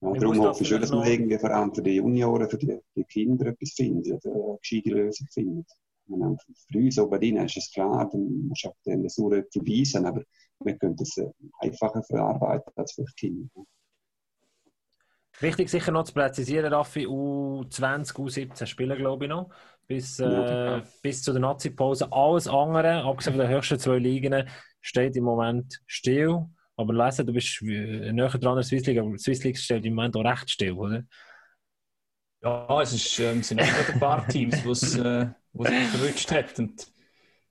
Ja, 0.00 0.12
darum 0.12 0.38
hoffe 0.40 0.62
ich 0.62 0.68
schon, 0.68 0.80
dass 0.80 0.90
man 0.90 1.06
irgendwie 1.06 1.38
vor 1.38 1.50
allem 1.50 1.74
für 1.74 1.82
die 1.82 1.96
Junioren, 1.96 2.48
für 2.48 2.58
die, 2.58 2.78
die 2.94 3.04
Kinder 3.04 3.46
etwas 3.46 3.72
findet, 3.72 4.24
eine 4.24 4.58
gescheite 4.60 4.90
Lösung 4.90 5.26
findet. 5.32 5.66
Und 6.08 6.40
für 6.70 6.78
uns 6.78 6.98
oben 6.98 7.20
drin 7.20 7.36
ist 7.38 7.56
es 7.56 7.70
klar, 7.72 8.08
dann 8.10 8.48
musst 8.48 8.64
du 8.64 8.68
auch 8.68 8.76
den 8.86 9.08
Sauer 9.08 9.42
verweisen, 9.52 10.06
aber 10.06 10.22
wir 10.60 10.76
können 10.78 10.96
das 10.96 11.16
einfacher 11.60 12.02
verarbeiten 12.02 12.72
als 12.76 12.92
für 12.92 13.04
die 13.04 13.12
Kinder. 13.14 13.64
Wichtig 15.40 15.68
sicher 15.68 15.92
noch 15.92 16.04
zu 16.04 16.14
präzisieren, 16.14 16.72
Raffi, 16.72 17.06
U20, 17.06 18.14
U17 18.14 18.66
spielen 18.66 18.96
glaube 18.96 19.26
ich 19.26 19.28
noch, 19.28 19.50
bis, 19.86 20.18
äh, 20.18 20.82
bis 21.00 21.22
zu 21.22 21.32
der 21.32 21.40
Nazi-Pause. 21.40 22.10
Alles 22.10 22.48
andere, 22.48 23.04
abgesehen 23.04 23.36
von 23.36 23.46
den 23.46 23.54
höchsten 23.54 23.78
zwei 23.78 23.98
Ligen, 23.98 24.48
steht 24.80 25.16
im 25.16 25.24
Moment 25.24 25.80
still. 25.86 26.46
Aber 26.78 26.94
lesen, 26.94 27.26
du 27.26 27.32
bist 27.32 27.60
näher 27.60 28.28
dran 28.28 28.56
als 28.56 28.68
Swiss 28.68 28.86
League, 28.86 28.98
aber 28.98 29.10
die 29.10 29.18
Swiss 29.18 29.42
League 29.42 29.58
steht 29.58 29.84
im 29.84 29.94
Moment 29.94 30.16
auch 30.16 30.24
recht 30.24 30.48
still, 30.48 30.72
oder? 30.72 31.02
Ja, 32.40 32.82
es 32.82 32.92
ist, 32.92 33.18
ähm, 33.18 33.42
sind 33.42 33.60
auch 33.60 33.88
ein 33.92 33.98
paar 33.98 34.26
Teams, 34.28 34.62
die 34.62 34.70
es 34.70 34.96
äh, 34.96 35.26
verrutscht 35.52 36.30
hat. 36.30 36.56
Und 36.60 36.86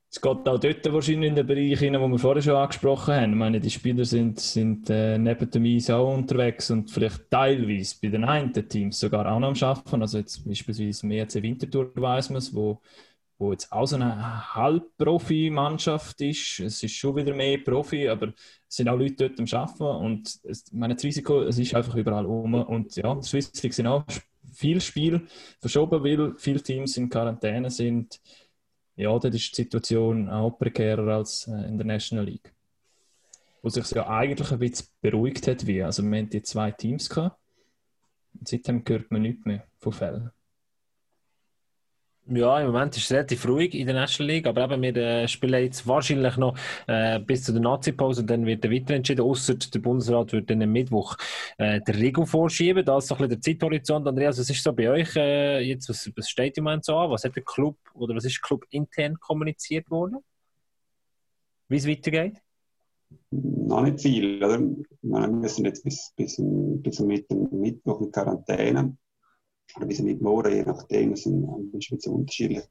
es 0.10 0.22
geht 0.22 0.48
auch 0.48 0.58
dort 0.58 0.94
wahrscheinlich 0.94 1.30
in 1.30 1.36
den 1.36 1.46
Bereich 1.46 1.78
hinein, 1.78 2.02
wo 2.02 2.08
wir 2.08 2.18
vorher 2.20 2.42
schon 2.42 2.56
angesprochen 2.56 3.14
haben. 3.14 3.32
Ich 3.32 3.38
meine, 3.38 3.60
die 3.60 3.70
Spieler 3.70 4.06
sind, 4.06 4.40
sind 4.40 4.90
äh, 4.90 5.18
neben 5.18 5.52
dem 5.52 5.66
Eis 5.66 5.90
auch 5.90 6.14
unterwegs 6.16 6.72
und 6.72 6.90
vielleicht 6.90 7.30
teilweise 7.30 7.96
bei 8.02 8.08
den 8.08 8.24
einen 8.24 8.54
Teams 8.54 8.98
sogar 8.98 9.30
auch 9.30 9.40
noch 9.40 9.50
am 9.50 9.70
Arbeiten. 9.70 10.02
Also 10.02 10.20
jetzt 10.20 10.48
beispielsweise 10.48 11.06
im 11.06 11.12
EC 11.12 11.44
Winterthur 11.44 11.92
weiss 11.96 12.30
man 12.30 12.38
es, 12.38 12.56
wo, 12.56 12.82
wo 13.38 13.52
jetzt 13.52 13.70
auch 13.74 13.86
so 13.86 13.98
eine 13.98 14.56
Halbprofi-Mannschaft 14.56 16.22
ist. 16.22 16.62
Es 16.62 16.82
ist 16.82 16.96
schon 16.96 17.18
wieder 17.18 17.36
mehr 17.36 17.58
Profi, 17.58 18.08
aber 18.08 18.32
es 18.70 18.76
sind 18.76 18.90
auch 18.90 18.98
Leute 18.98 19.30
dort 19.30 19.40
am 19.40 19.60
Arbeiten 19.60 20.06
und 20.06 20.40
es, 20.44 20.72
meine, 20.74 20.96
das 20.96 21.04
Risiko 21.04 21.42
es 21.42 21.58
ist 21.58 21.74
einfach 21.74 21.96
überall 21.96 22.26
um. 22.26 22.54
Und 22.54 22.96
ja, 22.96 23.16
die 23.16 23.24
Swiss 23.24 23.64
League 23.64 23.74
sind 23.74 23.88
auch 23.88 24.04
viel 24.54 24.82
Spiel 24.82 25.28
verschoben, 25.60 26.04
weil 26.04 26.34
viele 26.38 26.62
Teams 26.62 26.98
in 26.98 27.10
Quarantäne 27.10 27.70
sind 27.70 28.20
ja, 28.98 29.10
dort 29.10 29.26
ist 29.26 29.52
die 29.52 29.62
Situation 29.62 30.28
auch 30.28 30.58
prekärer 30.58 31.18
als 31.18 31.48
äh, 31.48 31.68
in 31.68 31.78
der 31.78 31.86
National 31.86 32.26
League. 32.26 32.52
Wo 33.62 33.70
sich 33.70 33.90
ja 33.92 34.08
eigentlich 34.10 34.52
ein 34.52 34.60
bisschen 34.60 34.88
beruhigt 35.02 35.48
hat, 35.48 35.68
wie. 35.68 35.84
Also, 35.84 36.04
wir 36.04 36.18
hatten 36.18 36.32
die 36.32 36.42
zwei 36.42 36.72
Teams 36.72 37.08
gehabt. 37.10 37.38
Und 38.34 38.48
seitdem 38.48 38.84
hört 38.88 39.12
man 39.12 39.22
nichts 39.22 39.46
mehr 39.46 39.68
von 39.80 39.94
Fällen. 39.94 40.32
Ja, 42.30 42.60
im 42.60 42.68
Moment 42.68 42.98
ist 42.98 43.06
es 43.06 43.12
relativ 43.12 43.48
ruhig 43.48 43.74
in 43.74 43.88
der 43.88 43.96
National 43.96 44.34
League, 44.34 44.48
aber 44.48 44.66
eben, 44.66 44.82
wir 44.82 44.96
äh, 44.98 45.28
spielen 45.30 45.64
jetzt 45.64 45.88
wahrscheinlich 45.88 46.36
noch 46.36 46.58
äh, 46.88 47.20
bis 47.22 47.44
zu 47.44 47.54
der 47.54 47.62
Nazi-Pause 47.62 48.22
und 48.22 48.30
dann 48.30 48.46
wird 48.46 48.66
er 48.66 48.72
weiter 48.72 48.96
entschieden, 48.96 49.22
außer 49.22 49.56
der 49.56 49.80
Bundesrat 49.80 50.34
wird 50.34 50.50
dann 50.50 50.62
am 50.62 50.72
Mittwoch 50.74 51.16
äh, 51.58 51.80
der 51.80 51.96
Regel 51.96 52.26
vorschieben. 52.26 52.84
Das 52.84 53.06
ist 53.06 53.08
so 53.08 53.16
ein 53.16 53.30
bisschen 53.30 53.30
der 53.30 53.42
Zeithorizont. 53.42 54.08
Andreas, 54.08 54.38
was 54.38 54.50
ist 54.50 54.62
so 54.62 54.74
bei 54.74 54.90
euch 54.90 55.16
äh, 55.16 55.62
jetzt, 55.62 55.88
was, 55.88 56.12
was 56.18 56.30
steht 56.30 56.58
im 56.58 56.66
Moment 56.66 56.84
so 56.84 56.98
an? 56.98 57.12
Was 57.12 57.24
hat 57.24 57.34
der 57.34 57.44
Club 57.44 57.78
oder 57.94 58.14
was 58.14 58.26
ist 58.26 58.42
Club 58.42 58.66
intern 58.72 59.18
kommuniziert 59.22 59.90
worden? 59.90 60.18
Wie 61.70 61.78
es 61.78 61.88
weitergeht? 61.88 62.42
Noch 63.32 63.84
nicht 63.84 64.02
viel, 64.02 64.44
oder? 64.44 64.60
Wir 65.02 65.28
müssen 65.30 65.64
jetzt 65.64 65.82
bis, 65.82 66.12
bis, 66.18 66.36
bis 66.38 67.00
Mittwoch 67.00 68.02
in 68.02 68.12
Quarantäne 68.12 68.98
oder 69.76 69.86
bis 69.86 70.02
mit 70.02 70.22
morgen, 70.22 70.54
je 70.54 70.64
nachdem, 70.64 71.12
das 71.12 71.22
ist 71.22 71.28
ein 71.28 71.72
bisschen 71.72 72.14
unterschiedlich. 72.14 72.64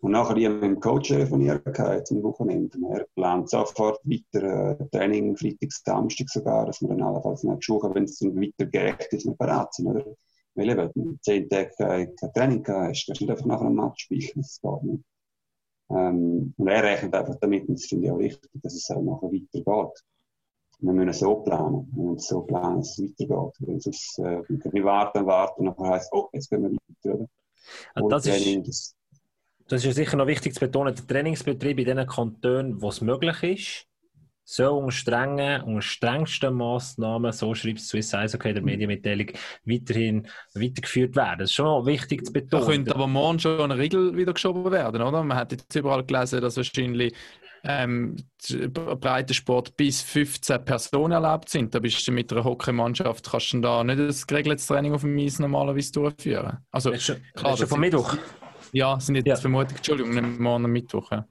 Und 0.00 0.12
nachher 0.12 0.36
ich 0.36 0.48
mit 0.48 0.62
dem 0.62 0.80
Coach 0.80 1.08
telefoniert, 1.08 1.62
jetzt 1.66 2.12
am 2.12 2.22
Wochenende. 2.22 2.78
Er 2.90 3.06
plant 3.14 3.48
sofort 3.48 3.98
weiter 4.04 4.78
äh, 4.78 4.88
Training, 4.90 5.36
Freitag, 5.36 5.72
Samstag 5.72 6.28
sogar, 6.28 6.66
dass 6.66 6.82
wir 6.82 6.88
dann 6.88 7.02
allenfalls 7.02 7.44
nicht 7.44 7.64
schauen, 7.64 7.94
wenn 7.94 8.04
es 8.04 8.18
dann 8.18 8.36
weiter 8.36 8.66
gerecht 8.66 9.12
ist, 9.12 9.26
wir 9.26 9.34
bereit 9.34 9.72
sind. 9.72 9.86
Oder? 9.86 10.04
Weil 10.54 10.70
eben, 10.70 11.18
zehn 11.22 11.48
Tage 11.48 11.70
kein 11.76 12.14
Training 12.34 12.64
hast, 12.66 13.06
kannst 13.06 13.20
du 13.20 13.24
nicht 13.24 13.30
einfach 13.30 13.46
nach 13.46 13.60
einem 13.60 13.74
Match 13.74 14.04
spielen, 14.04 14.30
das 14.36 14.60
geht 14.60 14.82
nicht. 14.82 15.04
Ähm, 15.90 16.54
und 16.56 16.68
er 16.68 16.82
rechnet 16.82 17.14
einfach 17.14 17.36
damit, 17.40 17.68
und 17.68 17.78
das 17.78 17.86
finde 17.86 18.06
ich 18.06 18.12
auch 18.12 18.18
wichtig, 18.18 18.50
dass 18.62 18.74
es 18.74 18.90
auch 18.90 19.02
nachher 19.02 19.32
weitergeht 19.32 20.02
wir 20.78 20.92
müssen 20.92 21.12
so 21.12 21.36
planen. 21.36 21.88
Wir 21.94 22.04
müssen 22.04 22.26
so 22.26 22.42
planen, 22.42 22.78
dass 22.78 22.98
es 22.98 23.04
weitergeht. 23.04 23.54
Wenn 23.60 23.80
sonst, 23.80 24.18
äh, 24.18 24.42
wir 24.48 24.84
warten, 24.84 25.26
warten, 25.26 25.68
und 25.68 25.78
dann 25.78 25.88
heisst 25.90 26.12
oh, 26.12 26.28
jetzt 26.32 26.50
gehen 26.50 26.62
wir 26.62 26.70
weiter. 26.70 27.18
Oder? 27.18 27.28
Also 27.94 28.08
das, 28.08 28.24
Training, 28.24 28.62
ist, 28.64 28.96
das, 29.68 29.80
ist 29.80 29.86
ja 29.86 29.92
sicher 29.92 30.16
noch 30.16 30.26
wichtig 30.26 30.54
zu 30.54 30.60
betonen, 30.60 30.94
der 30.94 31.06
Trainingsbetrieb 31.06 31.78
in 31.78 31.96
den 31.96 32.06
Kantonen, 32.06 32.80
wo 32.80 32.88
es 32.88 33.00
möglich 33.00 33.42
ist, 33.42 33.86
soll 34.44 34.78
unter 34.78 34.92
strengen, 34.92 35.62
unter 35.62 35.82
strengsten 35.82 36.54
Massnahmen, 36.54 37.32
so 37.32 37.52
schreibt 37.54 37.80
es 37.80 37.88
Swiss 37.88 38.14
Eishockey 38.14 38.54
der 38.54 38.62
Medienmitteilung, 38.62 39.26
weiterhin 39.64 40.28
weitergeführt 40.54 41.16
werden. 41.16 41.40
Das 41.40 41.50
ist 41.50 41.56
schon 41.56 41.84
wichtig 41.84 42.24
zu 42.24 42.32
betonen. 42.32 42.64
Da 42.64 42.70
könnte 42.70 42.94
aber 42.94 43.08
morgen 43.08 43.40
schon 43.40 43.60
eine 43.60 43.76
Regel 43.76 44.16
wieder 44.16 44.34
geschoben 44.34 44.70
werden, 44.70 45.02
oder? 45.02 45.24
Man 45.24 45.36
hat 45.36 45.50
jetzt 45.50 45.74
überall 45.74 46.04
gelesen, 46.04 46.40
dass 46.40 46.56
wahrscheinlich 46.56 47.12
ähm, 47.66 48.16
Breitensport 48.70 49.76
bis 49.76 50.00
15 50.02 50.64
Personen 50.64 51.12
erlaubt 51.12 51.48
sind. 51.48 51.74
Da 51.74 51.80
bist 51.80 52.06
du 52.06 52.12
mit 52.12 52.32
einer 52.32 52.44
Hockeymannschaft, 52.44 53.30
kannst 53.30 53.52
du 53.52 53.60
da 53.60 53.82
nicht 53.82 53.98
ein 53.98 54.26
geregeltes 54.26 54.66
Training 54.66 54.94
auf 54.94 55.00
dem 55.02 55.18
Eis 55.18 55.38
normalerweise 55.38 55.92
durchführen. 55.92 56.58
Also, 56.70 56.90
das 56.90 57.08
ist, 57.08 57.20
klar, 57.34 57.52
das 57.52 57.62
ist 57.62 57.68
vom 57.68 57.80
Mittwoch. 57.80 58.16
Ja, 58.72 58.98
sind 59.00 59.16
jetzt 59.16 59.26
ja. 59.26 59.36
vermutlich, 59.36 59.78
Entschuldigung, 59.78 60.14
nicht 60.14 60.40
morgen 60.40 60.64
am 60.64 60.70
Mittwoch. 60.70 61.10
Ja. 61.10 61.26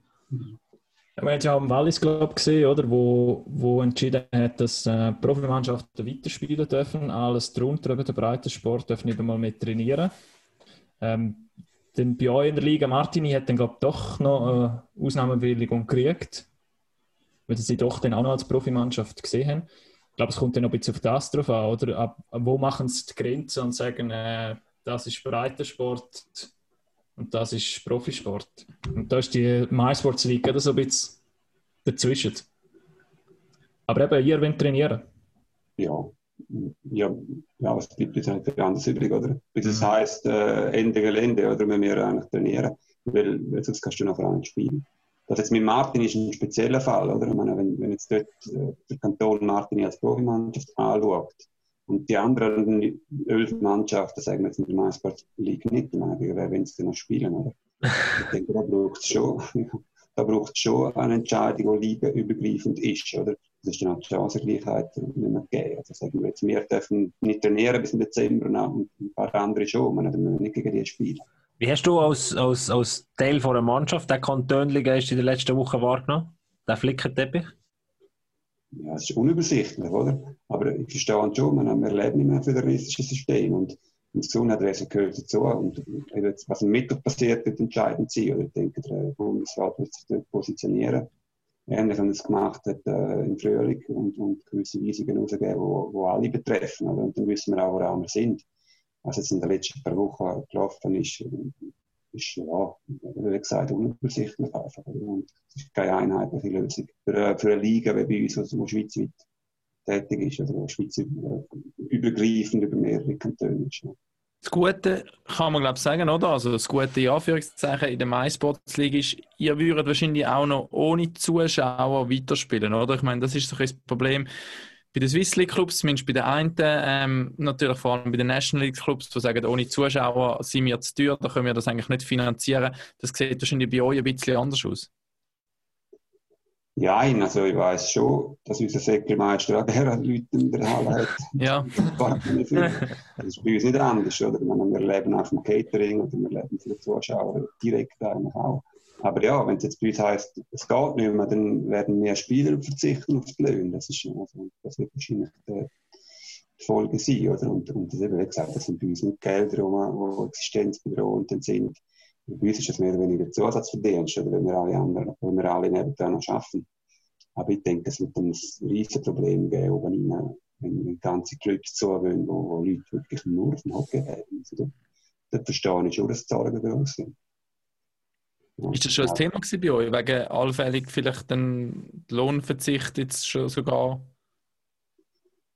Man 1.22 1.34
hat 1.34 1.44
ja 1.44 1.54
auch 1.54 1.62
im 1.62 1.70
Wallis 1.70 1.98
Club 1.98 2.36
gesehen, 2.36 2.66
oder, 2.66 2.88
wo, 2.90 3.44
wo 3.46 3.80
entschieden 3.80 4.24
hat, 4.34 4.60
dass 4.60 4.84
äh, 4.84 5.12
Profimannschaften 5.12 6.06
weiterspielen 6.06 6.68
dürfen. 6.68 7.10
Alles 7.10 7.54
drunter, 7.54 7.90
eben 7.90 8.04
der 8.04 8.12
Breitensport, 8.12 8.90
dürfen 8.90 9.08
nicht 9.08 9.18
einmal 9.18 9.38
mehr 9.38 9.58
trainieren. 9.58 10.10
Ähm, 11.00 11.48
dann 11.98 12.16
bei 12.16 12.30
euch 12.30 12.48
in 12.50 12.54
der 12.54 12.64
Liga, 12.64 12.86
Martini 12.86 13.32
hat 13.32 13.48
dann, 13.48 13.56
glaube 13.56 13.74
ich, 13.74 13.80
doch 13.80 14.20
noch 14.20 14.46
eine 14.46 14.82
Ausnahmebewilligung 15.00 15.86
gekriegt, 15.86 16.48
weil 17.46 17.56
sie 17.56 17.76
doch 17.76 17.98
dann 17.98 18.14
auch 18.14 18.22
noch 18.22 18.32
als 18.32 18.46
Profimannschaft 18.46 19.22
gesehen 19.22 19.48
haben. 19.48 19.62
Ich 20.10 20.16
glaube, 20.16 20.30
es 20.30 20.38
kommt 20.38 20.56
dann 20.56 20.62
noch 20.62 20.72
ein 20.72 20.78
bisschen 20.78 20.94
auf 20.94 21.00
das 21.00 21.30
drauf 21.30 21.50
an, 21.50 21.66
oder? 21.66 21.98
Ab, 21.98 22.18
wo 22.30 22.58
machen 22.58 22.88
sie 22.88 23.04
die 23.06 23.14
Grenze 23.14 23.62
und 23.62 23.72
sagen, 23.72 24.10
äh, 24.10 24.56
das 24.84 25.06
ist 25.06 25.22
Breitensport 25.22 26.26
und 27.16 27.34
das 27.34 27.52
ist 27.52 27.84
Profisport. 27.84 28.66
Und 28.94 29.10
da 29.10 29.18
ist 29.18 29.34
die 29.34 29.66
MySports 29.70 30.24
League 30.24 30.48
so 30.56 30.70
ein 30.70 30.76
bisschen 30.76 31.20
dazwischen. 31.84 32.34
Aber 33.86 34.04
eben, 34.04 34.26
ihr 34.26 34.40
wollt 34.40 34.58
trainieren. 34.58 35.02
Ja, 35.76 35.92
ja, 36.84 37.14
ja, 37.58 37.76
was 37.76 37.88
bleibt 37.88 38.16
uns 38.16 38.28
eigentlich 38.28 38.58
anders 38.58 38.86
übrig, 38.86 39.12
oder? 39.12 39.40
Das 39.54 39.80
mhm. 39.80 39.86
heisst, 39.86 40.26
äh, 40.26 40.70
Ende 40.70 41.00
Gelände, 41.02 41.46
oder? 41.50 41.68
Wenn 41.68 41.82
wir 41.82 42.04
eigentlich 42.04 42.30
trainieren, 42.30 42.76
weil, 43.04 43.40
weil 43.50 43.64
sonst 43.64 43.80
kannst 43.80 44.00
du 44.00 44.04
nachher 44.04 44.30
nicht 44.32 44.48
spielen. 44.48 44.86
Das 45.26 45.38
jetzt 45.38 45.50
mit 45.50 45.64
Martin 45.64 46.02
ist 46.02 46.14
ein 46.14 46.32
spezieller 46.32 46.80
Fall, 46.80 47.10
oder? 47.10 47.26
Ich 47.26 47.34
meine, 47.34 47.56
wenn, 47.56 47.78
wenn 47.80 47.90
jetzt 47.90 48.10
dort 48.10 48.28
äh, 48.46 48.72
der 48.88 48.98
Kanton 48.98 49.44
Martin 49.44 49.84
als 49.84 49.98
Profimannschaft 49.98 50.72
anschaut 50.76 51.34
und 51.86 52.08
die 52.08 52.16
anderen 52.16 53.00
elf 53.26 53.52
Mannschaften, 53.60 54.20
sagen 54.20 54.40
wir 54.40 54.48
jetzt 54.48 54.58
in 54.58 54.66
der 54.66 54.76
Meistersport 54.76 55.26
League 55.36 55.70
nicht, 55.70 55.88
ich 55.92 55.98
meine, 55.98 56.18
wer 56.20 56.50
will 56.50 56.62
es 56.62 56.76
denn 56.76 56.86
noch 56.86 56.94
spielen, 56.94 57.34
oder? 57.34 57.54
Ich 57.80 58.30
denke, 58.32 58.52
da 58.52 58.62
braucht 58.62 58.98
es 58.98 59.06
schon, 59.06 59.42
da 60.14 60.22
braucht 60.22 60.56
schon 60.56 60.94
eine 60.94 61.14
Entscheidung, 61.14 61.80
die 61.80 61.88
ligaübergreifend 61.88 62.78
ist, 62.78 63.12
oder? 63.14 63.34
Das 63.66 63.74
ist 63.74 63.82
dann 63.82 63.96
auch 63.96 63.98
die 63.98 64.06
Chancengleichheit 64.06 64.96
nicht 64.96 65.16
mehr 65.16 65.44
gegeben. 65.50 65.78
Also 65.78 65.92
sagen 65.92 66.20
wir 66.20 66.28
jetzt, 66.28 66.46
wir 66.46 66.60
dürfen 66.60 67.12
nicht 67.20 67.42
trainieren 67.42 67.82
bis 67.82 67.92
im 67.92 67.98
Dezember 67.98 68.46
und 68.46 68.88
ein 69.00 69.12
paar 69.14 69.34
andere 69.34 69.66
schon. 69.66 69.92
Wir 69.96 70.02
müssen 70.02 70.36
nicht 70.36 70.54
gegen 70.54 70.70
die 70.70 70.86
spielen. 70.86 71.18
Wie 71.58 71.68
hast 71.68 71.84
du 71.84 71.98
als, 71.98 72.36
als, 72.36 72.70
als 72.70 73.08
Teil 73.16 73.40
von 73.40 73.56
einer 73.56 73.62
Mannschaft 73.62 74.08
den 74.08 74.20
Kantönligen 74.20 75.00
in 75.00 75.16
der 75.16 75.24
letzten 75.24 75.56
Woche 75.56 75.82
wahrgenommen? 75.82 76.36
Den 76.68 76.76
Flickenteppich? 76.76 77.46
Ja, 78.70 78.94
es 78.94 79.10
ist 79.10 79.16
unübersichtlich, 79.16 79.90
oder? 79.90 80.36
Aber 80.48 80.72
ich 80.76 80.88
verstehe 80.88 81.32
schon, 81.34 81.56
man, 81.56 81.80
wir 81.80 81.92
leben 81.92 82.20
in 82.20 82.30
einem 82.30 82.44
föderalistischen 82.44 83.04
System 83.04 83.52
und 83.52 83.76
das 84.12 84.28
Gesundheitswesen 84.28 84.88
gehört 84.88 85.18
dazu. 85.18 85.40
Und 85.40 85.82
was 86.46 86.62
im 86.62 86.70
Mittwoch 86.70 87.02
passiert, 87.02 87.44
wird 87.44 87.58
entscheidend 87.58 88.12
sein. 88.12 88.34
Oder 88.34 88.44
ich 88.44 88.52
denke, 88.52 88.80
der 88.82 89.12
Bundesrat 89.16 89.76
wird 89.78 89.92
sich 89.92 90.06
dort 90.08 90.30
positionieren 90.30 91.08
ähnlich 91.68 91.98
wie 91.98 92.08
es 92.08 92.22
gemacht 92.22 92.64
hat 92.66 92.86
äh, 92.86 93.24
im 93.24 93.38
Frühling 93.38 93.82
und, 93.88 94.18
und 94.18 94.46
gewisse 94.46 94.80
Weisungen 94.80 95.18
rausgeben, 95.18 95.56
wo, 95.56 95.92
wo 95.92 96.06
alle 96.06 96.30
betreffen. 96.30 96.88
Oder? 96.88 97.04
Und 97.04 97.18
dann 97.18 97.26
wissen 97.26 97.54
wir 97.54 97.64
auch, 97.64 97.74
wo 97.74 98.00
wir 98.00 98.08
sind. 98.08 98.42
Was 99.02 99.16
jetzt 99.16 99.30
in 99.30 99.40
den 99.40 99.50
letzten 99.50 99.82
paar 99.82 99.96
Wochen 99.96 100.44
gelaufen 100.50 100.94
ist, 100.96 101.24
ist, 102.12 102.36
ja, 102.36 102.76
wie 102.86 103.38
gesagt, 103.38 103.70
unübersichtlich 103.70 104.54
einfach. 104.54 104.84
Und 104.86 105.30
es 105.54 105.62
ist 105.62 105.74
keine 105.74 105.96
einheitliche 105.96 106.48
Lösung. 106.48 106.88
Für, 107.04 107.14
äh, 107.14 107.38
für 107.38 107.52
eine 107.52 107.62
Liga 107.62 107.96
wie 107.96 108.04
bei 108.04 108.22
uns, 108.22 108.50
die 108.50 108.68
schweizweit 108.68 109.10
tätig 109.84 110.40
ist, 110.40 110.50
oder 110.50 110.66
die 110.66 110.72
Schweiz 110.72 110.98
übergreifend 111.76 112.64
über 112.64 112.76
mehrere 112.76 113.16
Kantone 113.16 113.66
ist. 113.66 113.86
Das 114.42 114.50
Gute 114.50 115.04
kann 115.24 115.52
man 115.52 115.62
glaube 115.62 115.76
ich 115.76 115.82
sagen, 115.82 116.08
oder? 116.08 116.28
Also 116.28 116.52
das 116.52 116.68
Gute 116.68 117.00
in 117.00 117.08
Anführungszeichen 117.08 117.88
in 117.88 117.98
der 117.98 118.06
MySports 118.06 118.76
League 118.76 118.94
ist, 118.94 119.16
ihr 119.38 119.58
würdet 119.58 119.86
wahrscheinlich 119.86 120.26
auch 120.26 120.46
noch 120.46 120.68
ohne 120.70 121.12
Zuschauer 121.12 122.08
weiterspielen, 122.10 122.72
oder? 122.72 122.94
Ich 122.94 123.02
meine, 123.02 123.20
das 123.20 123.34
ist 123.34 123.48
so 123.48 123.56
ein 123.56 123.70
Problem 123.86 124.28
bei 124.96 125.00
den 125.00 125.08
Swiss 125.10 125.36
League 125.36 125.50
Clubs, 125.50 125.78
zumindest 125.78 126.06
bei 126.06 126.14
den 126.14 126.22
einen, 126.22 126.54
ähm, 126.58 127.34
natürlich 127.36 127.76
vor 127.78 127.98
allem 127.98 128.10
bei 128.12 128.16
den 128.16 128.28
National 128.28 128.66
League 128.66 128.78
Clubs, 128.80 129.10
die 129.10 129.20
sagen, 129.20 129.44
ohne 129.44 129.68
Zuschauer 129.68 130.42
sind 130.42 130.64
wir 130.64 130.80
zu 130.80 130.94
teuer, 130.94 131.18
da 131.20 131.28
können 131.28 131.44
wir 131.44 131.52
das 131.52 131.68
eigentlich 131.68 131.90
nicht 131.90 132.02
finanzieren. 132.02 132.74
Das 132.98 133.10
sieht 133.10 133.42
wahrscheinlich 133.42 133.68
bei 133.68 133.82
euch 133.82 133.98
ein 133.98 134.04
bisschen 134.04 134.36
anders 134.38 134.64
aus. 134.64 134.90
Ja, 136.78 136.98
also 136.98 137.44
ich 137.46 137.56
weiß 137.56 137.90
schon, 137.90 138.36
dass 138.44 138.60
unser 138.60 138.80
Säckelmeister 138.80 139.60
auch 139.60 139.66
gerne 139.66 139.96
Leute 139.96 140.26
in 140.32 140.52
der 140.52 140.70
Halle 140.70 140.90
hat. 140.90 141.08
ja. 141.32 141.64
Das 143.16 143.26
ist 143.26 143.42
bei 143.42 143.54
uns 143.54 143.64
nicht 143.64 143.76
anders, 143.76 144.20
oder? 144.20 144.38
Wir 144.38 144.80
leben 144.80 145.14
auf 145.14 145.30
dem 145.30 145.42
Catering 145.42 146.02
oder 146.02 146.12
wir 146.12 146.28
leben 146.28 146.58
für 146.58 146.68
die 146.68 146.78
Zuschauer 146.78 147.48
direkt 147.62 148.02
eigentlich 148.02 148.34
auch. 148.34 148.62
Aber 149.00 149.22
ja, 149.22 149.46
wenn 149.46 149.56
es 149.56 149.62
jetzt 149.62 149.80
bei 149.80 149.88
uns 149.88 149.98
heisst, 149.98 150.40
es 150.50 150.68
geht 150.68 150.96
nicht 150.96 151.14
mehr, 151.14 151.26
dann 151.26 151.68
werden 151.70 151.98
mehr 151.98 152.16
Spieler 152.16 152.60
verzichten 152.62 153.18
auf 153.18 153.24
die 153.24 153.42
Löhne. 153.42 153.70
Das, 153.70 153.88
ist, 153.88 154.06
also, 154.06 154.48
das 154.62 154.78
wird 154.78 154.90
wahrscheinlich 154.94 155.30
die 155.48 155.66
Folge 156.58 156.98
sein. 156.98 157.28
Oder? 157.28 157.50
Und, 157.50 157.70
und 157.70 157.90
das 157.90 158.00
eben, 158.02 158.18
wie 158.18 158.26
gesagt, 158.26 158.54
das 158.54 158.66
sind 158.66 158.80
bei 158.80 158.88
uns 158.88 159.02
nicht 159.02 159.20
Gelder, 159.22 159.56
die 159.56 160.26
existenzbedrohend 160.28 161.42
sind. 161.42 161.78
Bei 162.26 162.48
uns 162.48 162.58
ist 162.58 162.68
das 162.68 162.78
mehr 162.78 162.94
oder 162.94 163.02
weniger 163.02 163.30
Zusatzverdienst, 163.30 164.18
oder 164.18 164.32
wenn 164.32 164.46
wir 164.46 164.54
alle 164.54 164.76
anderen, 164.76 165.14
wenn 165.20 165.36
wir 165.36 165.44
alle 165.44 165.70
nebenan 165.70 166.14
noch 166.14 166.28
arbeiten. 166.28 166.66
Aber 167.34 167.50
ich 167.50 167.62
denke, 167.62 167.90
es 167.90 168.00
wird 168.00 168.16
ein 168.16 168.32
riesiges 168.68 169.02
Problem 169.02 169.48
geben, 169.48 169.70
oben 169.70 170.10
rein, 170.10 170.36
wenn, 170.58 170.86
wenn 170.86 171.00
ganze 171.00 171.36
Clubs 171.36 171.74
zugehen, 171.74 172.26
wo, 172.26 172.48
wo 172.48 172.64
Leute 172.64 172.82
wirklich 172.90 173.24
nur 173.26 173.54
auf 173.54 173.62
dem 173.62 173.74
Hockey 173.74 174.00
haben. 174.00 174.22
Also, 174.38 174.70
da 175.30 175.44
verstehe 175.44 175.86
ich 175.86 175.94
schon, 175.94 176.08
dass 176.08 176.20
die 176.22 176.26
Zahlen 176.26 176.60
groß 176.60 176.94
sind. 176.94 177.16
Ist 178.72 178.86
das 178.86 178.94
schon 178.94 179.06
ein 179.06 179.14
Thema 179.14 179.38
bei 179.38 179.70
euch, 179.70 179.92
wegen 179.92 180.28
allfällig 180.28 180.90
vielleicht 180.90 181.30
ein 181.30 182.06
Lohnverzicht 182.10 182.96
jetzt 182.96 183.28
schon 183.28 183.50
sogar? 183.50 184.00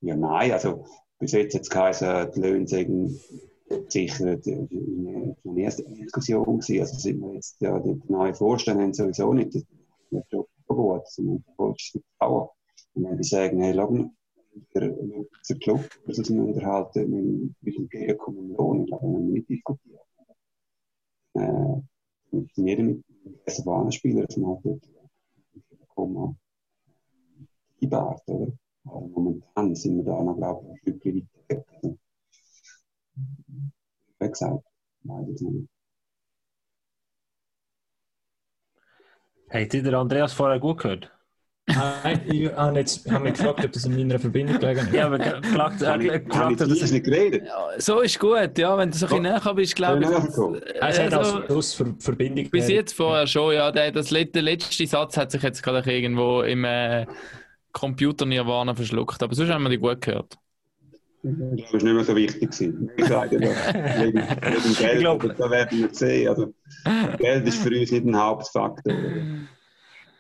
Ja, 0.03 0.17
nein, 0.17 0.53
also 0.53 0.85
bis 1.19 1.33
jetzt 1.33 1.55
hat 1.55 1.63
es 1.63 1.71
geheißen, 1.71 2.33
die 2.35 2.41
Löhne 2.41 2.69
sind 2.69 3.21
war 3.71 5.53
eine 5.53 5.61
erste 5.61 5.85
Diskussion. 5.85 6.59
Gewesen. 6.59 6.81
Also 6.81 6.99
sind 6.99 7.21
wir 7.21 7.35
jetzt, 7.35 7.61
ja, 7.61 7.79
die 7.79 8.01
neuen 8.09 8.35
Vorstände 8.35 8.83
haben 8.83 8.93
sowieso 8.93 9.33
nicht, 9.33 9.53
schon 10.31 10.45
gut, 10.67 11.09
sondern 11.09 11.39
die 11.39 11.55
Vorstände 11.57 12.05
Bauern. 12.19 12.49
Und 12.95 13.05
wenn 13.05 13.17
die 13.17 13.25
sagen, 13.25 13.61
hey, 13.61 13.75
schau 13.75 14.11
der, 14.75 14.91
der 15.49 15.57
Club, 15.59 15.89
das 16.07 16.19
wir 16.29 16.43
unterhalten, 16.43 17.55
mit 17.61 17.77
dem 17.77 17.83
entgegenkommenden 17.83 18.57
Lohn, 18.57 18.81
ich 18.83 18.87
glaube, 18.89 19.07
wir 19.07 19.17
haben 19.17 19.33
nicht 19.33 19.49
diskutiert. 19.49 20.01
Äh, 21.35 21.81
mit 22.33 22.51
jedem 22.57 23.05
dass 24.23 24.37
man 24.37 24.51
halt 24.51 24.65
dort 24.65 24.81
bekommen 25.69 26.39
einbaut, 27.83 28.23
oder? 28.27 28.53
Aber 28.85 29.01
momentan 29.01 29.75
sind 29.75 29.99
wir 29.99 30.05
da 30.05 30.23
noch, 30.23 30.37
glaube 30.37 30.65
ich, 30.65 30.71
ein 30.71 30.77
Stückchen 30.79 31.29
weiter 31.49 31.65
weg. 31.83 32.00
Wie 34.19 34.29
gesagt, 34.29 34.65
weiß 35.05 35.29
ich 35.35 35.41
nicht. 35.41 35.69
Habt 39.51 39.75
ihr 39.75 39.83
den 39.83 39.95
Andreas 39.95 40.33
vorher 40.33 40.61
gut 40.61 40.79
gehört? 40.79 41.11
Nein, 41.67 42.21
ich 42.27 42.53
habe 42.53 42.79
jetzt 42.81 43.09
hab 43.11 43.23
mich 43.23 43.35
gefragt, 43.35 43.65
ob 43.65 43.73
das 43.73 43.85
in 43.85 43.95
meiner 43.95 44.19
Verbindung 44.19 44.59
gelegen 44.59 44.87
ist. 44.89 44.93
Ja, 44.93 45.07
aber 45.07 45.19
gefragt, 45.19 45.87
Habe 45.87 46.05
ich, 46.05 46.11
äh, 46.11 46.13
habe 46.15 46.25
gefragt 46.25 46.63
ob 46.63 46.69
das 46.69 46.91
nicht 46.91 47.05
geredet? 47.05 47.47
Ja, 47.47 47.69
so 47.79 48.01
ist 48.01 48.19
gut, 48.19 48.59
ja, 48.59 48.77
wenn 48.77 48.91
du 48.91 48.97
so 48.97 49.07
ein 49.07 49.09
bisschen 49.09 49.23
näher 49.23 49.55
bist, 49.55 49.77
glaube 49.77 50.03
ich 50.03 50.09
ich. 50.11 50.19
nachkommen? 50.19 50.63
Es 50.63 50.99
hat 50.99 51.15
Also, 51.15 51.39
als 51.43 51.75
Ver 51.75 51.95
Verbindung 51.99 52.51
bis 52.51 52.69
jetzt 52.69 52.93
vorher 52.95 53.27
schon, 53.27 53.55
ja. 53.55 53.71
Der, 53.71 53.93
das 53.93 54.11
letzte, 54.11 54.33
der 54.33 54.43
letzte 54.43 54.87
Satz 54.87 55.17
hat 55.17 55.31
sich 55.31 55.43
jetzt 55.43 55.63
gerade 55.63 55.89
irgendwo 55.91 56.43
im 56.43 56.65
äh, 56.65 57.07
Computer 57.73 58.27
Nirvana 58.27 58.75
verschluckt, 58.75 59.23
aber 59.23 59.35
sonst 59.35 59.51
haben 59.51 59.63
wir 59.63 59.71
die 59.71 59.79
gut 59.79 60.01
gehört. 60.01 60.37
Ich 61.23 61.37
glaube, 61.37 61.55
es 61.57 61.73
war 61.73 61.83
nicht 61.83 61.95
mehr 61.95 62.05
so 62.05 62.17
wichtig. 62.17 62.51
gewesen. 62.51 62.91
Ich 62.97 63.05
sage, 63.07 63.39
wegen 63.41 64.13
Geld, 64.77 64.93
Ich 64.95 64.99
glaube- 65.01 65.35
da 65.37 65.51
werden 65.51 65.79
wir 65.81 65.89
sehen. 65.95 66.29
Also, 66.29 66.55
Geld 67.19 67.47
ist 67.47 67.63
für 67.63 67.69
uns 67.79 67.91
nicht 67.93 68.05
ein 68.07 68.17
Hauptfaktor. 68.17 68.95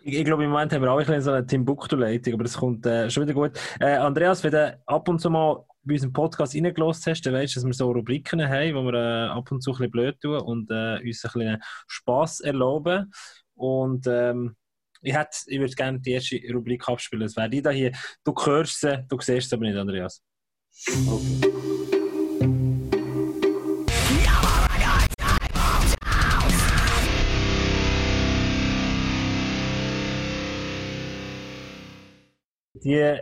Ich, 0.02 0.14
ich 0.18 0.24
glaube, 0.24 0.44
im 0.44 0.50
Moment 0.50 0.72
haben 0.72 0.82
wir 0.82 0.90
auch 0.92 0.98
ein 0.98 1.06
bisschen 1.06 1.22
so 1.22 1.32
eine 1.32 1.46
Timbuktu-Leitung, 1.46 2.34
aber 2.34 2.42
das 2.44 2.56
kommt 2.56 2.84
äh, 2.86 3.08
schon 3.10 3.22
wieder 3.24 3.34
gut. 3.34 3.52
Äh, 3.80 3.96
Andreas, 3.96 4.42
wenn 4.44 4.52
du 4.52 4.78
ab 4.86 5.08
und 5.08 5.20
zu 5.20 5.30
mal 5.30 5.64
bei 5.82 5.94
unserem 5.94 6.12
Podcast 6.12 6.54
reingelassen 6.54 7.10
hast, 7.12 7.22
dann 7.22 7.32
weißt 7.34 7.56
du, 7.56 7.60
dass 7.60 7.66
wir 7.66 7.72
so 7.72 7.90
Rubriken 7.90 8.46
haben, 8.46 8.74
wo 8.74 8.82
wir 8.82 8.94
äh, 8.94 9.28
ab 9.28 9.50
und 9.50 9.62
zu 9.62 9.70
ein 9.70 9.76
bisschen 9.78 9.90
blöd 9.90 10.20
tun 10.20 10.38
und 10.40 10.70
äh, 10.70 10.98
uns 11.02 11.24
ein 11.24 11.30
bisschen 11.32 11.62
Spass 11.86 12.40
erlauben. 12.40 13.10
Und 13.54 14.06
ähm, 14.06 14.56
ich, 15.02 15.14
hätte, 15.14 15.38
ich 15.46 15.58
würde 15.58 15.72
gerne 15.74 16.00
die 16.00 16.12
erste 16.12 16.38
Rubrik 16.52 16.86
abspielen. 16.88 17.22
Das 17.22 17.36
wäre 17.36 17.48
die 17.48 17.62
da 17.62 17.70
hier. 17.70 17.92
Du 18.24 18.34
hörst 18.44 18.80
sie, 18.80 19.04
du 19.08 19.18
siehst 19.20 19.48
sie 19.48 19.56
aber 19.56 19.64
nicht, 19.66 19.76
Andreas. 19.78 20.22
Okay. 20.86 21.50
Die 32.82 33.14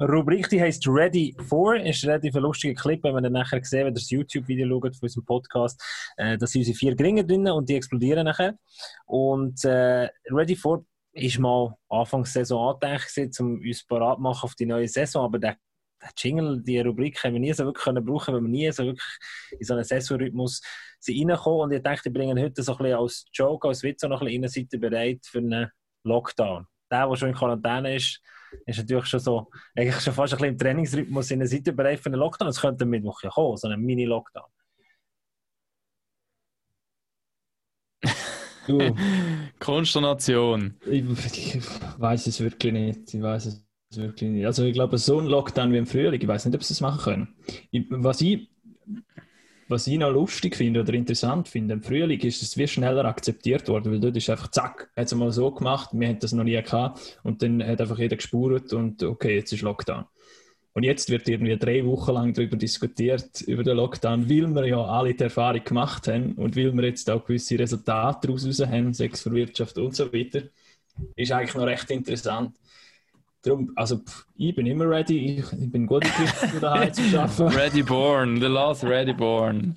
Rubrik, 0.00 0.48
die 0.48 0.60
heisst 0.60 0.88
Ready 0.88 1.36
for, 1.46 1.76
ist 1.76 2.04
relativ 2.04 2.34
ein 2.34 2.42
lustiger 2.42 2.74
Clip, 2.74 3.02
wenn 3.04 3.12
man 3.12 3.22
dann 3.22 3.34
nachher 3.34 3.62
sehen, 3.62 3.80
wenn 3.80 3.88
ihr 3.88 3.92
das 3.92 4.10
YouTube-Video 4.10 4.66
schaut 4.68 4.96
von 4.96 5.06
unserem 5.06 5.24
Podcast, 5.24 5.82
äh, 6.16 6.38
da 6.38 6.46
sind 6.46 6.60
unsere 6.60 6.76
vier 6.76 6.96
Gringe 6.96 7.24
drin 7.24 7.46
und 7.48 7.68
die 7.68 7.76
explodieren 7.76 8.24
nachher. 8.24 8.58
Und 9.04 9.64
äh, 9.64 10.08
Ready 10.30 10.56
for 10.56 10.84
ist 11.12 11.38
mal 11.38 11.76
Anfangssaison 11.88 12.74
angedacht, 12.74 13.40
um 13.40 13.60
uns 13.60 13.84
parat 13.84 14.16
zu 14.16 14.22
machen 14.22 14.44
auf 14.44 14.54
die 14.54 14.66
neue 14.66 14.88
Saison, 14.88 15.24
aber 15.24 15.38
der 15.38 15.56
Jingle, 16.16 16.62
die 16.62 16.80
Rubrik 16.80 17.22
haben 17.22 17.34
wir 17.34 17.40
nie 17.40 17.52
so 17.52 17.64
wirklich 17.64 17.84
können 17.84 18.04
brauchen, 18.04 18.34
weil 18.34 18.40
wir 18.40 18.48
nie 18.48 18.70
so 18.72 18.84
wirklich 18.84 19.18
in 19.58 19.64
so 19.64 19.74
einen 19.74 19.84
Saisonrhythmus 19.84 20.60
sind 21.00 21.18
reingekommen 21.18 21.60
und 21.60 21.72
ich 21.72 21.82
dachte, 21.82 22.02
die 22.04 22.10
bringen 22.10 22.38
heute 22.38 22.62
so 22.62 22.72
ein 22.72 22.78
bisschen 22.78 22.98
als 22.98 23.24
Joke, 23.32 23.68
als 23.68 23.82
Witz 23.82 24.04
auch 24.04 24.08
noch 24.08 24.22
ein 24.22 24.40
bisschen 24.40 24.68
ihr 24.70 24.80
bereit 24.80 25.20
für 25.24 25.38
einen 25.38 25.70
Lockdown. 26.04 26.66
Der, 26.90 27.08
der 27.08 27.16
schon 27.16 27.30
in 27.30 27.34
Quarantäne 27.34 27.96
ist, 27.96 28.20
ist 28.64 28.78
natürlich 28.78 29.06
schon 29.06 29.20
so, 29.20 29.50
eigentlich 29.74 30.00
schon 30.00 30.14
fast 30.14 30.34
ein 30.34 30.38
bisschen 30.38 30.52
im 30.52 30.58
Trainingsrhythmus 30.58 31.30
in 31.30 31.40
der 31.40 31.48
Seite 31.48 31.72
bereit 31.72 32.00
für 32.00 32.06
einen 32.06 32.20
Lockdown. 32.20 32.48
Es 32.48 32.60
könnte 32.60 32.84
am 32.84 32.90
Mittwoch 32.90 33.22
ja 33.22 33.30
kommen, 33.30 33.56
so 33.56 33.68
einen 33.68 33.82
Mini-Lockdown. 33.82 34.44
Du, 38.66 38.78
Konsternation. 39.60 40.76
ich, 40.86 41.04
ich 41.04 41.60
weiß 41.98 42.26
es 42.26 42.40
wirklich 42.40 42.72
nicht. 42.72 43.14
Ich 43.14 43.22
weiß 43.22 43.46
es 43.46 43.65
Also 43.98 44.64
ich 44.64 44.74
glaube, 44.74 44.98
so 44.98 45.18
ein 45.18 45.26
Lockdown 45.26 45.72
wie 45.72 45.78
im 45.78 45.86
Frühling, 45.86 46.20
ich 46.20 46.28
weiß 46.28 46.44
nicht, 46.46 46.54
ob 46.54 46.62
sie 46.62 46.74
das 46.74 46.80
machen 46.80 47.28
können. 47.72 48.02
Was, 48.02 48.20
ich, 48.20 48.48
was 49.68 49.86
ich 49.86 49.98
noch 49.98 50.10
lustig 50.10 50.56
finde 50.56 50.80
oder 50.80 50.94
interessant 50.94 51.48
finde 51.48 51.74
im 51.74 51.82
Frühling, 51.82 52.20
ist, 52.20 52.42
es 52.42 52.56
wie 52.56 52.68
schneller 52.68 53.04
akzeptiert 53.04 53.68
worden, 53.68 53.92
weil 53.92 54.00
dort 54.00 54.16
ist 54.16 54.30
einfach 54.30 54.50
zack, 54.50 54.90
hat 54.96 55.06
es 55.06 55.14
mal 55.14 55.32
so 55.32 55.50
gemacht, 55.50 55.90
wir 55.92 56.08
haben 56.08 56.18
das 56.18 56.32
noch 56.32 56.44
nie 56.44 56.60
gehabt 56.60 57.18
und 57.22 57.42
dann 57.42 57.62
hat 57.62 57.80
einfach 57.80 57.98
jeder 57.98 58.16
gespurt 58.16 58.72
und 58.72 59.02
okay, 59.02 59.34
jetzt 59.36 59.52
ist 59.52 59.62
Lockdown. 59.62 60.04
Und 60.76 60.82
jetzt 60.82 61.08
wird 61.08 61.26
irgendwie 61.26 61.56
drei 61.56 61.86
Wochen 61.86 62.12
lang 62.12 62.34
darüber 62.34 62.58
diskutiert, 62.58 63.40
über 63.40 63.64
den 63.64 63.78
Lockdown, 63.78 64.28
weil 64.28 64.46
wir 64.54 64.66
ja 64.66 64.84
alle 64.84 65.14
die 65.14 65.24
Erfahrung 65.24 65.64
gemacht 65.64 66.06
haben 66.06 66.32
und 66.34 66.54
weil 66.54 66.70
wir 66.74 66.84
jetzt 66.84 67.08
auch 67.08 67.24
gewisse 67.24 67.58
Resultate 67.58 68.26
daraus 68.26 68.46
raus 68.46 68.60
haben, 68.60 68.92
Sex 68.92 69.22
für 69.22 69.32
Wirtschaft 69.32 69.78
und 69.78 69.96
so 69.96 70.12
weiter. 70.12 70.42
Ist 71.14 71.32
eigentlich 71.32 71.54
noch 71.54 71.64
recht 71.64 71.90
interessant. 71.90 72.56
Darum, 73.46 73.70
also 73.76 73.98
pff, 73.98 74.26
ich 74.34 74.54
bin 74.56 74.66
immer 74.66 74.88
ready, 74.90 75.38
ich, 75.38 75.52
ich 75.52 75.70
bin 75.70 75.86
gut 75.86 76.04
um 76.04 76.60
daheim 76.60 76.92
zu 76.92 77.02
arbeiten. 77.20 77.46
Ready 77.56 77.82
born, 77.84 78.40
the 78.40 78.46
last 78.48 78.82
ready 78.82 79.12
born. 79.12 79.76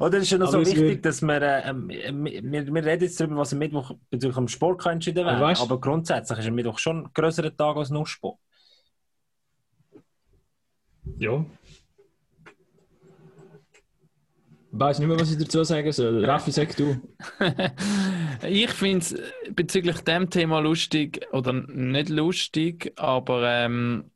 Oder 0.00 0.18
ist 0.18 0.30
ja 0.30 0.36
noch 0.36 0.48
so 0.50 0.58
Aber 0.58 0.62
es 0.68 0.76
wichtig, 0.76 1.02
dass 1.02 1.22
wir, 1.22 1.40
äh, 1.40 1.70
ähm, 1.70 1.88
wir, 1.88 2.66
wir 2.74 2.84
reden 2.84 3.04
jetzt 3.04 3.18
darüber, 3.18 3.36
was 3.38 3.54
am 3.54 3.60
Mittwoch 3.60 3.92
bezüglich 4.10 4.36
dem 4.36 4.48
Sport 4.48 4.82
kann 4.82 4.92
entschieden 4.94 5.24
werden 5.24 5.36
Aber 5.40 5.46
weißt- 5.50 5.62
aber 5.62 5.80
grundsätzlich 5.80 6.38
ist 6.40 6.46
am 6.48 6.54
Mittwoch 6.56 6.78
schon 6.78 7.04
ein 7.04 7.10
grösserer 7.14 7.56
Tag 7.56 7.74
als 7.78 7.88
nur 7.88 8.06
Sport. 8.06 8.38
Ja. 11.18 11.44
Ich 14.63 14.63
weiß 14.78 14.98
nicht 14.98 15.08
mehr, 15.08 15.18
was 15.18 15.30
ich 15.30 15.38
dazu 15.38 15.62
sagen 15.64 15.90
soll. 15.92 16.24
Raffi, 16.28 16.50
sag 16.50 16.76
du. 16.76 16.96
ich 18.48 18.70
finde 18.70 18.98
es 18.98 19.16
bezüglich 19.54 20.00
dem 20.00 20.30
Thema 20.30 20.60
lustig, 20.60 21.26
oder 21.32 21.52
nicht 21.52 22.08
lustig, 22.08 22.92
aber 22.96 23.48
ähm, 23.48 24.10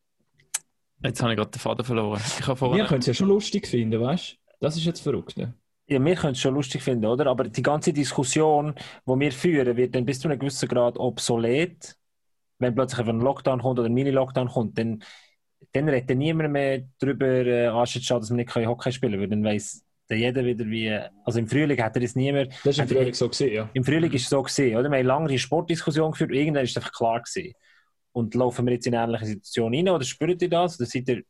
jetzt 1.03 1.23
habe 1.23 1.33
ich 1.33 1.39
gerade 1.39 1.51
den 1.51 1.61
Faden 1.61 1.85
verloren. 1.85 2.21
Ich 2.27 2.41
habe 2.43 2.51
Wir 2.51 2.57
vorhin, 2.57 2.87
können 2.87 3.01
es 3.01 3.07
ja 3.07 3.15
schon 3.15 3.29
lustig 3.29 3.67
finden, 3.67 4.01
weißt 4.01 4.33
du? 4.33 4.37
Das 4.61 4.77
ist 4.77 4.85
jetzt 4.85 5.01
verrückt. 5.01 5.37
Ne? 5.37 5.55
Ja, 5.87 6.05
wir 6.05 6.15
können 6.17 6.33
es 6.33 6.41
schon 6.41 6.55
lustig 6.55 6.83
finden, 6.83 7.07
oder? 7.07 7.27
Aber 7.27 7.45
die 7.45 7.63
ganze 7.63 7.93
Diskussion, 7.93 8.75
die 9.07 9.21
wir 9.21 9.33
führen, 9.33 9.77
wird 9.77 9.95
dann 9.95 10.05
bis 10.05 10.21
zu 10.21 10.29
einem 10.29 10.39
gewissen 10.39 10.69
Grad 10.69 10.99
obsolet. 10.99 11.97
Wenn 12.59 12.75
plötzlich 12.75 13.07
ein 13.07 13.21
Lockdown 13.21 13.63
kommt 13.63 13.79
oder 13.79 13.89
ein 13.89 13.95
Mini-Lockdown 13.95 14.49
kommt, 14.49 14.77
dann, 14.79 15.05
dann 15.73 15.89
redet 15.89 16.19
niemand 16.19 16.51
mehr 16.51 16.83
darüber, 16.99 17.27
äh, 17.27 17.69
anstatt 17.69 18.21
dass 18.21 18.31
wir 18.31 18.37
nicht 18.37 18.55
Hockey 18.55 18.91
spielen 18.91 19.13
können, 19.13 19.23
weil 19.23 19.29
dann 19.29 19.45
weiss 19.45 19.85
dann 20.09 20.19
jeder 20.19 20.45
wieder 20.45 20.65
wie. 20.67 20.99
Also 21.25 21.39
im 21.39 21.47
Frühling 21.47 21.81
hat 21.83 21.95
er 21.97 22.01
das 22.01 22.17
niemand. 22.17 22.53
Das 22.65 22.79
ist 22.79 22.79
im 22.79 22.89
Frühling 22.89 23.15
so 23.15 23.29
gesehen, 23.29 23.55
ja. 23.55 23.71
Im 23.75 23.85
Frühling 23.85 24.11
ist 24.13 24.23
es 24.23 24.29
so 24.31 24.43
gesehen, 24.43 24.77
oder? 24.77 24.91
Wir 24.91 24.99
haben 24.99 25.07
lange 25.07 25.29
die 25.29 25.39
Sportdiskussion 25.39 26.13
geführt, 26.13 26.33
irgendwann 26.33 26.65
ist 26.65 26.71
es 26.71 26.77
einfach 26.79 26.93
klar 26.93 27.23
gewesen. 27.23 27.53
Und 28.13 28.35
laufen 28.35 28.67
wir 28.67 28.73
jetzt 28.73 28.87
in 28.87 28.95
eine 28.95 29.05
ähnliche 29.05 29.27
Situation 29.27 29.75
rein 29.75 29.89
oder 29.91 30.05
spürt 30.05 30.41
ihr 30.41 30.49
das? 30.49 30.81
Oder, 30.81 30.87
seid 30.87 31.09
ihr, 31.09 31.23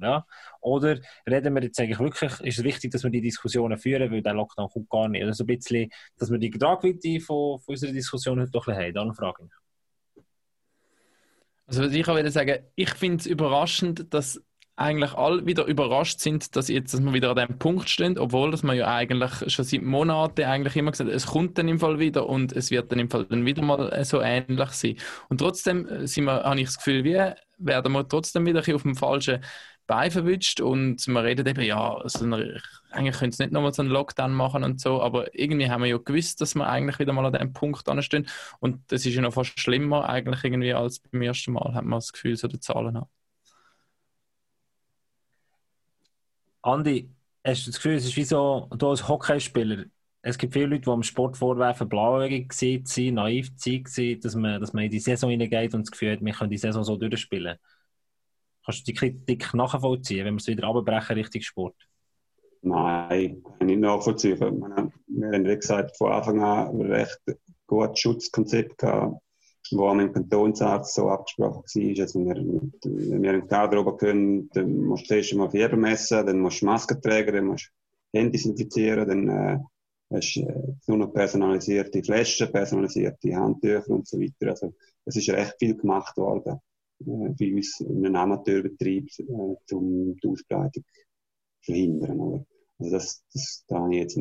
ja? 0.00 0.26
oder 0.60 0.98
reden 1.28 1.54
wir 1.54 1.62
jetzt 1.62 1.78
eigentlich 1.78 2.00
wirklich, 2.00 2.40
ist 2.40 2.58
es 2.58 2.64
wichtig, 2.64 2.90
dass 2.90 3.04
wir 3.04 3.10
die 3.10 3.20
Diskussionen 3.20 3.78
führen, 3.78 4.10
weil 4.10 4.22
der 4.22 4.32
Lockdown 4.32 4.68
kommt 4.70 4.88
gar 4.88 5.08
nicht. 5.08 5.22
Oder 5.22 5.34
so 5.34 5.44
ein 5.44 5.46
bisschen, 5.46 5.90
dass 6.16 6.30
wir 6.30 6.38
die 6.38 6.50
Tragweite 6.50 7.20
von, 7.20 7.60
von 7.60 7.72
unserer 7.74 7.92
Diskussion 7.92 8.40
heute 8.40 8.50
doch 8.50 8.66
ein 8.66 8.74
bisschen 8.74 8.86
haben. 8.86 9.08
Dann 9.08 9.14
frage 9.14 9.44
ich. 9.44 10.24
Also 11.66 11.84
was 11.84 11.92
ich 11.92 12.08
auch 12.08 12.14
würde 12.14 12.30
sagen, 12.30 12.64
ich 12.74 12.90
finde 12.90 13.18
es 13.18 13.26
überraschend, 13.26 14.12
dass 14.12 14.42
eigentlich 14.76 15.12
alle 15.14 15.44
wieder 15.46 15.66
überrascht 15.66 16.20
sind, 16.20 16.56
dass 16.56 16.68
jetzt 16.68 16.94
dass 16.94 17.04
wir 17.04 17.12
wieder 17.12 17.30
an 17.30 17.36
dem 17.36 17.58
Punkt 17.58 17.90
stehen, 17.90 18.18
obwohl 18.18 18.50
dass 18.50 18.62
man 18.62 18.76
ja 18.76 18.92
eigentlich 18.92 19.52
schon 19.52 19.64
seit 19.64 19.82
Monaten 19.82 20.44
eigentlich 20.44 20.76
immer 20.76 20.90
gesagt, 20.90 21.10
es 21.10 21.26
kommt 21.26 21.58
dann 21.58 21.68
im 21.68 21.78
Fall 21.78 21.98
wieder 21.98 22.28
und 22.28 22.52
es 22.52 22.70
wird 22.70 22.90
dann 22.90 22.98
im 22.98 23.10
Fall 23.10 23.26
dann 23.26 23.44
wieder 23.44 23.62
mal 23.62 24.04
so 24.04 24.20
ähnlich 24.22 24.70
sein. 24.70 24.96
Und 25.28 25.38
trotzdem 25.38 25.86
äh, 25.86 26.06
sind 26.06 26.24
wir, 26.24 26.42
habe 26.44 26.58
ich 26.60 26.66
das 26.66 26.78
Gefühl, 26.78 27.04
wie 27.04 27.32
werden 27.58 27.92
wir 27.92 28.08
trotzdem 28.08 28.46
wieder 28.46 28.60
auf 28.74 28.82
dem 28.82 28.96
falschen 28.96 29.40
Bein 29.86 30.10
verwünscht 30.10 30.60
und 30.60 31.06
man 31.08 31.24
redet 31.24 31.46
eben, 31.48 31.62
ja, 31.62 31.94
also 31.96 32.24
eigentlich 32.24 33.18
könnte 33.18 33.34
es 33.34 33.38
nicht 33.40 33.52
nochmal 33.52 33.74
so 33.74 33.82
einen 33.82 33.90
Lockdown 33.90 34.32
machen 34.32 34.64
und 34.64 34.80
so, 34.80 35.02
aber 35.02 35.34
irgendwie 35.38 35.68
haben 35.68 35.82
wir 35.82 35.90
ja 35.90 35.98
gewusst, 35.98 36.40
dass 36.40 36.54
wir 36.54 36.68
eigentlich 36.68 36.98
wieder 36.98 37.12
mal 37.12 37.26
an 37.26 37.32
dem 37.32 37.52
Punkt 37.52 37.88
anstehen 37.88 38.28
und 38.60 38.80
das 38.92 39.04
ist 39.04 39.14
ja 39.14 39.22
noch 39.22 39.34
fast 39.34 39.58
schlimmer 39.58 40.08
eigentlich 40.08 40.44
irgendwie 40.44 40.72
als 40.72 41.00
beim 41.00 41.22
ersten 41.22 41.52
Mal, 41.52 41.74
hat 41.74 41.84
man 41.84 41.98
das 41.98 42.12
Gefühl, 42.12 42.36
so 42.36 42.48
die 42.48 42.60
Zahlen 42.60 42.96
haben. 42.96 43.21
Andi, 46.62 47.10
hast 47.44 47.66
du 47.66 47.70
das 47.70 47.76
Gefühl, 47.76 47.96
es 47.96 48.04
ist 48.04 48.16
wie 48.16 48.24
so, 48.24 48.68
du 48.76 48.88
als 48.88 49.08
Hockeyspieler, 49.08 49.84
es 50.22 50.38
gibt 50.38 50.52
viele 50.52 50.66
Leute, 50.66 50.82
die 50.82 50.90
am 50.90 51.02
Sport 51.02 51.36
vorwerfen, 51.36 51.88
blauäugig 51.88 52.52
sind, 52.52 52.88
naiv 53.14 53.50
waren, 53.50 54.20
dass 54.20 54.34
man, 54.36 54.60
dass 54.60 54.72
man 54.72 54.84
in 54.84 54.90
die 54.90 55.00
Saison 55.00 55.30
hineingeht 55.30 55.74
und 55.74 55.82
das 55.82 55.90
Gefühl 55.90 56.12
hat, 56.12 56.24
wir 56.24 56.32
können 56.32 56.50
die 56.50 56.58
Saison 56.58 56.84
so 56.84 56.96
durchspielen. 56.96 57.58
Kannst 58.64 58.80
du 58.80 58.92
die 58.92 58.94
Kritik 58.94 59.52
nachvollziehen, 59.52 60.24
wenn 60.24 60.34
wir 60.34 60.38
es 60.38 60.46
wieder 60.46 60.68
abbrechen 60.68 61.16
Richtung 61.16 61.42
Sport? 61.42 61.74
Nein, 62.60 63.42
nicht 63.60 63.80
nachvollziehen. 63.80 64.38
Wir 64.38 65.32
haben, 65.32 65.44
wie 65.44 65.56
gesagt, 65.56 65.96
von 65.96 66.12
Anfang 66.12 66.40
an 66.40 66.80
recht 66.82 67.18
gutes 67.66 67.98
Schutzkonzept 67.98 68.78
gehabt 68.78 69.20
wo 69.76 69.92
mit 69.94 70.06
dem 70.06 70.12
Kantonsarzt 70.12 70.94
so 70.94 71.08
abgesprochen 71.08 71.62
war. 71.64 72.02
Also 72.02 72.20
wir, 72.20 72.34
wenn 72.34 73.22
wir 73.22 73.30
einen 73.30 73.48
Kader 73.48 73.80
oben 73.80 73.96
können, 73.96 74.50
dann 74.50 74.76
musst 74.82 75.04
du 75.04 75.08
zuerst 75.08 75.34
mal 75.34 75.50
Fieber 75.50 75.76
messen, 75.76 76.26
dann 76.26 76.40
musst 76.40 76.62
du 76.62 76.66
Masken 76.66 77.00
tragen, 77.00 77.34
dann 77.34 77.46
musst 77.46 77.70
du 78.12 78.18
Hände 78.18 78.32
desinfizieren, 78.32 79.08
dann 79.08 79.28
äh, 79.28 79.58
hast 80.12 80.36
du 80.36 80.40
äh, 80.42 80.74
nur 80.86 80.98
noch 80.98 81.12
personalisierte 81.12 82.02
Flaschen, 82.02 82.52
personalisierte 82.52 83.34
Handtücher 83.34 83.88
und 83.88 84.06
so 84.06 84.18
weiter. 84.20 84.50
Also 84.50 84.74
es 85.04 85.16
ist 85.16 85.30
recht 85.30 85.56
viel 85.58 85.76
gemacht 85.76 86.16
worden 86.16 86.58
äh, 87.00 87.30
bei 87.38 87.54
uns 87.54 87.80
in 87.80 88.04
einem 88.04 88.16
Amateurbetrieb, 88.16 89.08
äh, 89.18 89.74
um 89.74 90.16
die 90.16 90.28
Ausbreitung 90.28 90.84
zu 90.84 91.72
verhindern. 91.72 92.20
Oder? 92.20 92.46
Also 92.78 92.92
das, 92.92 93.24
das, 93.32 93.64
da 93.68 93.78
habe 93.78 93.94
ich 93.94 94.00
jetzt 94.00 94.18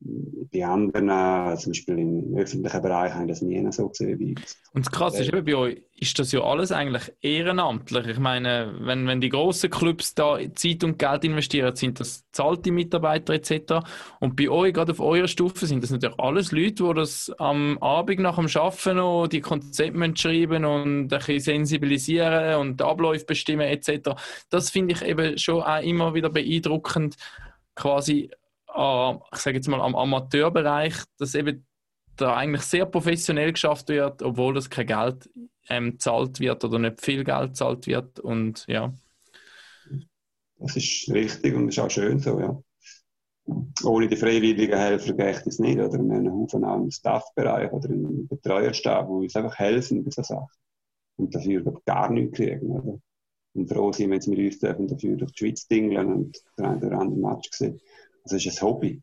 bei 0.00 0.64
anderen, 0.64 1.08
äh, 1.08 1.56
zum 1.56 1.72
Beispiel 1.72 1.98
im 1.98 2.36
öffentlichen 2.36 2.82
Bereich, 2.82 3.14
haben 3.14 3.28
das 3.28 3.40
nie 3.40 3.64
so 3.72 3.88
gesehen 3.88 4.18
wie 4.18 4.34
Und 4.72 4.86
das 4.86 4.92
Krasse 4.92 5.22
ist 5.22 5.32
bei 5.32 5.54
euch 5.54 5.82
ist 5.98 6.18
das 6.18 6.32
ja 6.32 6.42
alles 6.42 6.72
eigentlich 6.72 7.10
ehrenamtlich. 7.22 8.06
Ich 8.06 8.18
meine, 8.18 8.74
wenn, 8.80 9.06
wenn 9.06 9.22
die 9.22 9.30
grossen 9.30 9.70
Clubs 9.70 10.14
da 10.14 10.38
Zeit 10.54 10.84
und 10.84 10.98
Geld 10.98 11.24
investieren, 11.24 11.74
sind 11.74 11.98
das 11.98 12.30
zahlte 12.32 12.70
Mitarbeiter 12.70 13.32
etc. 13.32 13.86
Und 14.20 14.36
bei 14.36 14.50
euch, 14.50 14.74
gerade 14.74 14.92
auf 14.92 15.00
eurer 15.00 15.28
Stufe, 15.28 15.66
sind 15.66 15.82
das 15.82 15.90
natürlich 15.90 16.18
alles 16.18 16.52
Leute, 16.52 16.84
die 16.84 16.94
das 16.94 17.32
am 17.38 17.78
Abend 17.78 18.20
nach 18.20 18.36
dem 18.36 18.48
Arbeiten 18.54 18.96
noch 18.96 19.28
die 19.28 19.40
Konzepte 19.40 20.12
schreiben 20.16 20.66
und 20.66 21.04
ein 21.04 21.08
bisschen 21.08 21.40
sensibilisieren 21.40 22.56
und 22.56 22.82
Abläufe 22.82 23.24
bestimmen 23.24 23.66
etc. 23.66 24.10
Das 24.50 24.68
finde 24.68 24.94
ich 24.94 25.02
eben 25.02 25.38
schon 25.38 25.62
auch 25.62 25.82
immer 25.82 26.14
wieder 26.14 26.28
beeindruckend, 26.28 27.16
quasi 27.74 28.30
ich 29.32 29.38
sage 29.38 29.56
jetzt 29.56 29.68
mal, 29.68 29.80
am 29.80 29.96
Amateurbereich, 29.96 30.94
dass 31.18 31.34
eben 31.34 31.66
da 32.16 32.36
eigentlich 32.36 32.62
sehr 32.62 32.86
professionell 32.86 33.52
geschafft 33.52 33.88
wird, 33.88 34.22
obwohl 34.22 34.54
das 34.54 34.70
kein 34.70 34.86
Geld 34.86 35.30
ähm, 35.68 35.98
zahlt 35.98 36.40
wird 36.40 36.64
oder 36.64 36.78
nicht 36.78 37.00
viel 37.00 37.24
Geld 37.24 37.56
zahlt 37.56 37.86
wird 37.86 38.20
und 38.20 38.64
ja. 38.68 38.92
Das 40.58 40.76
ist 40.76 41.10
richtig 41.10 41.54
und 41.54 41.68
ist 41.68 41.78
auch 41.78 41.90
schön 41.90 42.18
so, 42.18 42.40
ja. 42.40 42.62
Ohne 43.84 44.08
die 44.08 44.16
freiwilligen 44.16 44.76
Helfer 44.76 45.12
geht 45.12 45.46
es 45.46 45.58
nicht, 45.58 45.78
oder? 45.78 45.92
Wir 45.92 45.98
haben 45.98 46.10
einen 46.10 46.32
Haufen 46.32 46.64
auch 46.64 46.76
im 46.76 46.90
Staffbereich 46.90 47.70
oder 47.72 47.90
im 47.90 48.26
Betreuerstab, 48.26 49.06
die 49.06 49.12
uns 49.12 49.36
einfach 49.36 49.56
helfen 49.58 50.02
bei 50.02 50.10
so 50.10 50.22
Sachen. 50.22 50.48
Und 51.16 51.34
dafür 51.34 51.62
gar 51.84 52.10
nichts 52.10 52.36
kriegen, 52.36 52.70
oder? 52.70 52.98
Und 53.54 53.68
froh 53.70 53.92
sind 53.92 54.08
wir 54.08 54.16
jetzt 54.16 54.26
mit 54.26 54.38
uns 54.38 54.58
dafür 54.58 55.16
durch 55.16 55.32
die 55.32 55.38
Schweiz 55.38 55.66
dingeln 55.68 56.12
und 56.12 56.42
der 56.58 56.70
eine 56.70 56.86
oder 56.86 56.98
andere 56.98 57.18
Match 57.18 57.50
gesehen. 57.50 57.80
Das 58.28 58.44
ist 58.44 58.60
ein 58.60 58.68
Hobby 58.68 59.02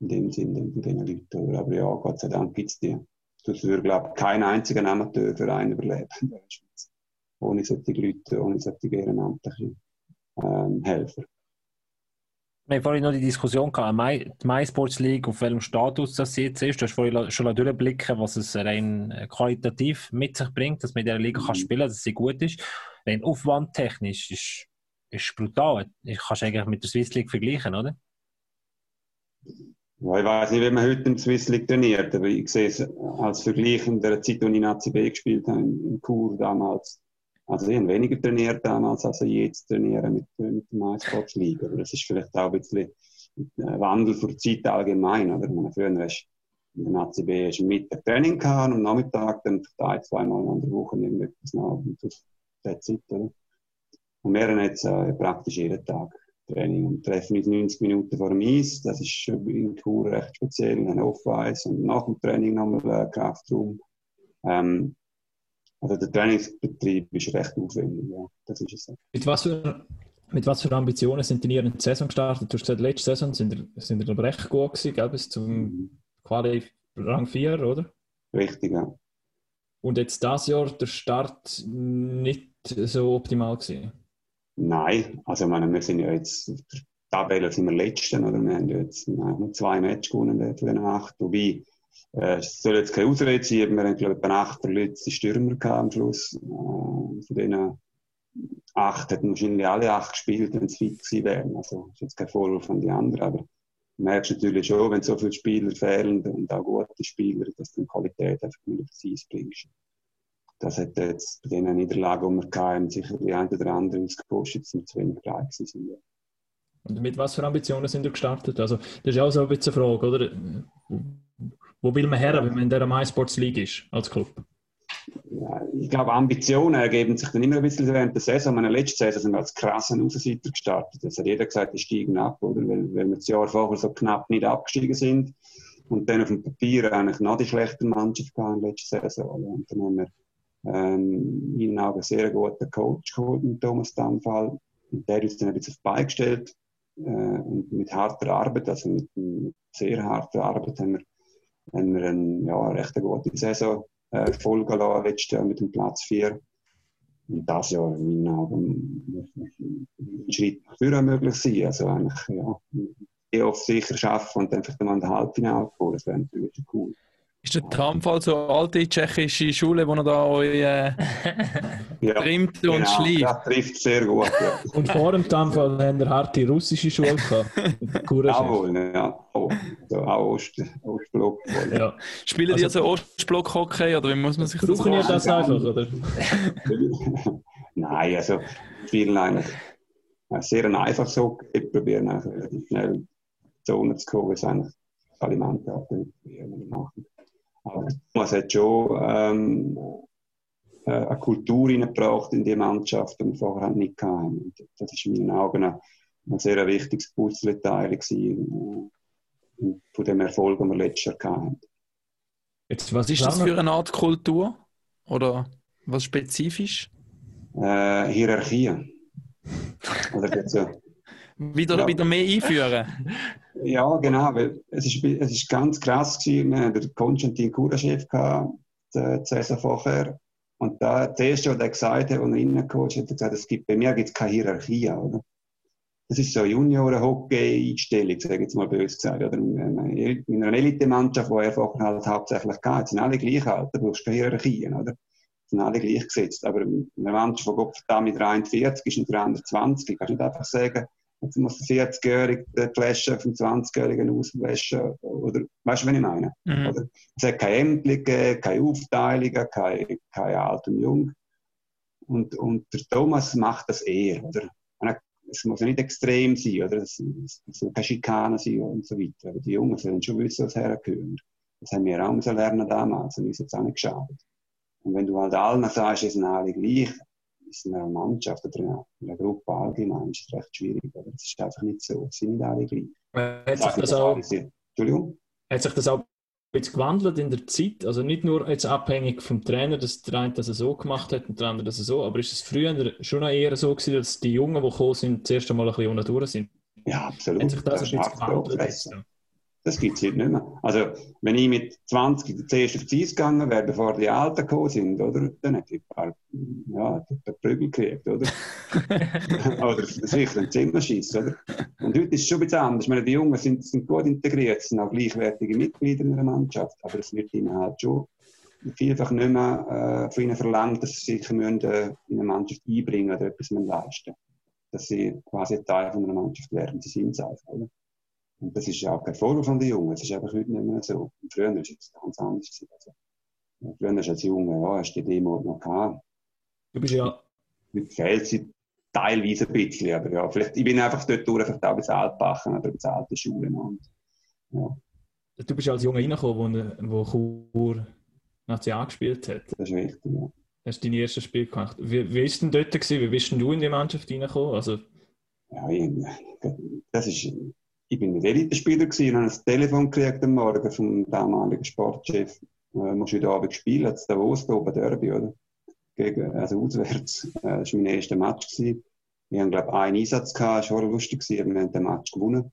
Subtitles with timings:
[0.00, 1.56] in dem Sinne von diesen Leuten.
[1.56, 2.96] Aber ja, Gott sei Dank gibt es die.
[3.44, 6.90] Das würde, glaube ich, kein einziger Amateurverein überleben in der Schweiz.
[7.40, 9.80] Ohne solche Leute, ohne solche ehrenamtlichen
[10.42, 11.22] ähm, Helfer.
[12.66, 13.98] Wir haben vorhin noch die Diskussion gehabt,
[14.42, 16.80] die MySports League, auf welchem Status das jetzt ist.
[16.80, 21.00] Du hast vorhin schon durchblicken, was es rein äh, qualitativ mit sich bringt, dass man
[21.00, 21.46] in dieser Liga mhm.
[21.46, 22.62] kann spielen kann, dass sie gut ist.
[23.06, 24.66] Rein aufwandtechnisch ist
[25.10, 25.86] es brutal.
[26.02, 27.96] Ich kannst eigentlich mit der Swiss League vergleichen, oder?
[29.42, 32.80] Ja, ich weiß nicht, wie man heute im Swiss League trainiert, aber ich sehe es
[33.18, 37.00] als Vergleich in der Zeit, als ich in ACB gespielt habe, in Chur damals.
[37.46, 41.62] Also ich habe weniger trainiert damals, als ich jetzt trainiere mit, mit der MySports League.
[41.62, 42.90] Aber das ist vielleicht auch ein bisschen
[43.36, 45.30] ein Wandel für die Zeit allgemein.
[45.32, 45.48] Oder?
[45.48, 46.26] Meine, früher hast
[46.74, 50.62] in der ACB hast du Mittag Training gehabt und am Nachmittag dann ein, zweimal in
[50.62, 51.72] der Woche irgendetwas nach.
[51.72, 52.24] Und das
[52.78, 53.30] ist Zeit, oder?
[54.22, 56.14] Und wir haben jetzt äh, praktisch jeden Tag.
[56.52, 58.82] Training und treffen uns 90 Minuten vor dem Eis.
[58.82, 63.80] Das ist in Tour recht speziell, ein Off-Eis und nach dem Training nochmal äh, Kraftraum.
[64.44, 64.94] Ähm,
[65.80, 68.26] also der Trainingsbetrieb ist recht aufwendig, ja.
[68.46, 68.94] Das ist es.
[69.12, 69.86] Mit was für,
[70.30, 72.52] mit was für Ambitionen sind in Ihrer Saison gestartet?
[72.52, 75.48] Du hast gesagt, letzte Saison sind ihr, sind ihr recht gut gewesen, gell, bis zum
[75.48, 75.90] mhm.
[76.22, 76.64] Quali
[76.96, 77.92] Rang 4, oder?
[78.34, 78.94] Richtig, ja.
[79.82, 83.92] Und jetzt das Jahr der Start nicht so optimal gewesen?
[84.62, 86.60] Nein, also ich meine, wir sind ja jetzt, auf
[87.10, 88.38] Tabelle sind wir Letzten, oder?
[88.42, 91.64] Wir haben jetzt nur zwei Matches gewonnen von den acht, wobei,
[92.12, 95.80] äh, es soll jetzt keine Ausrede sein, wir haben, glaube ich, acht verletzte Stürmer gehabt
[95.80, 96.34] am Schluss.
[96.34, 97.78] Äh, von denen
[98.74, 101.56] acht hätten wahrscheinlich alle acht gespielt, wenn es fit gewesen wären.
[101.56, 105.16] Also, ist jetzt kein Vorwurf von den anderen, aber du merkst natürlich schon, wenn so
[105.16, 109.26] viele Spieler fehlen und auch gute Spieler, dass du die Qualität einfach nicht aufs Eis
[109.26, 109.68] bringst
[110.60, 114.64] das hat jetzt bei den Niederlagen, die wir hatten, sicher die eine oder andere ausgepusht,
[114.64, 115.96] sind zu wenig bereit gewesen.
[116.82, 118.60] Und mit was für Ambitionen sind ihr gestartet?
[118.60, 120.30] Also, das ist auch so ein bisschen eine Frage, oder?
[121.82, 124.28] Wo will man her, wenn man in der MySports League ist, als Club?
[125.30, 128.54] Ja, ich glaube, Ambitionen ergeben sich dann immer ein bisschen während der Saison.
[128.54, 131.02] Meine letzte Saison sind wir als krassen Außenseiter gestartet.
[131.02, 132.60] Das hat jeder gesagt, die steigen ab, oder?
[132.60, 135.34] Weil, weil wir das Jahr vorher so knapp nicht abgestiegen sind.
[135.88, 139.42] Und dann auf dem Papier eigentlich noch die schlechte Mannschaft gehabt in letzter Saison.
[139.42, 140.06] Und dann haben wir
[140.64, 144.58] ähm, in einen sehr guten Coach geholt, Thomas Danfall.
[144.90, 146.54] Und der uns dann ein bisschen auf die Beine gestellt.
[146.96, 151.00] Äh, und mit harter Arbeit, also mit, mit sehr harter Arbeit, haben wir,
[151.72, 156.02] haben wir eine ja, recht gute Saison äh, folgen lassen, letztes Jahr mit dem Platz
[156.04, 156.40] 4.
[157.28, 159.28] Und das Jahr in meinen Augen
[159.98, 161.66] ein Schritt nach vorne möglich sein.
[161.66, 162.60] Also eigentlich, ja,
[163.32, 165.92] eh auf sicher schaffen und dann mal in der Halbfinale kommen.
[165.92, 166.94] Das wäre natürlich cool.
[167.42, 170.92] Ist der Tamfall so eine alte tschechische Schule, wo er da euch äh,
[172.02, 173.22] Ja, trimmt und genau, schleift?
[173.22, 174.30] das trifft sehr gut.
[174.40, 174.60] Ja.
[174.74, 177.50] Und vor dem Tamfall haben wir harte russische Schule gehabt.
[178.10, 179.18] Jawohl, ja.
[179.32, 179.50] Auch,
[179.88, 181.38] so, auch Ost, Ostblock.
[181.72, 181.94] Ja.
[182.26, 185.38] Spielen die also Ostblock-Hockey oder wie muss man sich das Brauchen ihr das Ja.
[185.38, 185.86] einfach, oder?
[187.74, 188.38] Nein, also
[188.86, 189.46] spielen eigentlich
[190.40, 191.46] sehr ein einfaches Hockey.
[191.52, 194.74] Wir probieren eigentlich relativ schnell in die Zone zu kommen, was eigentlich
[195.20, 196.12] alle Mannschaften
[196.68, 197.06] machen.
[197.64, 199.78] Aber man hat schon ähm,
[200.86, 204.38] äh, eine Kultur reingebracht in die Mannschaft, die wir vorher nicht hatten.
[204.38, 205.78] Und das ist in meinen Augen ein,
[206.30, 208.90] ein sehr wichtiges Puzzleteil gewesen,
[209.58, 211.60] äh, von dem Erfolg, den wir letztes Jahr hatten.
[212.68, 214.56] Jetzt, was ist das für eine Art Kultur?
[215.06, 215.50] Oder
[215.86, 216.88] was spezifisch?
[217.54, 218.94] Äh, Hierarchie.
[220.14, 220.70] Oder jetzt, ja.
[221.40, 221.86] Wieder, Ja.
[221.86, 222.86] wieder mehr einführen?
[223.62, 226.50] Ja, genau, weil es ist, es ist ganz krass gewesen.
[226.50, 228.54] Wir hatten den Konstantin Kuraschew gehabt,
[228.94, 230.18] die die Saison vorher.
[230.58, 233.66] Und da, das erste, was er gesagt hat, er reingecoacht hat, hat gesagt, es gibt,
[233.66, 235.20] bei mir gibt es keine Hierarchie, oder?
[236.08, 239.22] Das ist so eine Junioren-Hockey-Einstellung, sage ich jetzt mal böse gesagt.
[239.22, 243.78] Oder in einer Elitemannschaft, wo er vorher halt hauptsächlich hatte, sind alle gleich alt, da
[243.78, 244.94] brauchst du keine Hierarchien, oder?
[245.48, 246.46] Sind alle gleich gesetzt.
[246.46, 250.14] Aber in einer Mannschaft, die Gott mit 43 ist und der andere 20, kannst du
[250.14, 250.86] nicht einfach sagen,
[251.22, 254.92] Jetzt muss der 40-Jährige die Flasche vom 20-Jährigen auswaschen.
[255.02, 256.32] Oder, weißt du, was ich meine?
[256.44, 256.66] Mhm.
[256.66, 256.88] Oder?
[257.16, 261.12] Es hat keine gegeben, keine Aufteilungen, keine, keine Alt und Jung.
[262.06, 264.24] Und, und der Thomas macht das eher.
[264.24, 264.48] Oder?
[265.30, 266.78] Es muss ja nicht extrem sein, oder?
[266.78, 269.30] Es, es, es soll keine Schikane sein und so weiter.
[269.30, 271.20] Aber die Jungen sollen schon wissen, was hergehört.
[271.60, 274.18] Das haben wir auch müssen lernen damals und uns jetzt auch nicht geschadet.
[274.82, 276.92] Und wenn du halt allen sagst, es sind alle gleich,
[277.64, 280.82] in einer Mannschaft oder in einer- in einer Gruppe allgemein ist es recht schwierig.
[280.94, 282.06] Aber es ist einfach nicht so.
[282.08, 282.84] Es sind nicht alle gleich.
[283.14, 285.18] Hat sich das auch, Entschuldigung?
[285.52, 286.04] hat sich das auch ein
[286.52, 287.84] bisschen gewandelt in der Zeit?
[287.84, 291.40] Also nicht nur jetzt abhängig vom Trainer, dass der eine das so gemacht hat und
[291.40, 294.62] der andere das so, aber ist es früher schon eher so gewesen, dass die Jungen,
[294.62, 296.50] die gekommen sind, zuerst einmal ein bisschen unten durch sind?
[296.86, 297.42] Ja, absolut.
[297.42, 299.04] Hat sich das, ein bisschen gewandelt?
[299.62, 300.58] Das gibt es heute nicht mehr.
[300.62, 300.86] Also,
[301.20, 305.00] wenn ich mit 20 zuerst auf die Eis gegangen wäre, bevor die Alten gekommen sind,
[305.00, 306.16] oder, dann hätte ich ein paar,
[306.66, 308.26] ja, ein Prügel gekriegt, oder?
[309.62, 311.36] oder sicher ein Zimmerschiss, oder?
[311.80, 312.84] Und heute ist es schon ein bisschen anders.
[312.84, 316.78] Ich meine, die Jungen sind, sind gut integriert, sind auch gleichwertige Mitglieder in einer Mannschaft,
[316.82, 318.06] aber es wird ihnen halt schon
[318.76, 322.62] vielfach nicht mehr äh, von ihnen verlangt, dass sie sich müssen, äh, in eine Mannschaft
[322.66, 324.14] einbringen oder etwas müssen leisten
[324.70, 326.80] Dass sie quasi ein Teil von einer Mannschaft werden.
[326.80, 327.68] Sie sind es einfach, oder?
[328.40, 329.92] Und das ist ja auch kein Vorwurf von den Jungen.
[329.92, 331.10] Es ist einfach heute nicht mehr so.
[331.22, 332.50] Und früher war es ganz anders.
[332.50, 332.68] gewesen.
[332.72, 336.02] Also, früher du als Junge, ja, hast du die Demo noch gehabt.
[336.72, 337.20] Du bist ja,
[337.72, 338.50] Mit fehlt sie
[338.92, 342.56] teilweise ein bisschen, aber ja, vielleicht, ich bin einfach dort durch, vielleicht auch bisschen altbachen
[342.56, 343.54] oder bisschen alte Schulen.
[343.54, 343.80] Und,
[344.50, 344.76] ja,
[345.44, 347.86] du bist ja als Junge reingekommen, wo, wo Chur
[348.46, 349.42] National gespielt hat.
[349.56, 350.30] das ist richtig, ja.
[350.66, 351.76] Hast du dein erstes Spiel gemacht.
[351.80, 353.00] Wie, wie ist denn dort gewesen?
[353.00, 354.54] Wie bist denn du in die Mannschaft reingekommen?
[354.54, 354.78] Also,
[355.50, 355.90] ja ich,
[356.92, 357.32] das ist,
[357.92, 362.40] ich bin ein Elite-Spieler gewesen habe ein Telefon gekriegt am Morgen vom damaligen Sportchef.
[362.72, 365.34] Äh, musst heute Abend spielen, jetzt Davos, da oben Derby, oder?
[365.96, 367.24] Gegen, also auswärts.
[367.42, 368.56] Äh, das war mein erster Match.
[368.56, 368.84] Gewesen.
[369.28, 371.82] Wir haben, glaube ich, einen Einsatz gehabt, das war lustig gewesen, aber wir haben den
[371.82, 372.52] Match gewonnen.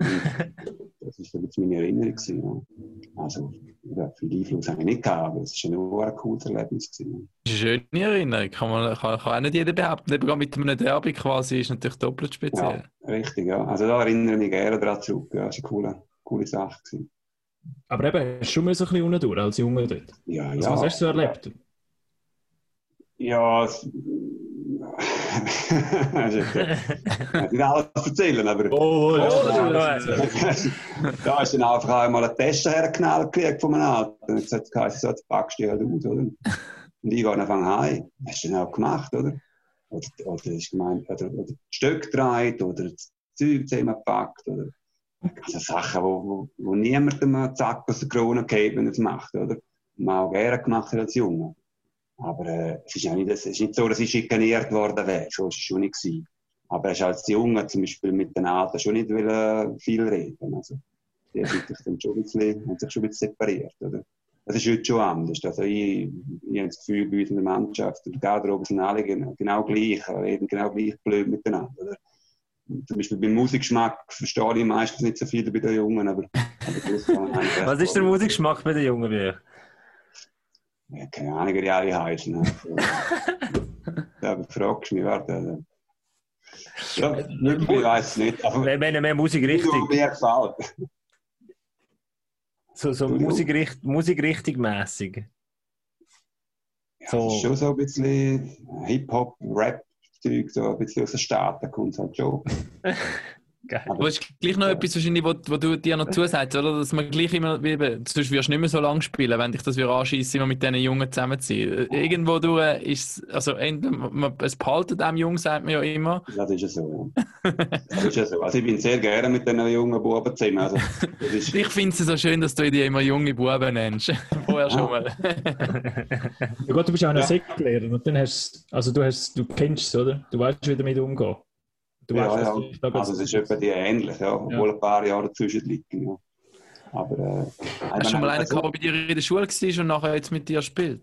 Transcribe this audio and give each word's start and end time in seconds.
Das 1.04 1.18
ist 1.18 1.32
jetzt 1.34 1.58
meine 1.58 1.76
Erinnerung 1.76 2.14
gewesen, 2.14 2.42
ja. 2.42 3.22
Also, 3.22 3.52
ja, 3.82 4.10
viel 4.18 4.32
Einfluss 4.38 4.68
habe 4.68 4.80
ich 4.80 4.86
nicht 4.86 5.02
gehabt, 5.02 5.32
aber 5.32 5.42
es 5.42 5.62
war 5.64 5.70
nur 5.70 6.06
ein 6.06 6.16
cooles 6.16 6.46
Erlebnis 6.46 6.90
gewesen. 6.90 7.28
Das 7.44 7.54
ist 7.54 7.62
eine 7.62 7.78
schöne 7.92 8.04
Erinnerung. 8.04 8.50
Kann, 8.50 8.70
man, 8.70 8.96
kann, 8.96 9.18
kann 9.18 9.32
auch 9.36 9.40
nicht 9.40 9.54
jeder 9.54 9.72
behaupten. 9.72 10.12
Eben 10.14 10.38
mit 10.38 10.56
einem 10.56 10.76
Derby 10.78 11.12
quasi 11.12 11.60
ist 11.60 11.70
natürlich 11.70 11.96
doppelt 11.98 12.34
speziell. 12.34 12.84
Ja, 13.02 13.08
richtig, 13.08 13.46
ja. 13.46 13.64
Also 13.64 13.86
da 13.86 14.00
erinnere 14.00 14.34
ich 14.34 14.38
mich 14.38 14.50
gerne 14.50 14.78
daran 14.80 15.02
zurück. 15.02 15.32
Ja, 15.34 15.46
das 15.46 15.62
war 15.62 15.70
eine 15.70 15.92
coole, 15.92 16.02
coole 16.24 16.46
Sache. 16.46 16.80
Gewesen. 16.84 17.10
aber 17.88 18.04
eben, 18.14 18.40
hast 18.40 18.48
du 18.50 18.52
schon 18.54 18.64
mal 18.64 18.74
so 18.74 18.84
ein 18.84 18.88
bisschen 18.90 19.04
unten 19.06 19.20
durch 19.20 19.38
als 19.40 19.56
Junge 19.58 19.86
dort? 19.86 20.14
Ja, 20.26 20.50
Also, 20.50 20.70
ja. 20.70 20.70
Was 20.70 20.82
hast 20.82 21.00
du 21.00 21.04
so 21.06 21.06
erlebt? 21.10 21.50
Ja, 23.16 23.64
es, 23.64 23.88
ich 24.96 26.52
kann 26.52 27.48
nicht 27.50 27.62
alles 27.62 27.88
erzählen, 27.94 28.46
aber 28.46 28.70
Oh, 28.72 29.16
ja. 29.16 29.28
da 31.24 31.42
ist 31.42 31.54
dann 31.54 31.62
einfach 31.62 32.02
einmal 32.02 32.24
eine 32.24 32.34
Tasche 32.34 32.70
hergeknallt 32.70 33.32
gekriegt 33.32 33.60
von 33.60 33.74
einem 33.74 33.82
Alten. 33.84 34.32
Und 34.32 34.36
ich 34.38 34.44
gesagt, 34.44 34.68
das 34.72 35.00
so, 35.00 35.08
jetzt 35.08 35.26
packst 35.28 35.58
du 35.58 35.64
die 35.64 35.70
halt 35.70 35.82
aus, 35.82 36.06
oder? 36.06 36.22
Und 36.22 36.38
ich 37.02 37.22
gehe 37.22 37.30
einfach 37.30 37.78
heim. 37.78 38.10
Hast 38.26 38.44
du 38.44 38.48
dann 38.48 38.66
auch 38.66 38.72
gemacht, 38.72 39.14
oder? 39.14 39.34
Oder, 39.88 40.08
oder 40.24 40.44
ist 40.46 40.70
gemeint, 40.70 41.08
oder, 41.10 41.30
oder 41.32 41.52
Stück 41.70 42.10
gedreht, 42.10 42.62
oder 42.62 42.90
Zeug 43.34 43.68
zusammengepackt. 43.68 44.46
Oder 44.48 44.66
also 45.42 45.58
Sachen, 45.58 46.02
wo, 46.02 46.24
wo, 46.24 46.48
wo 46.58 46.74
niemandem 46.74 47.34
einen 47.34 47.56
Zack 47.56 47.84
aus 47.88 48.00
der 48.00 48.08
Krone 48.08 48.44
geht, 48.44 48.76
wenn 48.76 48.86
er 48.86 48.92
es 48.92 48.98
macht. 48.98 49.34
Oder? 49.34 49.56
Man 49.96 50.16
auch 50.16 50.32
gerne 50.32 50.62
gemacht 50.62 50.92
hat 50.92 51.00
als 51.00 51.14
Junge. 51.14 51.54
Aber 52.24 52.46
äh, 52.46 52.78
es, 52.86 52.96
ist 52.96 53.02
ja 53.04 53.14
nicht, 53.14 53.30
es 53.30 53.44
ist 53.44 53.60
nicht 53.60 53.74
so, 53.74 53.86
dass 53.86 54.00
ich 54.00 54.10
schikaniert 54.10 54.72
worden 54.72 55.06
wäre. 55.06 55.26
Es 55.26 55.34
schon 55.54 55.80
nicht. 55.80 55.94
Gewesen. 55.94 56.26
Aber 56.68 56.88
er 56.88 56.92
ist 56.92 57.02
als 57.02 57.28
Junge 57.28 57.66
zum 57.66 57.82
Beispiel 57.82 58.12
mit 58.12 58.34
den 58.36 58.46
Alten 58.46 58.78
schon 58.78 58.94
nicht 58.94 59.10
will, 59.10 59.28
äh, 59.28 59.78
viel 59.78 60.08
reden. 60.08 60.54
Also, 60.54 60.78
die 61.34 61.44
haben 61.44 61.66
sich 61.66 61.76
dann 61.84 62.00
schon 62.00 62.16
ein 62.16 62.22
bisschen, 62.22 62.66
haben 62.66 62.78
sich 62.78 62.90
schon 62.90 63.04
ein 63.04 63.08
bisschen 63.10 63.28
separiert. 63.28 63.74
Oder? 63.80 64.02
Das 64.46 64.56
ist 64.56 64.66
heute 64.66 64.84
schon 64.84 65.00
anders. 65.00 65.40
Also 65.44 65.62
ich, 65.62 66.10
ich 66.50 66.58
habe 66.58 66.68
das 66.68 66.84
Gefühl, 66.84 67.10
bei 67.10 67.20
uns 67.20 67.30
in 67.30 67.36
der 67.36 67.44
Mannschaft, 67.44 68.04
die 68.06 68.12
Garderobe 68.12 68.64
sind 68.64 68.80
alle 68.80 69.02
genau, 69.02 69.34
genau 69.38 69.62
gleich, 69.64 70.06
reden 70.08 70.46
genau 70.46 70.70
gleich 70.70 70.96
blöd 71.02 71.28
miteinander. 71.28 71.72
Oder? 71.76 71.96
Zum 72.86 72.96
Beispiel 72.96 73.18
beim 73.18 73.34
Musikgeschmack 73.34 73.98
verstehe 74.08 74.58
ich 74.58 74.64
meistens 74.64 75.02
nicht 75.02 75.18
so 75.18 75.26
viel 75.26 75.50
bei 75.50 75.60
den 75.60 75.74
Jungen, 75.74 76.08
aber, 76.08 76.24
aber 76.32 77.66
Was 77.66 77.80
ist 77.80 77.94
der 77.94 78.02
Musikgeschmack 78.02 78.64
bei 78.64 78.72
den 78.72 78.84
Jungen 78.84 79.10
wie 79.10 79.32
Ja, 80.94 81.06
keine 81.06 81.34
Ahnung, 81.34 81.54
wie 81.54 81.60
die 81.62 81.70
alle 81.70 82.02
heißen. 82.02 82.42
Also, 84.26 84.42
da 84.42 84.42
fragst 84.48 84.90
du 84.90 84.94
mich, 84.94 85.04
warte. 85.04 85.64
Ja, 86.96 87.16
wirklich, 87.42 87.68
ich 87.68 87.84
weiß 87.84 88.06
es 88.06 88.16
nicht. 88.16 88.44
Aber 88.44 88.64
wenn 88.64 88.80
man 88.80 89.02
mehr 89.02 89.14
Musikrichtung. 89.14 89.86
Mir 89.88 90.08
gefällt. 90.08 90.74
So, 92.74 92.92
so 92.92 93.08
Musikricht, 93.08 93.84
Musikrichtung 93.84 94.56
mäßig. 94.56 95.24
Ja, 96.98 97.08
so. 97.10 97.24
Das 97.24 97.34
ist 97.34 97.42
schon 97.42 97.56
so 97.56 97.70
ein 97.70 97.76
bisschen 97.76 98.56
Hip-Hop, 98.86 99.36
Rap-Zeug, 99.40 100.50
so 100.50 100.70
ein 100.70 100.78
bisschen 100.78 101.02
aus 101.02 101.10
den 101.10 101.20
Staaten 101.20 101.70
kommt 101.70 101.92
es 101.92 101.98
halt 101.98 102.16
schon. 102.16 102.42
Aber 103.86 104.08
es 104.08 104.18
ist 104.18 104.40
gleich 104.40 104.56
noch 104.56 104.68
etwas, 104.68 104.94
wahrscheinlich, 104.94 105.24
wo, 105.24 105.34
wo 105.46 105.56
du 105.56 105.76
dir 105.76 105.96
noch 105.96 106.10
zusagst, 106.10 106.56
oder? 106.56 106.78
Dass 106.78 106.92
man 106.92 107.10
gleich 107.10 107.32
immer, 107.34 107.62
wie, 107.62 107.76
sonst 108.06 108.30
wirst 108.30 108.48
du 108.48 108.52
nicht 108.52 108.60
mehr 108.60 108.68
so 108.68 108.80
lange 108.80 109.02
spielen, 109.02 109.38
wenn 109.38 109.52
dich 109.52 109.62
das 109.62 109.76
wieder 109.76 109.90
anschießt, 109.90 110.34
immer 110.34 110.46
mit 110.46 110.62
diesen 110.62 110.74
Jungen 110.76 111.10
zusammenziehen. 111.10 111.88
Irgendwo 111.90 112.38
durch 112.38 112.82
ist 112.82 113.24
also 113.32 113.54
man, 113.54 114.32
es 114.42 114.56
behaltet 114.56 115.00
einem 115.02 115.16
Jung, 115.16 115.38
sagt 115.38 115.64
man 115.64 115.74
ja 115.74 115.82
immer. 115.82 116.22
Ja, 116.36 116.44
das 116.44 116.52
ist 116.52 116.62
ja 116.62 116.68
so, 116.68 117.10
ja. 117.16 117.52
das 117.88 118.04
ist 118.04 118.16
ja 118.16 118.26
so. 118.26 118.42
Also 118.42 118.58
ich 118.58 118.64
bin 118.64 118.78
sehr 118.78 118.98
gerne 118.98 119.28
mit 119.28 119.46
diesen 119.46 119.68
jungen 119.68 120.02
Buben 120.02 120.36
zusammen. 120.36 120.58
Also, 120.58 120.76
ist... 121.32 121.54
Ich 121.64 121.68
finde 121.68 121.90
es 121.90 121.98
so 121.98 122.16
schön, 122.16 122.40
dass 122.40 122.54
du 122.54 122.70
die 122.70 122.82
immer 122.82 123.00
junge 123.00 123.34
Buben 123.34 123.74
nennst. 123.74 124.12
Vorher 124.46 124.70
schon 124.70 124.90
mal. 124.90 125.04
ja 126.66 126.74
gut, 126.74 126.88
du 126.88 126.92
bist 126.92 127.04
auch 127.04 127.10
ein 127.10 127.16
ja. 127.16 127.22
Sektlehrer 127.22 127.92
und 127.92 128.06
dann 128.06 128.18
hast 128.18 128.64
also 128.70 128.92
du 128.92 129.02
hast, 129.04 129.38
du 129.38 129.44
kennst 129.44 129.94
es, 129.94 130.00
oder? 130.00 130.24
Du 130.30 130.38
weißt, 130.38 130.58
wie 130.66 130.70
du 130.70 130.76
damit 130.76 130.98
umgehen. 130.98 131.36
Du 132.06 132.14
ja, 132.14 132.30
weißt, 132.30 132.82
ja. 132.82 132.90
Also 132.92 133.12
es 133.12 133.20
ist 133.20 133.34
etwa 133.34 133.56
die 133.56 133.68
ähnlich, 133.68 134.18
ja, 134.18 134.34
obwohl 134.34 134.68
ja. 134.68 134.74
ein 134.74 134.80
paar 134.80 135.06
Jahre 135.06 135.28
dazwischen 135.28 135.66
liegen. 135.66 136.08
Ja. 136.08 136.16
Aber, 136.92 137.18
äh, 137.18 137.64
Hast 137.90 138.06
du 138.06 138.10
schon 138.10 138.20
mal 138.20 138.30
einen 138.30 138.40
also, 138.40 138.56
gehabt, 138.56 138.74
der 138.74 138.78
bei 138.78 138.92
dir 138.92 139.08
in 139.08 139.14
der 139.14 139.22
Schule 139.22 139.48
war 139.48 139.80
und 139.80 139.86
nachher 139.86 140.14
jetzt 140.14 140.30
mit 140.30 140.48
dir 140.48 140.62
spielt? 140.62 141.02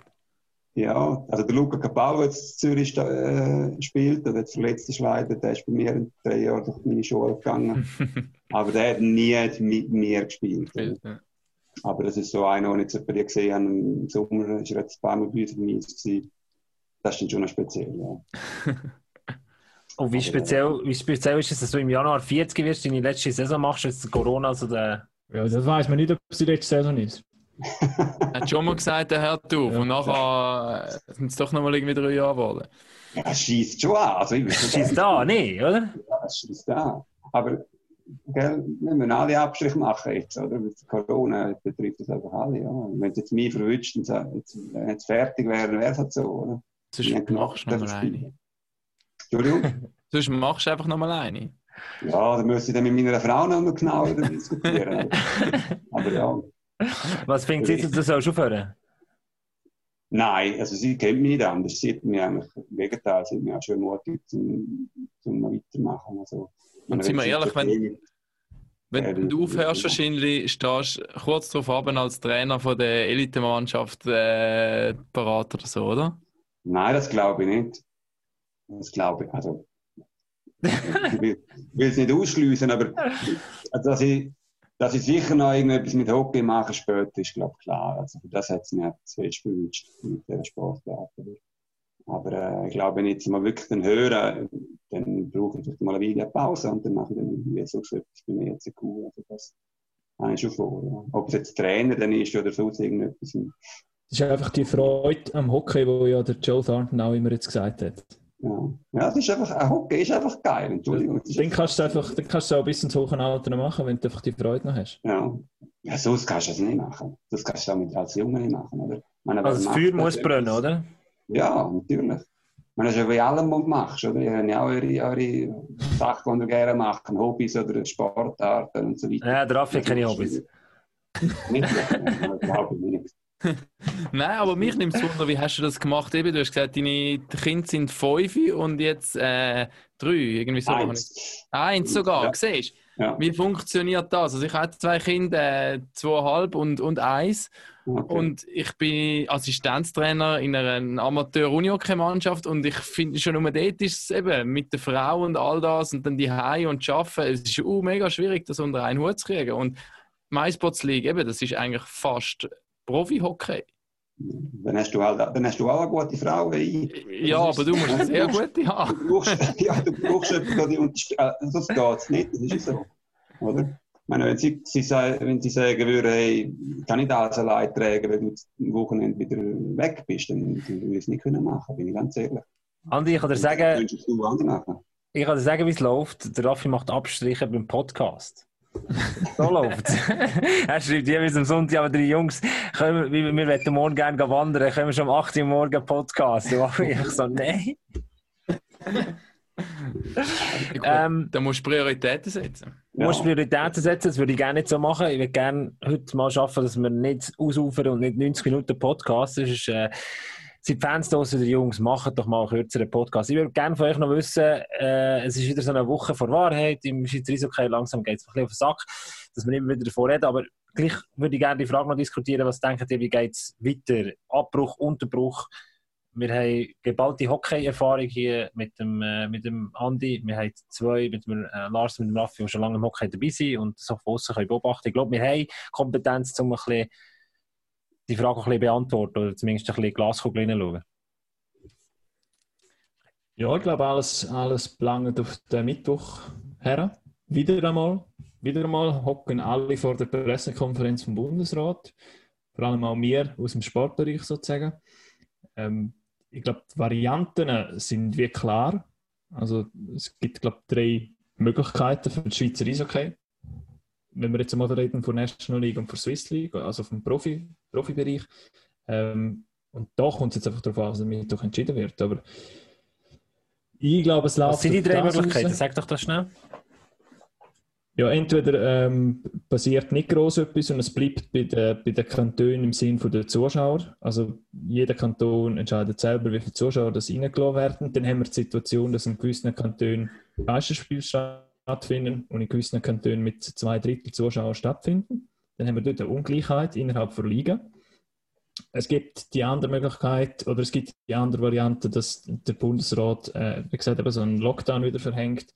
Ja, 0.74 1.26
also 1.28 1.44
der 1.44 1.54
Luca 1.54 1.78
Capallo, 1.78 2.20
der 2.20 2.28
jetzt 2.28 2.64
in 2.64 2.70
Zürich 2.70 2.98
äh, 2.98 3.82
spielt, 3.82 4.26
der 4.26 4.36
jetzt 4.36 4.54
verletzt 4.54 4.88
ist 4.88 5.00
leider, 5.00 5.36
der 5.36 5.52
ist 5.52 5.66
bei 5.66 5.74
mir 5.74 5.92
in 5.92 6.12
drei 6.24 6.44
Jahren 6.44 6.64
durch 6.64 6.78
meine 6.86 7.04
Schule 7.04 7.36
gegangen. 7.36 7.86
Aber 8.54 8.72
der 8.72 8.92
hat 8.92 9.02
nie 9.02 9.36
mit 9.60 9.90
mir 9.90 10.24
gespielt. 10.24 10.70
Spielt, 10.70 11.04
ja. 11.04 11.20
Aber 11.84 12.04
das 12.04 12.16
ist 12.16 12.32
so 12.32 12.46
einer, 12.46 12.70
den 12.72 12.88
ich 12.88 12.94
jetzt 12.94 13.06
bei 13.06 13.14
dir 13.14 13.26
gesehen 13.26 13.54
habe, 13.54 13.66
im 13.66 14.10
Sommer, 14.10 14.62
ist 14.62 14.72
er 14.72 14.82
jetzt 14.82 14.98
ein 14.98 15.02
paar 15.02 15.16
Mal 15.18 15.28
bei 15.28 15.42
uns 15.42 15.88
Das 15.88 16.06
ist 16.06 17.22
dann 17.22 17.30
schon 17.30 17.42
noch 17.42 17.50
speziell, 17.50 17.94
ja. 17.98 18.74
Und 20.02 20.12
wie 20.14 20.22
speziell, 20.22 20.80
wie 20.84 20.96
speziell 20.96 21.38
ist 21.38 21.52
es, 21.52 21.60
dass 21.60 21.70
du 21.70 21.78
im 21.78 21.88
Januar 21.88 22.20
40 22.20 22.66
wirst, 22.66 22.84
deine 22.84 23.02
letzte 23.02 23.32
Saison 23.32 23.62
machst, 23.62 23.84
jetzt 23.84 24.10
Corona, 24.10 24.48
also 24.48 24.66
der... 24.66 25.08
Ja, 25.32 25.44
das 25.44 25.64
weiß 25.64 25.90
man 25.90 25.98
nicht, 25.98 26.12
ob 26.12 26.18
es 26.28 26.40
die 26.40 26.46
letzte 26.46 26.78
Saison 26.78 26.98
ist. 26.98 27.24
Hat 28.34 28.50
schon 28.50 28.66
mal 28.66 28.76
gesagt, 28.76 29.12
der 29.12 29.38
Duf. 29.38 29.74
Ja. 29.74 29.80
Und 29.80 29.90
nachher 29.90 30.88
äh, 30.88 31.14
sind 31.14 31.28
es 31.28 31.36
doch 31.36 31.52
noch 31.52 31.62
mal 31.62 31.76
irgendwie 31.76 31.94
drei 31.94 32.14
Jahre 32.14 32.34
geworden. 32.34 32.68
Ja, 33.14 33.24
es 33.26 33.42
schießt 33.42 33.80
schon 33.80 33.96
an. 33.96 34.16
Also, 34.16 34.36
schießt 34.36 34.98
da, 34.98 35.24
nee, 35.24 35.62
oder? 35.62 35.90
Ja, 36.10 36.26
es 36.26 36.40
schießt 36.40 36.70
an. 36.72 37.04
Aber 37.32 37.64
gell, 38.26 38.66
wir 38.80 38.96
müssen 38.96 39.12
alle 39.12 39.40
Abstriche 39.40 39.78
machen 39.78 40.14
jetzt, 40.14 40.36
oder? 40.40 40.58
Mit 40.58 40.76
Corona 40.88 41.54
betrifft 41.64 42.00
das 42.00 42.10
einfach 42.10 42.34
alle. 42.34 42.58
Ja. 42.58 42.72
Wenn 42.72 43.12
es 43.12 43.18
jetzt 43.18 43.32
mich 43.32 43.54
verwünscht 43.54 43.96
und 43.98 44.08
jetzt, 44.36 44.58
jetzt 44.88 45.06
fertig 45.06 45.48
wäre, 45.48 45.74
wäre 45.74 45.92
es 45.92 46.00
halt 46.00 46.12
so, 46.12 46.24
oder? 46.24 46.64
Machst 47.30 47.68
du 47.68 47.72
noch 47.72 47.80
mal 47.80 47.92
eine. 47.92 48.34
Entschuldigung? 49.32 49.94
Sonst 50.12 50.30
machst 50.30 50.68
du 50.68 50.72
einfach 50.72 50.88
noch 50.88 50.98
mal 50.98 51.12
eine. 51.12 51.54
Ja, 52.06 52.38
dann 52.38 52.46
müsste 52.46 52.72
ich 52.72 52.76
dann 52.76 52.84
mit 52.84 52.94
meiner 52.94 53.20
Frau 53.20 53.48
noch 53.48 53.62
mal 53.62 53.74
genauer 53.74 54.14
diskutieren. 54.14 55.10
Aber 55.92 56.12
ja. 56.12 56.42
Was 57.26 57.46
fängt 57.46 57.68
sie 57.68 57.78
du 57.78 58.02
sollst 58.02 58.28
aufhören? 58.28 58.76
Nein, 60.10 60.60
also 60.60 60.76
sie 60.76 60.98
kennt 60.98 61.22
mich 61.22 61.38
nicht 61.38 61.44
anders. 61.44 61.80
Sie 61.80 61.94
hat 61.94 62.04
mich 62.04 62.22
eigentlich, 62.22 62.50
im 62.58 62.78
Gegenteil, 62.78 63.26
sie 63.26 63.38
hat 63.38 63.44
mich 63.44 63.54
auch 63.54 63.64
schon 63.64 63.76
ermutigt, 63.76 64.30
zum, 64.30 64.90
zum 65.22 65.42
weitermachen. 65.42 66.20
Also, 66.20 66.52
Und 66.88 67.04
sind 67.06 67.16
wir 67.16 67.24
ehrlich, 67.24 67.56
wenn, 67.56 67.98
wenn 68.90 69.30
du 69.30 69.44
aufhörst, 69.44 69.84
wahrscheinlich 69.84 70.52
stehst 70.52 70.98
du 70.98 71.20
kurz 71.24 71.50
darauf 71.50 71.70
ab 71.70 71.88
als 71.88 72.20
Trainer 72.20 72.60
von 72.60 72.78
der 72.78 73.08
Elitemannschaft 73.08 74.06
äh, 74.06 74.94
parat 75.14 75.54
oder 75.54 75.66
so, 75.66 75.86
oder? 75.86 76.20
Nein, 76.66 76.94
das 76.94 77.10
glaube 77.10 77.44
ich 77.44 77.50
nicht. 77.50 77.84
Das 78.78 78.92
glaube 78.92 79.26
ich. 79.26 79.34
Also, 79.34 79.66
ich 80.64 81.22
will, 81.22 81.44
es 81.78 81.98
nicht 81.98 82.12
ausschließen, 82.12 82.70
aber 82.72 82.94
also, 83.72 83.90
dass, 83.90 84.02
ich, 84.02 84.32
dass 84.78 84.94
ich 84.94 85.04
sicher 85.04 85.36
noch 85.36 85.54
irgendetwas 85.54 85.94
mit 85.94 86.10
Hockey 86.10 86.42
mache 86.42 86.74
später, 86.74 87.12
ist, 87.16 87.34
glaube 87.34 87.56
ich, 87.60 87.64
klar. 87.64 88.00
Also, 88.00 88.20
das 88.24 88.50
hat 88.50 88.62
es 88.62 88.72
mir 88.72 88.96
zu 89.04 89.22
fest 89.22 89.44
gewünscht 89.44 89.90
mit 90.04 90.28
dieser 90.28 90.46
Sportart. 90.46 91.10
Aber 92.06 92.32
äh, 92.32 92.68
ich 92.68 92.74
glaube, 92.74 92.98
wenn 92.98 93.06
ich 93.06 93.14
jetzt 93.14 93.28
mal 93.28 93.44
wirklich 93.44 93.68
dann 93.68 93.84
höre, 93.84 94.48
dann 94.90 95.32
brauche 95.32 95.60
ich 95.60 95.80
mal 95.80 95.96
eine 95.96 96.06
Weile 96.06 96.30
Pause 96.30 96.72
und 96.72 96.86
dann 96.86 96.94
mache 96.94 97.14
ich 97.14 97.20
dann 97.20 97.46
wie 97.46 97.66
so 97.66 97.80
etwas 97.80 98.24
bei 98.26 98.34
mir 98.34 98.52
jetzt 98.52 98.72
cool. 98.82 99.06
Also 99.06 99.24
das 99.30 99.54
habe 100.20 100.34
ich 100.34 100.42
schon 100.42 100.52
vor. 100.52 100.84
Ja. 100.84 101.20
Ob 101.20 101.28
es 101.28 101.34
jetzt 101.34 101.58
Trainer 101.58 101.96
dann 101.96 102.12
ist 102.12 102.36
oder 102.36 102.52
sonst 102.52 102.80
irgendetwas. 102.80 103.32
Das 103.32 104.20
ist 104.20 104.22
einfach 104.22 104.50
die 104.50 104.66
Freude 104.66 105.34
am 105.36 105.52
Hockey, 105.52 105.88
wo 105.88 106.06
ja 106.06 106.22
der 106.22 106.36
Joe 106.36 106.64
Thornton 106.64 107.00
auch 107.00 107.14
immer 107.14 107.32
jetzt 107.32 107.46
gesagt 107.48 107.82
hat. 107.82 108.04
Ja, 108.42 108.74
ja 108.94 109.00
das 109.08 109.18
ist 109.18 109.30
einfach, 109.30 109.52
ein 109.52 109.70
Hockey 109.70 110.02
ist 110.02 110.12
einfach 110.12 110.42
geil, 110.42 110.72
Entschuldigung. 110.72 111.22
Dann 111.24 111.50
kannst 111.50 111.78
du 111.78 111.84
einfach, 111.84 112.14
dann 112.14 112.28
kannst 112.28 112.50
du 112.50 112.56
auch 112.56 112.60
ein 112.60 112.66
bisschen 112.66 112.90
zu 112.90 113.02
hohen 113.02 113.22
Alter 113.22 113.56
machen, 113.56 113.86
wenn 113.86 114.00
du 114.00 114.08
einfach 114.08 114.22
die 114.22 114.32
Freude 114.32 114.68
noch 114.68 114.76
hast. 114.76 115.00
Ja, 115.04 115.32
ja 115.84 115.98
sonst 115.98 116.26
kannst 116.26 116.48
du 116.48 116.52
es 116.52 116.60
nicht 116.60 116.78
machen. 116.78 117.18
Das 117.30 117.44
kannst 117.44 117.68
du 117.68 117.72
auch 117.72 117.76
mit 117.76 117.96
als 117.96 118.16
Junge 118.16 118.40
nicht 118.40 118.52
machen, 118.52 118.80
oder? 118.80 119.02
Meine, 119.24 119.46
also 119.46 119.64
das 119.64 119.74
Feuer 119.74 119.94
muss 119.94 120.20
brennen, 120.20 120.50
oder? 120.50 120.84
Ja, 121.28 121.70
natürlich. 121.72 122.22
Man 122.76 122.88
ist 122.88 122.96
ja 122.96 123.08
wie 123.08 123.20
allem, 123.20 123.52
du 123.52 123.60
machst, 123.60 124.04
oder? 124.06 124.20
Ihr 124.20 124.36
habt 124.36 124.50
ja 124.50 124.64
auch 124.64 124.70
eure, 124.70 125.04
eure 125.04 125.68
Sachen, 126.00 126.40
die 126.40 126.46
ihr 126.46 126.48
gerne 126.48 126.74
macht, 126.74 127.08
Hobbys 127.10 127.56
oder 127.58 127.86
Sportarten 127.86 128.86
und 128.88 129.00
so 129.00 129.10
weiter. 129.10 129.28
Ja, 129.28 129.46
der 129.46 129.58
Raffi 129.58 129.78
hat 129.78 129.86
keine 129.86 130.06
Hobbys. 130.06 130.44
nicht, 131.52 131.70
glaube 132.40 132.76
ich 132.76 132.82
nicht. 132.82 133.16
Nein, 134.12 134.38
aber 134.38 134.56
mich 134.56 134.76
nimmt 134.76 134.96
es 134.96 135.02
wunder, 135.02 135.28
wie 135.28 135.38
hast 135.38 135.58
du 135.58 135.62
das 135.62 135.80
gemacht? 135.80 136.14
Eben, 136.14 136.34
du 136.34 136.40
hast 136.40 136.52
gesagt, 136.52 136.76
deine 136.76 137.20
Kinder 137.20 137.68
sind 137.68 137.92
fünf 137.92 138.38
und 138.54 138.80
jetzt 138.80 139.16
äh, 139.16 139.68
drei, 139.98 140.12
irgendwie 140.12 140.62
so. 140.62 140.72
Eins. 140.72 141.48
Eins 141.52 141.94
sogar, 141.94 142.26
ja. 142.26 142.34
siehst 142.34 142.76
ja. 143.02 143.18
Wie 143.20 143.32
funktioniert 143.34 144.12
das? 144.14 144.36
Also 144.36 144.46
ich 144.46 144.54
habe 144.54 144.78
zwei 144.78 145.00
Kinder, 145.00 145.74
äh, 145.74 145.82
zweieinhalb 145.94 146.56
und, 146.56 146.80
und 146.82 147.00
eins. 147.00 147.50
Okay. 147.86 148.14
Und 148.14 148.46
ich 148.48 148.78
bin 148.78 149.28
Assistenztrainer 149.28 150.40
in 150.40 150.56
einer 150.56 151.02
Amateur-Unihockey-Mannschaft 151.02 152.46
und 152.46 152.64
ich 152.64 152.76
finde 152.76 153.20
schon 153.20 153.42
nur 153.42 153.52
dort 153.52 153.82
ist 153.82 154.04
es 154.04 154.12
eben 154.12 154.50
mit 154.50 154.72
der 154.72 154.80
Frau 154.80 155.24
und 155.24 155.36
all 155.36 155.62
das 155.62 155.94
und 155.94 156.06
dann 156.06 156.18
die 156.18 156.32
Hause 156.32 156.70
und 156.70 156.88
Arbeiten. 156.88 157.34
Es 157.34 157.42
ist 157.42 157.60
uh, 157.60 157.82
mega 157.82 158.10
schwierig, 158.12 158.46
das 158.46 158.60
unter 158.60 158.84
einen 158.84 159.00
Hut 159.00 159.20
zu 159.20 159.26
kriegen. 159.26 159.54
Und 159.54 159.80
MySpots 160.30 160.84
League, 160.84 161.06
eben, 161.06 161.26
das 161.26 161.42
ist 161.42 161.56
eigentlich 161.56 161.84
fast 161.84 162.48
Profi-Hockey. 162.86 163.64
Dann 164.64 164.78
hast, 164.78 164.94
du 164.94 165.02
halt, 165.02 165.20
dann 165.20 165.46
hast 165.46 165.60
du 165.60 165.70
auch 165.70 165.82
eine 165.82 165.90
gute 165.90 166.18
Frau. 166.18 166.54
Ja, 166.54 167.40
aber 167.40 167.64
du 167.64 167.76
musst 167.76 167.90
eine 167.90 168.06
sehr 168.06 168.28
gute 168.28 168.66
haben. 168.68 169.00
Du 169.00 169.08
brauchst, 169.08 169.38
ja, 169.60 169.82
du 169.82 169.92
brauchst 169.92 170.32
jemanden, 170.32 170.70
die 170.70 170.78
unterstützt. 170.78 171.18
Das 171.76 172.08
geht 172.08 172.10
nicht, 172.10 172.34
das 172.34 172.42
ist 172.42 172.66
so. 172.66 172.86
Oder? 173.40 173.80
Ich 173.94 174.08
meine, 174.08 174.26
wenn 174.26 174.38
sie, 174.38 174.62
sie, 174.66 174.90
wenn 174.90 175.42
sie 175.42 175.50
sagen 175.50 175.88
würden, 175.88 176.12
hey, 176.12 176.56
ich 176.78 176.86
kann 176.86 177.00
nicht 177.00 177.12
alles 177.12 177.38
allein 177.38 177.74
tragen, 177.74 178.12
wenn 178.12 178.22
du 178.22 178.36
am 178.60 178.74
Wochenende 178.74 179.18
wieder 179.18 179.38
weg 179.38 180.04
bist, 180.06 180.30
dann, 180.30 180.62
dann 180.68 180.82
würde 180.82 180.92
ich 180.92 180.98
es 181.00 181.08
nicht 181.08 181.24
können 181.24 181.44
machen, 181.44 181.76
bin 181.78 181.88
ich 181.88 181.94
ganz 181.94 182.18
ehrlich. 182.18 182.44
Andi, 182.90 183.16
ich 183.16 183.22
kann 183.22 183.30
dir 183.30 183.38
sagen, 183.38 183.88
ich 183.88 185.26
kann 185.26 185.36
dir 185.36 185.42
sagen, 185.42 185.66
wie 185.66 185.72
es 185.72 185.80
läuft. 185.80 186.38
Der 186.38 186.46
Raffi 186.46 186.68
macht 186.68 186.90
Abstriche 186.90 187.48
beim 187.48 187.68
Podcast. 187.68 188.48
So 189.38 189.50
läuft 189.50 189.88
Er 190.68 190.82
schreibt 190.82 191.08
jeweils 191.08 191.36
am 191.36 191.46
Sonntag, 191.46 191.80
aber 191.80 191.90
drei 191.90 192.06
Jungs, 192.06 192.42
können 192.74 193.12
wir, 193.12 193.36
wir 193.36 193.48
wollen 193.48 193.74
morgen 193.74 193.96
gerne 193.96 194.30
wandern, 194.30 194.72
können 194.72 194.88
wir 194.88 194.94
schon 194.94 195.08
um 195.08 195.16
8 195.16 195.38
Uhr 195.38 195.46
morgen 195.46 195.86
Podcast? 195.86 196.54
Und 196.54 196.80
ich 196.88 196.98
so, 197.10 197.28
nein. 197.28 197.76
ähm, 200.84 201.28
da 201.32 201.40
musst 201.40 201.66
du 201.66 201.70
Prioritäten 201.70 202.32
setzen. 202.32 202.74
Du 202.94 203.04
musst 203.04 203.22
Prioritäten 203.22 203.82
setzen, 203.82 204.08
das 204.08 204.18
würde 204.18 204.32
ich 204.32 204.38
gerne 204.38 204.60
nicht 204.60 204.68
so 204.68 204.80
machen. 204.80 205.08
Ich 205.08 205.20
würde 205.20 205.30
gerne 205.30 205.74
heute 205.86 206.18
mal 206.18 206.32
schaffen, 206.32 206.64
dass 206.64 206.82
wir 206.82 206.90
nicht 206.90 207.32
ausufern 207.38 207.88
und 207.88 208.00
nicht 208.00 208.18
90 208.18 208.46
Minuten 208.46 208.80
Podcast. 208.80 209.38
Das 209.38 209.50
ist, 209.50 209.68
äh, 209.68 209.90
sind 210.62 210.82
Fans 210.82 211.10
draußen 211.10 211.40
der 211.40 211.50
Jungs, 211.50 211.80
machen 211.80 212.14
doch 212.14 212.28
mal 212.28 212.42
einen 212.42 212.50
kürzeren 212.50 212.90
Podcast. 212.90 213.30
Ich 213.32 213.36
würde 213.36 213.52
gerne 213.52 213.76
von 213.76 213.88
euch 213.88 213.98
noch 213.98 214.10
wissen, 214.12 214.44
äh, 214.44 215.26
es 215.26 215.36
ist 215.36 215.48
wieder 215.48 215.62
so 215.62 215.72
eine 215.72 215.88
Woche 215.88 216.14
vor 216.14 216.30
Wahrheit, 216.30 216.80
im 216.84 217.06
Schweizer 217.08 217.34
Eishockey 217.34 217.68
langsam 217.68 218.04
geht 218.04 218.20
es 218.20 218.28
ein 218.28 218.34
bisschen 218.34 218.46
auf 218.46 218.52
den 218.52 218.56
Sack, 218.56 219.32
dass 219.34 219.48
wir 219.48 219.58
immer 219.58 219.74
wieder 219.74 219.86
davor 219.86 220.10
reden, 220.10 220.26
aber 220.26 220.44
gleich 220.76 220.94
würde 221.16 221.36
ich 221.36 221.42
gerne 221.42 221.58
die 221.58 221.66
Frage 221.66 221.90
noch 221.90 221.96
diskutieren, 221.96 222.46
was 222.46 222.60
denkt 222.60 222.90
ihr, 222.92 223.00
wie 223.00 223.10
geht 223.10 223.32
es 223.32 223.56
weiter? 223.60 224.12
Abbruch, 224.30 224.78
Unterbruch? 224.78 225.48
Wir 226.14 226.34
haben 226.34 226.68
geballte 226.84 227.28
Hockey-Erfahrung 227.28 228.08
hier 228.08 228.52
mit 228.54 228.78
dem, 228.78 229.02
äh, 229.02 229.30
mit 229.30 229.46
dem 229.46 229.72
Andi. 229.74 230.22
Wir 230.26 230.36
haben 230.36 230.52
zwei 230.68 231.10
mit 231.10 231.26
dem 231.26 231.46
äh, 231.46 231.70
Lars 231.70 232.00
und 232.00 232.08
dem 232.08 232.18
Raffi, 232.18 232.44
die 232.44 232.50
schon 232.50 232.60
lange 232.60 232.76
im 232.76 232.84
Hockey 232.84 233.10
dabei 233.10 233.30
sind 233.30 233.58
und 233.58 233.80
so 233.80 233.96
von 233.96 234.16
außen 234.16 234.36
beobachten. 234.46 234.90
Ich 234.90 234.94
glaube, 234.94 235.12
wir 235.12 235.22
haben 235.22 235.48
Kompetenz, 235.72 236.38
um 236.40 236.52
ein 236.52 236.58
bisschen 236.58 236.90
die 238.12 238.18
Frage 238.18 238.40
ein 238.40 238.46
bisschen 238.46 238.60
beantworten 238.60 239.20
oder 239.20 239.36
zumindest 239.36 239.70
ein 239.70 239.76
bisschen 239.76 239.94
Glaskugel 239.94 240.42
hineinschauen. 240.42 240.84
Ja, 243.36 243.56
ich 243.56 243.64
glaube, 243.64 243.86
alles, 243.86 244.30
alles 244.30 244.70
belangt 244.70 245.20
auf 245.20 245.38
den 245.52 245.66
Mittwoch 245.66 246.22
her. 246.60 247.02
Wieder 247.28 247.68
einmal. 247.68 248.06
Wieder 248.42 248.64
einmal 248.64 249.04
hocken 249.06 249.40
alle 249.40 249.78
vor 249.78 249.96
der 249.96 250.06
Pressekonferenz 250.06 251.04
vom 251.04 251.16
Bundesrat. 251.16 251.94
Vor 252.54 252.66
allem 252.66 252.84
auch 252.84 252.96
wir 252.98 253.34
aus 253.38 253.54
dem 253.54 253.62
Sportbereich 253.62 254.24
sozusagen. 254.24 254.74
Ähm, 255.56 255.94
ich 256.30 256.44
glaube, 256.44 256.64
die 256.72 256.78
Varianten 256.78 257.80
sind 257.80 258.18
wie 258.18 258.30
klar. 258.30 258.88
Also 259.34 259.66
es 259.96 260.18
gibt, 260.20 260.42
glaube 260.42 260.60
ich, 260.62 260.68
drei 260.68 261.12
Möglichkeiten 261.38 262.10
für 262.10 262.22
die 262.22 262.36
Schweizer 262.36 262.66
Eishockey. 262.66 263.16
Wenn 264.14 264.32
wir 264.32 264.40
jetzt 264.40 264.56
mal 264.56 264.72
reden 264.72 265.04
von 265.04 265.16
National 265.16 265.62
League 265.62 265.78
und 265.78 265.88
von 265.88 265.98
Swiss 265.98 266.30
League, 266.30 266.54
also 266.56 266.84
vom 266.84 267.04
Profi, 267.04 267.48
Profibereich. 267.72 268.24
Ähm, 268.88 269.46
und 269.72 269.90
da 269.96 270.10
kommt 270.10 270.34
es 270.34 270.36
jetzt 270.36 270.48
einfach 270.48 270.62
darauf 270.62 270.80
an, 270.80 270.90
was 270.92 271.00
damit 271.00 271.32
doch 271.32 271.44
entschieden 271.44 271.76
wird. 271.76 272.02
Aber 272.02 272.22
ich 273.80 274.04
glaube, 274.04 274.28
es 274.28 274.38
läuft. 274.38 274.54
Was 274.54 274.62
sind 274.62 274.74
die 274.74 274.84
drei 274.84 275.02
Möglichkeiten? 275.04 275.54
Sag 275.54 275.76
doch 275.76 275.86
das 275.86 276.02
schnell. 276.02 276.28
Ja, 277.98 278.10
entweder 278.10 278.86
ähm, 278.86 279.22
passiert 279.50 279.92
nicht 279.92 280.10
groß 280.10 280.38
etwas 280.40 280.72
und 280.72 280.80
es 280.80 280.94
bleibt 280.94 281.32
bei 281.32 281.44
den, 281.44 281.84
bei 281.84 281.92
den 281.92 282.08
Kantonen 282.08 282.64
im 282.64 282.74
Sinn 282.74 282.98
der 282.98 283.28
Zuschauer. 283.28 283.96
Also 284.00 284.40
jeder 284.52 284.94
Kanton 284.94 285.58
entscheidet 285.58 286.00
selber, 286.00 286.32
wie 286.32 286.40
viele 286.40 286.54
Zuschauer 286.54 286.92
das 286.92 287.10
reingelassen 287.10 287.56
werden. 287.56 287.94
Dann 287.94 288.08
haben 288.08 288.20
wir 288.20 288.26
die 288.26 288.34
Situation, 288.34 288.94
dass 288.94 289.08
in 289.08 289.18
gewissen 289.18 289.54
Kantonen 289.54 290.10
Geisterspiele 290.38 291.02
stattfinden 291.64 292.26
und 292.30 292.42
in 292.42 292.50
gewissen 292.50 292.82
Kantonen 292.82 293.22
mit 293.22 293.44
zwei 293.44 293.80
Drittel 293.80 294.12
Zuschauern 294.12 294.56
stattfinden. 294.56 295.30
Dann 295.58 295.68
haben 295.68 295.76
wir 295.76 295.84
dort 295.84 296.02
eine 296.02 296.10
Ungleichheit 296.10 296.76
innerhalb 296.76 297.16
der 297.16 297.26
Liga. 297.26 297.62
Es 298.72 298.88
gibt 298.88 299.34
die 299.34 299.44
andere 299.44 299.72
Möglichkeit 299.72 300.48
oder 300.48 300.62
es 300.62 300.72
gibt 300.72 300.94
die 301.08 301.16
andere 301.16 301.42
Variante, 301.42 301.90
dass 301.90 302.24
der 302.26 302.54
Bundesrat, 302.54 303.34
äh, 303.36 303.64
wie 303.70 303.78
gesagt, 303.78 304.00
eben 304.00 304.12
so 304.12 304.22
einen 304.22 304.40
Lockdown 304.40 304.84
wieder 304.84 305.00
verhängt 305.00 305.48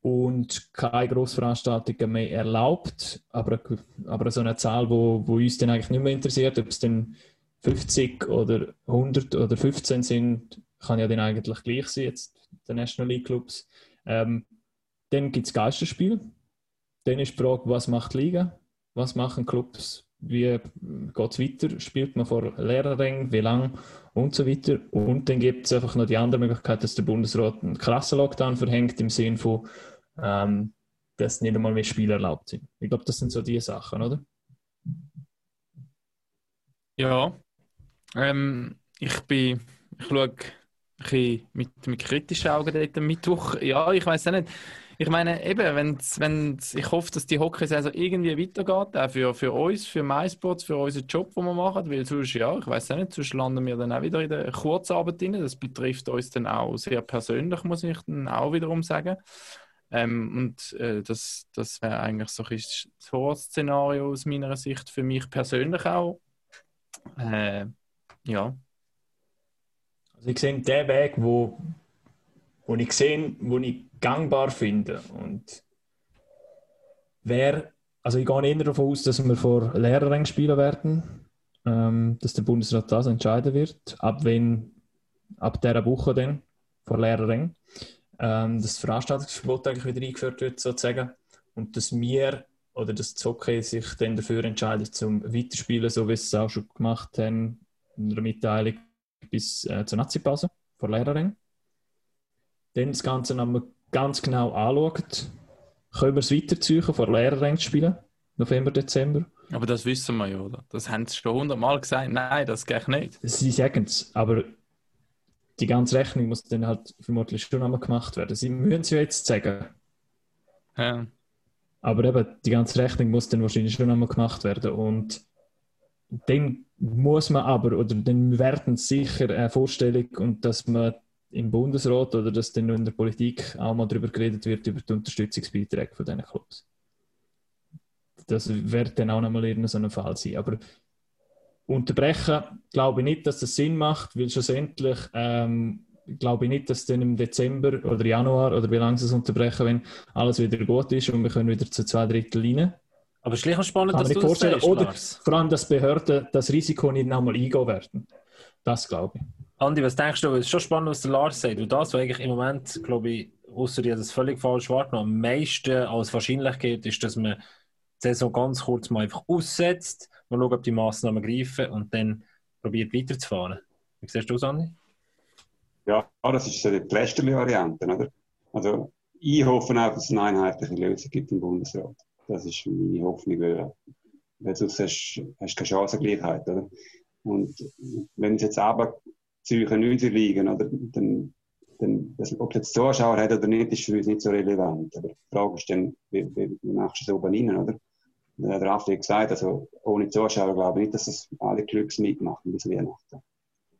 und 0.00 0.72
keine 0.74 1.08
Grossveranstaltungen 1.08 2.12
mehr 2.12 2.30
erlaubt. 2.30 3.22
Aber, 3.30 3.60
aber 4.06 4.30
so 4.30 4.40
eine 4.40 4.56
Zahl, 4.56 4.90
wo, 4.90 5.26
wo 5.26 5.36
uns 5.36 5.58
dann 5.58 5.70
eigentlich 5.70 5.90
nicht 5.90 6.02
mehr 6.02 6.12
interessiert, 6.12 6.58
ob 6.58 6.68
es 6.68 6.78
dann 6.78 7.16
50 7.62 8.28
oder 8.28 8.74
100 8.86 9.34
oder 9.34 9.56
15 9.56 10.02
sind, 10.02 10.60
kann 10.78 10.98
ja 10.98 11.08
dann 11.08 11.20
eigentlich 11.20 11.62
gleich 11.62 11.88
sein, 11.88 12.04
jetzt 12.04 12.36
der 12.68 12.74
National 12.74 13.08
League 13.08 13.26
Clubs. 13.26 13.66
Ähm, 14.04 14.44
dann 15.14 15.30
gibt 15.30 15.46
es 15.46 15.52
Geisterspiel. 15.52 16.20
Dann 17.04 17.18
ist 17.18 17.32
die 17.32 17.42
Frage, 17.42 17.62
was 17.66 17.88
macht 17.88 18.14
Liga? 18.14 18.58
Was 18.94 19.14
machen 19.14 19.46
Clubs? 19.46 20.06
Wie 20.18 20.58
geht 21.14 21.32
es 21.32 21.38
weiter? 21.38 21.80
Spielt 21.80 22.16
man 22.16 22.26
vor 22.26 22.56
Lehrerrängen? 22.56 23.30
Wie 23.30 23.40
lange? 23.40 23.72
Und 24.14 24.34
so 24.34 24.46
weiter. 24.46 24.80
Und 24.90 25.28
dann 25.28 25.38
gibt 25.38 25.66
es 25.66 25.72
einfach 25.72 25.94
noch 25.94 26.06
die 26.06 26.16
andere 26.16 26.40
Möglichkeit, 26.40 26.82
dass 26.82 26.94
der 26.94 27.02
Bundesrat 27.02 27.62
einen 27.62 27.78
krassen 27.78 28.18
Lockdown 28.18 28.56
verhängt, 28.56 29.00
im 29.00 29.10
Sinne 29.10 29.36
von, 29.36 29.68
ähm, 30.20 30.72
dass 31.16 31.40
nicht 31.40 31.54
einmal 31.54 31.72
mehr 31.72 31.84
Spiele 31.84 32.14
erlaubt 32.14 32.48
sind. 32.48 32.66
Ich 32.80 32.88
glaube, 32.88 33.04
das 33.04 33.18
sind 33.18 33.30
so 33.30 33.42
die 33.42 33.60
Sachen, 33.60 34.02
oder? 34.02 34.24
Ja. 36.96 37.38
Ähm, 38.16 38.76
ich 38.98 39.20
bin, 39.22 39.60
ich 39.98 40.06
schaue 40.06 40.34
mit, 41.52 41.86
mit 41.86 42.00
kritischen 42.00 42.50
Augen 42.50 42.72
dort 42.72 42.96
am 42.96 43.06
Mittwoch. 43.06 43.60
Ja, 43.60 43.92
ich 43.92 44.06
weiß 44.06 44.28
auch 44.28 44.32
nicht. 44.32 44.48
Ich 44.98 45.08
meine, 45.08 45.44
eben, 45.44 45.74
wenn's, 45.74 46.20
wenn's, 46.20 46.74
ich 46.74 46.90
hoffe, 46.90 47.10
dass 47.10 47.26
die 47.26 47.38
Hockeysaison 47.38 47.92
irgendwie 47.94 48.38
weitergeht, 48.38 48.96
auch 48.96 49.10
für, 49.10 49.34
für 49.34 49.52
uns, 49.52 49.86
für 49.86 50.02
MySports, 50.02 50.64
für 50.64 50.76
unseren 50.76 51.06
Job, 51.06 51.34
den 51.34 51.44
wir 51.44 51.54
machen, 51.54 51.90
weil 51.90 52.06
sonst, 52.06 52.32
ja, 52.34 52.56
ich 52.56 52.66
weiß 52.66 52.92
auch 52.92 52.96
nicht, 52.96 53.12
sonst 53.12 53.34
landen 53.34 53.66
wir 53.66 53.76
dann 53.76 53.92
auch 53.92 54.02
wieder 54.02 54.20
in 54.20 54.28
der 54.28 54.52
Kurzarbeit 54.52 55.20
drin. 55.20 55.32
Das 55.32 55.56
betrifft 55.56 56.08
uns 56.08 56.30
dann 56.30 56.46
auch 56.46 56.76
sehr 56.76 57.02
persönlich, 57.02 57.64
muss 57.64 57.82
ich 57.82 57.98
dann 58.06 58.28
auch 58.28 58.52
wiederum 58.52 58.82
sagen. 58.82 59.16
Ähm, 59.90 60.36
und 60.36 60.72
äh, 60.80 61.02
das, 61.02 61.46
das 61.54 61.80
wäre 61.82 62.00
eigentlich 62.00 62.28
so 62.28 62.44
ein 62.44 62.60
Horror-Szenario 63.12 64.10
aus 64.10 64.26
meiner 64.26 64.56
Sicht 64.56 64.90
für 64.90 65.02
mich 65.02 65.28
persönlich 65.28 65.84
auch. 65.86 66.20
Äh, 67.18 67.66
ja. 68.24 68.56
Also 70.16 70.30
ich 70.30 70.38
sehe 70.38 70.58
den 70.58 70.88
Weg, 70.88 71.14
wo, 71.16 71.58
wo 72.66 72.76
ich 72.76 72.92
sehe, 72.92 73.36
wo 73.40 73.58
ich 73.58 73.84
gangbar 74.04 74.50
finde 74.50 75.00
und 75.14 75.62
wer, 77.22 77.72
also 78.02 78.18
ich 78.18 78.26
gehe 78.26 78.46
eher 78.46 78.64
davon 78.64 78.90
aus, 78.90 79.02
dass 79.02 79.26
wir 79.26 79.36
vor 79.36 79.72
Lehrerrängen 79.74 80.26
spielen 80.26 80.56
werden, 80.56 81.26
ähm, 81.64 82.18
dass 82.20 82.34
der 82.34 82.42
Bundesrat 82.42 82.92
das 82.92 83.06
entscheiden 83.06 83.54
wird, 83.54 83.96
ab 83.98 84.24
wenn, 84.24 84.72
ab 85.38 85.60
dieser 85.62 85.84
Woche 85.86 86.12
dann 86.14 86.42
vor 86.84 86.98
Lehrerrängen 86.98 87.56
ähm, 88.18 88.56
dass 88.60 88.72
das 88.72 88.78
Veranstaltungsverbot 88.78 89.66
eigentlich 89.66 89.84
wieder 89.84 90.06
eingeführt 90.06 90.40
wird, 90.40 90.60
sozusagen. 90.60 91.10
Und 91.54 91.76
dass 91.76 91.98
wir 91.98 92.44
oder 92.74 92.92
dass 92.92 93.14
das 93.14 93.24
Hockey 93.24 93.62
sich 93.62 93.94
dann 93.94 94.16
dafür 94.16 94.44
entscheidet, 94.44 94.94
zum 94.94 95.22
Weiterspielen, 95.22 95.88
so 95.90 96.08
wie 96.08 96.16
sie 96.16 96.24
es 96.24 96.34
auch 96.34 96.50
schon 96.50 96.68
gemacht 96.74 97.18
haben, 97.18 97.60
in 97.96 98.10
einer 98.10 98.20
Mitteilung 98.20 98.78
bis 99.30 99.64
äh, 99.64 99.84
zur 99.86 99.98
Nazi-Pause 99.98 100.48
vor 100.76 100.90
Lehrerin. 100.90 101.36
Dann 102.74 102.88
das 102.88 103.02
Ganze 103.02 103.34
nochmal 103.34 103.62
ganz 103.94 104.20
genau 104.20 104.52
anschaut, 104.52 105.30
können 105.92 106.16
wir 106.16 106.20
es 106.20 106.32
weiterziehen, 106.32 106.82
vor 106.82 107.10
Lehrerin 107.10 107.56
zu 107.56 107.62
spielen, 107.62 107.96
November, 108.36 108.72
Dezember. 108.72 109.24
Aber 109.52 109.66
das 109.66 109.86
wissen 109.86 110.16
wir 110.16 110.26
ja, 110.26 110.40
oder? 110.40 110.64
Das 110.70 110.88
haben 110.88 111.06
sie 111.06 111.16
schon 111.16 111.34
hundertmal 111.34 111.80
gesagt. 111.80 112.12
Nein, 112.12 112.44
das 112.44 112.66
geht 112.66 112.88
nicht. 112.88 113.18
Sie 113.22 113.52
sagen 113.52 113.84
es, 113.84 114.10
aber 114.14 114.44
die 115.60 115.66
ganze 115.66 115.96
Rechnung 115.96 116.26
muss 116.26 116.42
dann 116.42 116.66
halt 116.66 116.94
vermutlich 117.00 117.44
schon 117.44 117.62
einmal 117.62 117.78
gemacht 117.78 118.16
werden. 118.16 118.34
Sie 118.34 118.48
müssen 118.48 118.80
es 118.80 118.90
ja 118.90 118.98
jetzt 118.98 119.26
sagen. 119.26 119.66
Ja. 120.76 121.06
Aber 121.80 122.04
eben, 122.04 122.26
die 122.44 122.50
ganze 122.50 122.82
Rechnung 122.82 123.10
muss 123.10 123.28
dann 123.28 123.42
wahrscheinlich 123.42 123.74
schon 123.74 123.90
einmal 123.90 124.08
gemacht 124.08 124.42
werden. 124.42 124.72
Und 124.72 125.20
dann 126.26 126.64
muss 126.78 127.30
man 127.30 127.44
aber, 127.44 127.78
oder 127.78 127.94
dann 127.94 128.38
werden 128.40 128.76
sicher 128.76 129.30
eine 129.30 129.50
Vorstellung 129.50 130.08
und 130.16 130.44
dass 130.44 130.66
man 130.66 130.94
im 131.34 131.50
Bundesrat 131.50 132.14
oder 132.14 132.30
dass 132.30 132.52
dann 132.52 132.68
in 132.68 132.84
der 132.84 132.92
Politik 132.92 133.56
auch 133.58 133.74
mal 133.74 133.86
darüber 133.86 134.08
geredet 134.08 134.46
wird, 134.46 134.66
über 134.66 134.80
die 134.80 134.92
Unterstützungsbeiträge 134.92 135.94
von 135.94 136.06
diesen 136.06 136.22
Clubs. 136.22 136.66
Das 138.26 138.48
wird 138.48 138.98
dann 138.98 139.10
auch 139.10 139.20
nochmal 139.20 139.44
irgendein 139.44 139.68
so 139.68 139.78
ein 139.78 139.90
Fall 139.90 140.16
sein. 140.16 140.36
Aber 140.36 140.58
unterbrechen, 141.66 142.42
glaube 142.72 143.00
ich 143.00 143.04
nicht, 143.04 143.26
dass 143.26 143.40
das 143.40 143.54
Sinn 143.54 143.76
macht, 143.76 144.16
weil 144.16 144.30
schlussendlich 144.30 144.98
ähm, 145.12 145.86
glaube 146.18 146.44
ich 146.44 146.48
nicht, 146.50 146.70
dass 146.70 146.86
dann 146.86 147.02
im 147.02 147.16
Dezember 147.16 147.84
oder 147.84 148.06
Januar 148.06 148.56
oder 148.56 148.70
wie 148.70 148.76
lange 148.76 148.96
sie 148.96 149.06
es 149.06 149.12
unterbrechen, 149.12 149.66
wenn 149.66 149.82
alles 150.14 150.38
wieder 150.38 150.64
gut 150.64 150.92
ist 150.92 151.10
und 151.10 151.22
wir 151.22 151.30
können 151.30 151.48
wieder 151.48 151.68
zu 151.68 151.84
zwei 151.84 152.06
Drittel 152.06 152.42
rein. 152.42 152.74
Aber 153.22 153.34
es 153.34 153.44
ist 153.44 153.58
auch 153.58 153.62
spannend, 153.64 153.98
dass 153.98 154.08
du 154.08 154.20
das 154.20 154.38
sagst, 154.38 154.64
Oder 154.64 154.92
vor 154.92 155.34
allem, 155.34 155.48
dass 155.48 155.66
Behörden 155.66 156.28
das 156.30 156.52
Risiko 156.52 156.92
nicht 156.92 157.06
nochmal 157.06 157.34
eingehen 157.34 157.66
werden. 157.66 158.06
Das 158.62 158.86
glaube 158.86 159.18
ich. 159.18 159.43
Andi, 159.56 159.82
was 159.82 159.94
denkst 159.96 160.20
du? 160.20 160.28
Es 160.34 160.46
ist 160.46 160.50
schon 160.50 160.60
spannend, 160.60 160.90
was 160.90 161.02
der 161.02 161.12
Lars 161.12 161.40
sagt. 161.40 161.58
Und 161.58 161.70
das, 161.70 161.92
was 161.92 162.00
eigentlich 162.00 162.20
im 162.20 162.30
Moment, 162.30 162.80
glaube 162.82 163.10
ich, 163.10 163.30
außer 163.54 163.82
dir 163.82 163.94
das 163.94 164.10
völlig 164.10 164.40
falsch 164.40 164.68
wahrgenommen, 164.68 165.14
am 165.14 165.20
meisten 165.20 165.72
als 165.72 166.12
wahrscheinlich 166.12 166.58
geht, 166.58 166.84
ist, 166.86 167.02
dass 167.04 167.16
man 167.16 167.36
die 167.36 168.08
Saison 168.08 168.32
ganz 168.32 168.64
kurz 168.64 168.90
mal 168.90 169.04
einfach 169.04 169.22
aussetzt 169.28 170.10
mal 170.28 170.38
schauen, 170.38 170.52
ob 170.54 170.62
die 170.62 170.70
Massnahmen 170.70 171.22
greifen 171.22 171.70
und 171.70 171.92
dann 171.94 172.24
probiert 172.62 172.92
weiterzufahren. 172.92 173.60
Wie 174.00 174.08
siehst 174.08 174.28
du 174.28 174.34
das, 174.34 174.42
Andi? 174.42 174.70
Ja, 175.86 176.08
das 176.22 176.46
ist 176.46 176.64
die 176.64 176.80
Plästerli-Variante, 176.80 177.86
oder? 177.86 178.08
Also, 178.52 178.92
ich 179.20 179.44
hoffe 179.44 179.72
auch, 179.74 179.94
dass 179.94 180.04
es 180.04 180.10
eine 180.10 180.22
einheitliche 180.22 180.74
Lösung 180.74 181.10
gibt 181.10 181.30
im 181.30 181.40
Bundesrat. 181.40 181.94
Das 182.26 182.44
ist 182.44 182.66
meine 182.66 183.02
Hoffnung, 183.02 183.40
weil, 183.40 183.72
weil 184.40 184.56
sonst 184.56 184.78
hast 184.80 185.14
du 185.16 185.34
keine 185.38 185.66
Chancengleichheit, 185.66 186.48
oder? 186.48 186.68
Und 187.22 187.54
wenn 188.16 188.36
es 188.36 188.42
jetzt 188.42 188.58
aber 188.58 188.98
Züge 189.44 189.78
nicht 189.78 190.02
liegen, 190.02 190.48
oder, 190.48 190.68
dann 190.70 191.34
dann, 191.78 192.14
das, 192.16 192.38
ob 192.40 192.54
jetzt 192.54 192.74
Zuschauer 192.74 193.16
hat 193.16 193.32
oder 193.32 193.46
nicht, 193.46 193.72
ist 193.72 193.84
für 193.84 193.96
uns 193.96 194.06
nicht 194.06 194.20
so 194.20 194.30
relevant. 194.30 194.96
Aber 194.96 195.08
die 195.08 195.16
Frage 195.30 195.54
ist 195.56 195.70
dann, 195.70 195.96
wie, 196.10 196.26
wie, 196.34 196.58
machst 196.62 197.06
du 197.06 197.12
es 197.12 197.14
oben 197.14 197.34
rein, 197.34 197.56
oder? 197.56 197.78
Der 198.36 198.60
Raffi 198.60 198.92
hat 198.92 199.00
gesagt, 199.00 199.30
also 199.30 199.68
ohne 199.84 200.08
Zuschauer 200.08 200.54
glaube 200.54 200.80
ich 200.80 200.86
nicht, 200.86 200.94
dass 200.94 201.04
das 201.04 201.28
alle 201.38 201.64
Glücks 201.64 201.98
mitmachen 201.98 202.52
bis 202.52 202.68
Weihnachten. 202.68 203.20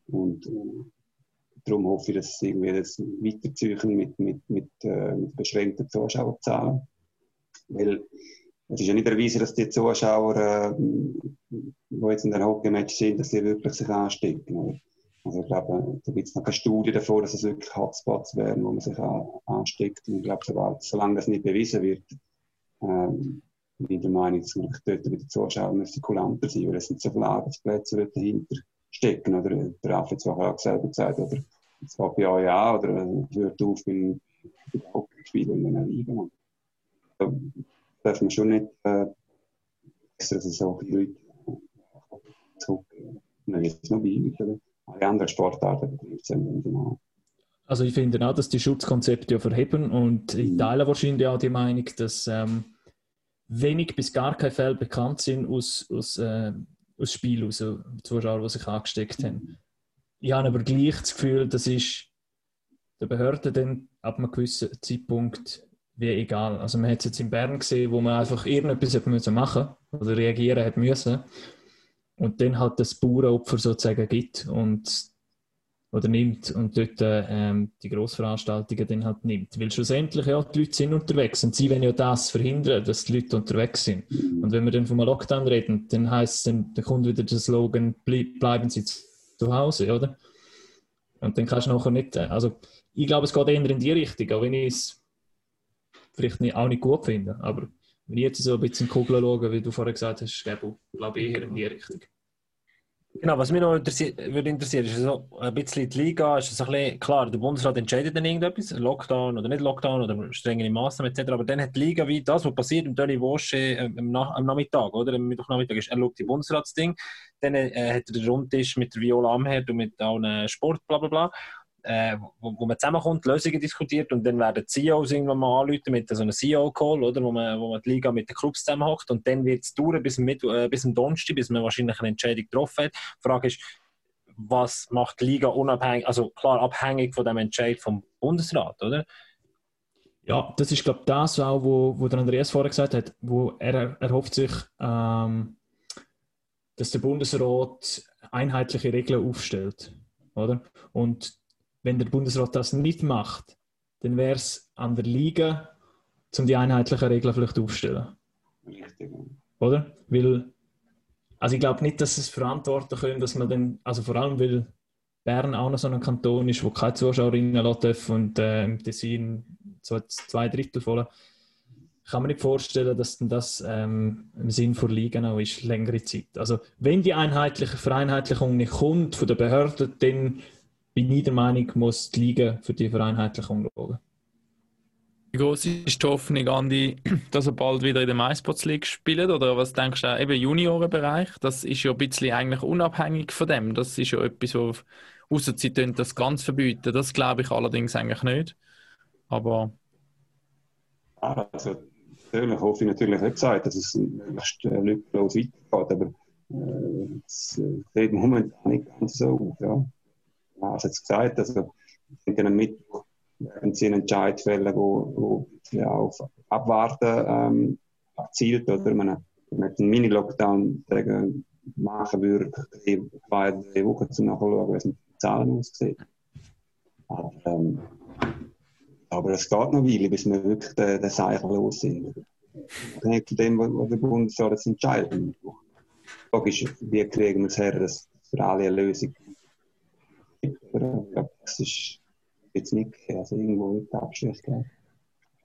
Und 0.06 0.46
äh, 0.46 0.84
darum 1.64 1.86
hoffe 1.86 2.12
ich, 2.12 2.16
dass 2.16 2.36
es 2.36 2.42
irgendwie 2.42 2.72
das 2.72 2.98
weiterziehen 2.98 3.96
mit, 3.96 4.18
mit, 4.18 4.48
mit, 4.48 4.70
äh, 4.82 5.14
mit 5.14 5.34
beschränkten 5.34 5.88
Zuschauerzahlen. 5.88 6.82
Weil 7.68 8.04
es 8.68 8.80
ist 8.80 8.86
ja 8.86 8.94
nicht 8.94 9.08
erwiesen, 9.08 9.40
dass 9.40 9.54
die 9.54 9.68
Zuschauer, 9.68 10.36
äh, 10.36 10.74
die 10.78 12.06
jetzt 12.10 12.24
in 12.24 12.30
der 12.30 12.44
Hockey-Match 12.44 12.94
sind, 12.94 13.18
dass 13.18 13.30
sie 13.30 13.42
wirklich 13.42 13.72
sich 13.72 13.88
anstecken. 13.88 14.80
Also 15.24 15.40
ich 15.40 15.46
glaube, 15.46 16.00
da 16.04 16.12
gibt 16.12 16.28
es 16.28 16.34
noch 16.34 16.42
keine 16.42 16.52
Studie 16.52 16.92
davor, 16.92 17.22
dass 17.22 17.32
es 17.32 17.42
wirklich 17.42 17.74
Hotspots 17.74 18.36
wären, 18.36 18.62
wo 18.62 18.72
man 18.72 18.80
sich 18.80 18.98
ansteckt. 19.46 20.06
Und 20.06 20.16
ich 20.16 20.22
glaube, 20.22 20.76
solange 20.80 21.14
das 21.14 21.28
nicht 21.28 21.42
bewiesen 21.42 21.82
wird, 21.82 22.04
ähm, 22.82 23.42
bin 23.78 23.96
ich 23.96 24.02
der 24.02 24.10
Meinung, 24.10 24.42
dass 24.42 24.54
man 24.54 24.68
dort 24.84 25.06
mit 25.06 25.22
den 25.22 25.28
Zuschauern 25.28 25.78
müssen 25.78 26.02
kulanter 26.02 26.48
sein, 26.48 26.68
weil 26.68 26.76
es 26.76 26.88
sind 26.88 27.00
so 27.00 27.10
viele 27.10 27.26
Arbeitsplätze 27.26 28.06
dahinter 28.14 28.56
stecken. 28.90 29.34
Oder 29.34 29.56
der 29.82 29.90
Raff 29.90 30.10
hat 30.10 30.26
auch 30.26 30.58
selber 30.58 30.88
gesagt, 30.88 31.18
oder 31.18 31.38
es 31.82 31.96
geht 31.96 32.16
bei 32.16 32.28
euch 32.28 32.48
an, 32.48 32.78
oder 32.78 33.28
hört 33.32 33.62
auf 33.62 33.82
beim 33.84 34.20
Hockeyspielen 34.92 35.64
in 35.64 35.76
einer 35.76 35.86
Liga. 35.86 36.12
Da 37.18 37.32
darf 38.02 38.20
man 38.20 38.30
schon 38.30 38.48
nicht 38.50 38.66
äh, 38.82 39.06
extra 40.18 40.40
so 40.40 40.78
viele 40.78 40.98
Leute 40.98 41.16
zurück. 42.58 42.84
Nein, 43.46 43.64
jetzt 43.64 43.90
noch 43.90 44.00
bei 44.00 44.32
oder? 44.38 44.58
Alle 44.86 45.06
anderen 45.06 45.28
Sportarten 45.28 45.96
betrifft 45.96 46.28
genau. 46.28 47.00
Also 47.66 47.84
ich 47.84 47.94
finde 47.94 48.26
auch, 48.26 48.34
dass 48.34 48.50
die 48.50 48.60
Schutzkonzepte 48.60 49.34
ja 49.34 49.40
verheben 49.40 49.90
und 49.90 50.34
ich 50.34 50.50
mhm. 50.50 50.58
teile 50.58 50.86
wahrscheinlich 50.86 51.26
auch 51.26 51.38
die 51.38 51.48
Meinung, 51.48 51.88
dass 51.96 52.26
ähm, 52.26 52.64
wenig 53.48 53.96
bis 53.96 54.12
gar 54.12 54.36
keine 54.36 54.50
Fälle 54.50 54.74
bekannt 54.74 55.22
sind 55.22 55.46
aus, 55.46 55.88
aus, 55.90 56.18
äh, 56.18 56.52
aus 56.98 57.12
Spiel, 57.12 57.46
aus 57.46 57.64
Zuschauern, 58.02 58.42
die 58.42 58.48
sich 58.50 58.68
angesteckt 58.68 59.24
haben. 59.24 59.58
Ich 60.20 60.32
habe 60.32 60.48
aber 60.48 60.58
gleich 60.58 61.00
das 61.00 61.14
Gefühl, 61.14 61.48
das 61.48 61.66
ist 61.66 62.06
der 63.00 63.06
Behörde 63.06 63.50
dann 63.50 63.88
ab 64.02 64.18
einem 64.18 64.30
gewissen 64.30 64.70
Zeitpunkt 64.80 65.66
wie 65.96 66.08
egal. 66.08 66.58
Also 66.58 66.76
man 66.78 66.90
hat 66.90 66.98
es 66.98 67.04
jetzt 67.06 67.20
in 67.20 67.30
Bern 67.30 67.58
gesehen, 67.58 67.90
wo 67.90 68.00
man 68.00 68.18
einfach 68.18 68.46
irgendetwas 68.46 69.06
machen 69.30 69.68
musste 69.90 70.06
oder 70.10 70.16
reagieren 70.16 70.64
hat 70.64 70.76
müssen 70.76 71.24
und 72.24 72.40
dann 72.40 72.58
halt 72.58 72.80
das 72.80 72.94
Bauernopfer 72.94 73.58
sozusagen 73.58 74.08
gibt 74.08 74.46
und 74.48 75.12
oder 75.94 76.08
nimmt 76.08 76.50
und 76.50 76.76
dort 76.76 76.98
ähm, 77.00 77.70
die 77.80 77.88
Grossveranstaltungen 77.88 78.86
dann 78.88 79.04
halt 79.04 79.24
nimmt. 79.24 79.60
Weil 79.60 79.70
schlussendlich 79.70 80.26
ja, 80.26 80.42
die 80.42 80.58
Leute 80.58 80.74
sind 80.74 80.92
unterwegs 80.92 81.44
und 81.44 81.54
sie 81.54 81.70
wollen 81.70 81.84
ja 81.84 81.92
das 81.92 82.32
verhindern, 82.32 82.82
dass 82.82 83.04
die 83.04 83.12
Leute 83.20 83.36
unterwegs 83.36 83.84
sind. 83.84 84.10
Und 84.10 84.50
wenn 84.50 84.64
wir 84.64 84.72
dann 84.72 84.86
vom 84.86 84.98
Lockdown 84.98 85.46
reden, 85.46 85.86
dann 85.88 86.10
heißt 86.10 86.34
es, 86.34 86.42
dann, 86.42 86.74
dann 86.74 86.84
kommt 86.84 87.06
wieder 87.06 87.22
der 87.22 87.38
Slogan, 87.38 87.94
bleiben 88.04 88.68
Sie 88.70 88.84
zu 88.84 89.54
Hause, 89.54 89.94
oder? 89.94 90.18
Und 91.20 91.38
dann 91.38 91.46
kannst 91.46 91.68
du 91.68 91.72
nachher 91.72 91.92
nicht, 91.92 92.16
äh, 92.16 92.22
also 92.22 92.58
ich 92.92 93.06
glaube, 93.06 93.26
es 93.26 93.32
geht 93.32 93.46
eher 93.46 93.70
in 93.70 93.78
die 93.78 93.92
Richtung, 93.92 94.32
auch 94.32 94.42
wenn 94.42 94.52
ich 94.52 94.74
es 94.74 95.04
vielleicht 96.14 96.40
nicht, 96.40 96.56
auch 96.56 96.66
nicht 96.66 96.80
gut 96.80 97.04
finde, 97.04 97.38
aber 97.40 97.68
wenn 98.06 98.18
ich 98.18 98.24
jetzt 98.24 98.42
so 98.42 98.54
ein 98.54 98.60
bisschen 98.60 98.88
Kugeln 98.88 99.22
schaue, 99.22 99.52
wie 99.52 99.62
du 99.62 99.70
vorher 99.70 99.92
gesagt 99.92 100.22
hast, 100.22 100.42
glaube 100.42 101.20
ich 101.20 101.30
eher 101.30 101.42
in 101.42 101.54
die 101.54 101.66
Richtung. 101.66 102.00
Genau, 103.20 103.38
was 103.38 103.52
mich 103.52 103.60
noch 103.60 103.74
interessiert, 103.76 104.18
würde 104.18 104.50
interessieren, 104.50 104.84
ist 104.86 104.96
so 104.96 105.28
ein 105.40 105.54
bisschen 105.54 105.88
die 105.88 105.98
Liga, 106.02 106.36
ist 106.38 106.54
so 106.54 106.64
ein 106.64 106.72
bisschen, 106.72 106.98
klar, 107.00 107.30
der 107.30 107.38
Bundesrat 107.38 107.76
entscheidet 107.78 108.16
dann 108.16 108.24
irgendetwas, 108.24 108.70
Lockdown 108.72 109.38
oder 109.38 109.48
nicht 109.48 109.60
Lockdown 109.60 110.02
oder 110.02 110.32
strengere 110.32 110.68
Maßnahmen 110.68 111.12
etc., 111.12 111.30
aber 111.32 111.44
dann 111.44 111.60
hat 111.60 111.76
die 111.76 111.80
Liga 111.80 112.06
wie 112.08 112.22
das, 112.24 112.44
was 112.44 112.54
passiert 112.54 112.86
im 112.86 112.96
Tony 112.96 113.20
Wosche 113.20 113.56
äh, 113.56 113.84
am, 113.96 114.10
Nach 114.10 114.32
am 114.34 114.44
Nachmittag, 114.44 114.92
oder? 114.94 115.14
Am 115.14 115.28
Mittwochnachmittag 115.28 115.76
ist, 115.76 115.88
er 115.92 115.98
schaut 115.98 116.18
die 116.18 116.24
Bundesratsding, 116.24 116.96
dann 117.40 117.54
äh, 117.54 117.94
hat 117.94 118.02
er 118.08 118.12
den 118.14 118.28
Rundtisch 118.28 118.76
mit 118.76 118.94
der 118.96 119.02
Viola 119.02 119.32
Amherd 119.32 119.70
und 119.70 119.76
mit 119.76 119.98
allen 120.00 120.48
Sport, 120.48 120.80
bla 120.88 120.98
bla 120.98 121.08
bla 121.08 121.30
äh, 121.84 122.16
wo, 122.40 122.54
wo 122.58 122.66
man 122.66 122.78
zusammenkommt, 122.78 123.24
Lösungen 123.26 123.60
diskutiert 123.60 124.10
und 124.12 124.24
dann 124.24 124.38
werden 124.38 124.66
CEOs 124.66 125.12
irgendwann 125.12 125.38
mal 125.38 125.60
anrufen 125.60 125.92
mit 125.92 126.08
so 126.08 126.22
einem 126.22 126.32
CEO-Call, 126.32 127.02
oder, 127.02 127.22
wo 127.22 127.30
man, 127.30 127.60
wo 127.60 127.72
man 127.72 127.82
die 127.82 127.90
Liga 127.90 128.10
mit 128.10 128.28
den 128.28 128.34
Clubs 128.34 128.64
zusammenhockt 128.64 129.10
und 129.10 129.26
dann 129.26 129.44
wird 129.44 129.64
es 129.64 129.74
dauern 129.74 130.02
bis, 130.02 130.18
mit, 130.18 130.42
äh, 130.44 130.68
bis 130.68 130.86
am 130.86 130.94
Donnerstag, 130.94 131.36
bis 131.36 131.50
man 131.50 131.62
wahrscheinlich 131.62 132.00
eine 132.00 132.08
Entscheidung 132.08 132.44
getroffen 132.44 132.86
hat. 132.86 132.92
Die 132.94 133.28
Frage 133.28 133.48
ist, 133.48 133.60
was 134.36 134.88
macht 134.90 135.20
die 135.20 135.26
Liga 135.26 135.48
unabhängig, 135.48 136.06
also 136.06 136.30
klar 136.30 136.60
abhängig 136.60 137.14
von 137.14 137.24
dem 137.24 137.36
Entscheid 137.36 137.80
vom 137.80 138.02
Bundesrat, 138.18 138.82
oder? 138.82 139.04
Ja, 140.22 140.54
das 140.56 140.72
ist 140.72 140.84
glaube 140.84 141.00
ich 141.00 141.04
das 141.04 141.38
auch, 141.38 141.62
wo, 141.62 141.98
wo 141.98 142.08
der 142.08 142.20
Andreas 142.20 142.50
vorher 142.50 142.70
gesagt 142.70 142.94
hat, 142.94 143.14
wo 143.20 143.56
er 143.58 143.98
erhofft 144.00 144.34
sich, 144.34 144.50
ähm, 144.80 145.58
dass 146.76 146.90
der 146.90 146.98
Bundesrat 147.00 148.02
einheitliche 148.32 148.92
Regeln 148.92 149.28
aufstellt, 149.28 149.94
oder? 150.34 150.62
Und 150.92 151.34
wenn 151.84 151.98
der 151.98 152.06
Bundesrat 152.06 152.56
das 152.56 152.72
nicht 152.72 153.04
macht, 153.04 153.56
dann 154.00 154.16
wäre 154.16 154.34
es 154.34 154.72
an 154.74 154.96
der 154.96 155.04
Liga, 155.04 155.70
um 156.36 156.46
die 156.46 156.56
einheitlichen 156.56 157.06
Regeln 157.08 157.32
vielleicht 157.32 157.58
aufzustellen. 157.58 158.16
Richtig. 158.66 159.10
Oder? 159.60 159.94
Weil, 160.08 160.52
also 161.38 161.54
ich 161.54 161.60
glaube 161.60 161.82
nicht, 161.84 162.00
dass 162.00 162.18
es 162.18 162.28
verantworten 162.28 162.98
können, 162.98 163.20
dass 163.20 163.36
man 163.36 163.48
dann, 163.48 163.78
also 163.84 164.02
vor 164.02 164.16
allem, 164.16 164.40
weil 164.40 164.66
Bern 165.24 165.54
auch 165.54 165.70
noch 165.70 165.78
so 165.78 165.88
ein 165.88 166.00
Kanton 166.00 166.48
ist, 166.48 166.64
wo 166.64 166.70
keine 166.70 166.94
Zuschauerinnen 166.94 167.78
dürfen 167.80 168.14
und 168.14 168.38
äh, 168.38 168.64
im 168.64 168.82
Tessin 168.82 169.44
so 169.80 170.00
zwei 170.00 170.48
Drittel 170.48 170.82
voll. 170.82 171.06
Kann 172.06 172.22
man 172.22 172.28
nicht 172.28 172.40
vorstellen, 172.40 172.96
dass 172.98 173.16
denn 173.16 173.30
das 173.30 173.64
ähm, 173.66 174.30
im 174.36 174.50
Sinn 174.50 174.74
von 174.74 174.90
Ligen 174.90 175.24
auch 175.24 175.38
ist, 175.38 175.62
längere 175.62 176.02
Zeit. 176.02 176.36
Also 176.36 176.58
wenn 176.78 177.02
die 177.02 177.14
einheitliche 177.14 177.78
Vereinheitlichung 177.78 178.56
nicht 178.56 178.72
kommt 178.72 179.16
von 179.16 179.28
der 179.28 179.36
Behörde, 179.36 179.88
dann 179.88 180.42
bin 180.94 181.10
ich 181.10 181.24
der 181.24 181.32
Meinung, 181.32 181.70
muss 181.74 182.10
die 182.10 182.20
Liga 182.20 182.58
für 182.62 182.72
die 182.72 182.88
Vereinheitlichung 182.88 183.68
schauen. 183.74 183.98
Wie 185.32 185.38
groß 185.38 185.66
ist 185.66 186.00
die 186.00 186.06
Hoffnung, 186.06 186.46
Andi, 186.46 186.96
dass 187.32 187.46
er 187.46 187.52
bald 187.52 187.82
wieder 187.82 188.00
in 188.00 188.06
der 188.06 188.14
MySports 188.14 188.64
League 188.64 188.86
spielt? 188.86 189.30
Oder 189.30 189.56
was 189.56 189.72
denkst 189.72 190.02
du, 190.02 190.20
eben 190.20 190.40
Juniorenbereich? 190.40 191.30
Das 191.40 191.64
ist 191.64 191.82
ja 191.82 191.90
ein 191.90 191.98
bisschen 191.98 192.32
eigentlich 192.32 192.62
unabhängig 192.62 193.32
von 193.32 193.48
dem. 193.48 193.74
Das 193.74 193.98
ist 193.98 194.12
ja 194.12 194.22
etwas, 194.22 194.54
wo, 194.54 194.72
außer 195.34 195.58
sie 195.58 195.72
das 195.72 196.14
ganz 196.14 196.44
verbieten. 196.44 196.92
Das 196.92 197.12
glaube 197.12 197.42
ich 197.42 197.50
allerdings 197.50 197.96
eigentlich 197.96 198.22
nicht. 198.22 198.56
Aber. 199.26 199.72
Also, 201.16 201.82
natürlich 202.32 202.60
hoffe 202.60 202.84
ich 202.84 202.90
natürlich 202.90 203.20
nicht 203.20 203.34
gesagt, 203.34 203.66
dass 203.66 203.74
es 203.74 203.94
möglichst 203.94 204.62
lückenlos 204.62 205.34
weitergeht. 205.34 205.54
Aber 205.72 206.12
äh, 206.50 207.20
es 207.26 207.58
äh, 207.58 207.82
sieht 207.94 208.12
momentan 208.12 208.70
nicht 208.70 208.86
ganz 209.00 209.18
so 209.18 209.56
aus. 209.58 209.58
Ja 209.58 209.84
hast 210.72 210.84
jetzt 210.84 211.06
gesagt, 211.06 211.38
also 211.38 211.72
denke, 212.26 212.46
am 212.46 212.56
Mittwoch 212.56 213.04
werden 213.38 213.74
sie 213.74 213.86
einen 213.86 214.00
Entscheid 214.00 214.40
fällen, 214.40 214.74
wo, 214.74 215.12
wo 215.16 215.48
ja, 215.70 215.88
auf 215.90 216.18
Abwarten 216.48 217.24
ähm, 217.26 217.78
abzielt, 218.16 218.68
oder 218.70 218.94
man, 218.94 219.24
man 219.50 219.74
einen 219.78 219.88
Mini-Lockdown 219.88 220.84
machen 221.76 222.22
würde, 222.22 222.50
zwei, 223.28 223.50
drei 223.52 223.84
Wochen 223.84 224.10
zum 224.10 224.26
Nachschauen, 224.26 224.72
wie 224.72 224.76
es 224.76 224.84
mit 224.84 224.96
den 224.96 225.18
Zahlen 225.18 225.58
aussieht. 225.58 225.98
Aber, 227.08 227.32
ähm, 227.46 227.80
aber 229.10 229.30
es 229.32 229.48
geht 229.48 229.58
noch 229.58 229.72
eine 229.72 229.84
Weile, 229.84 230.10
bis 230.10 230.26
wir 230.26 230.44
wirklich 230.44 230.74
den, 230.74 231.00
den 231.00 231.10
Zeichen 231.10 231.48
los 231.48 231.80
sind. 231.80 232.14
Hängt 233.02 233.28
von 233.28 233.36
dem, 233.36 233.58
was 233.58 233.88
der 233.88 233.96
Bundesrat 233.96 234.66
entscheidet. 234.66 235.34
Logisch, 236.32 236.64
wie 236.80 237.04
kriegen 237.04 237.40
wir 237.40 237.46
es 237.46 237.58
her, 237.58 237.78
dass 237.78 238.08
für 238.30 238.44
alle 238.44 238.66
eine 238.66 238.76
Lösung 238.82 239.14
ja, 240.80 241.28
das 241.40 241.60
ist 241.60 242.00
jetzt 242.52 242.72
nicht 242.72 242.94
also 243.08 243.36
irgendwo 243.36 243.74
nicht 243.74 243.94
abschließend. 243.94 244.66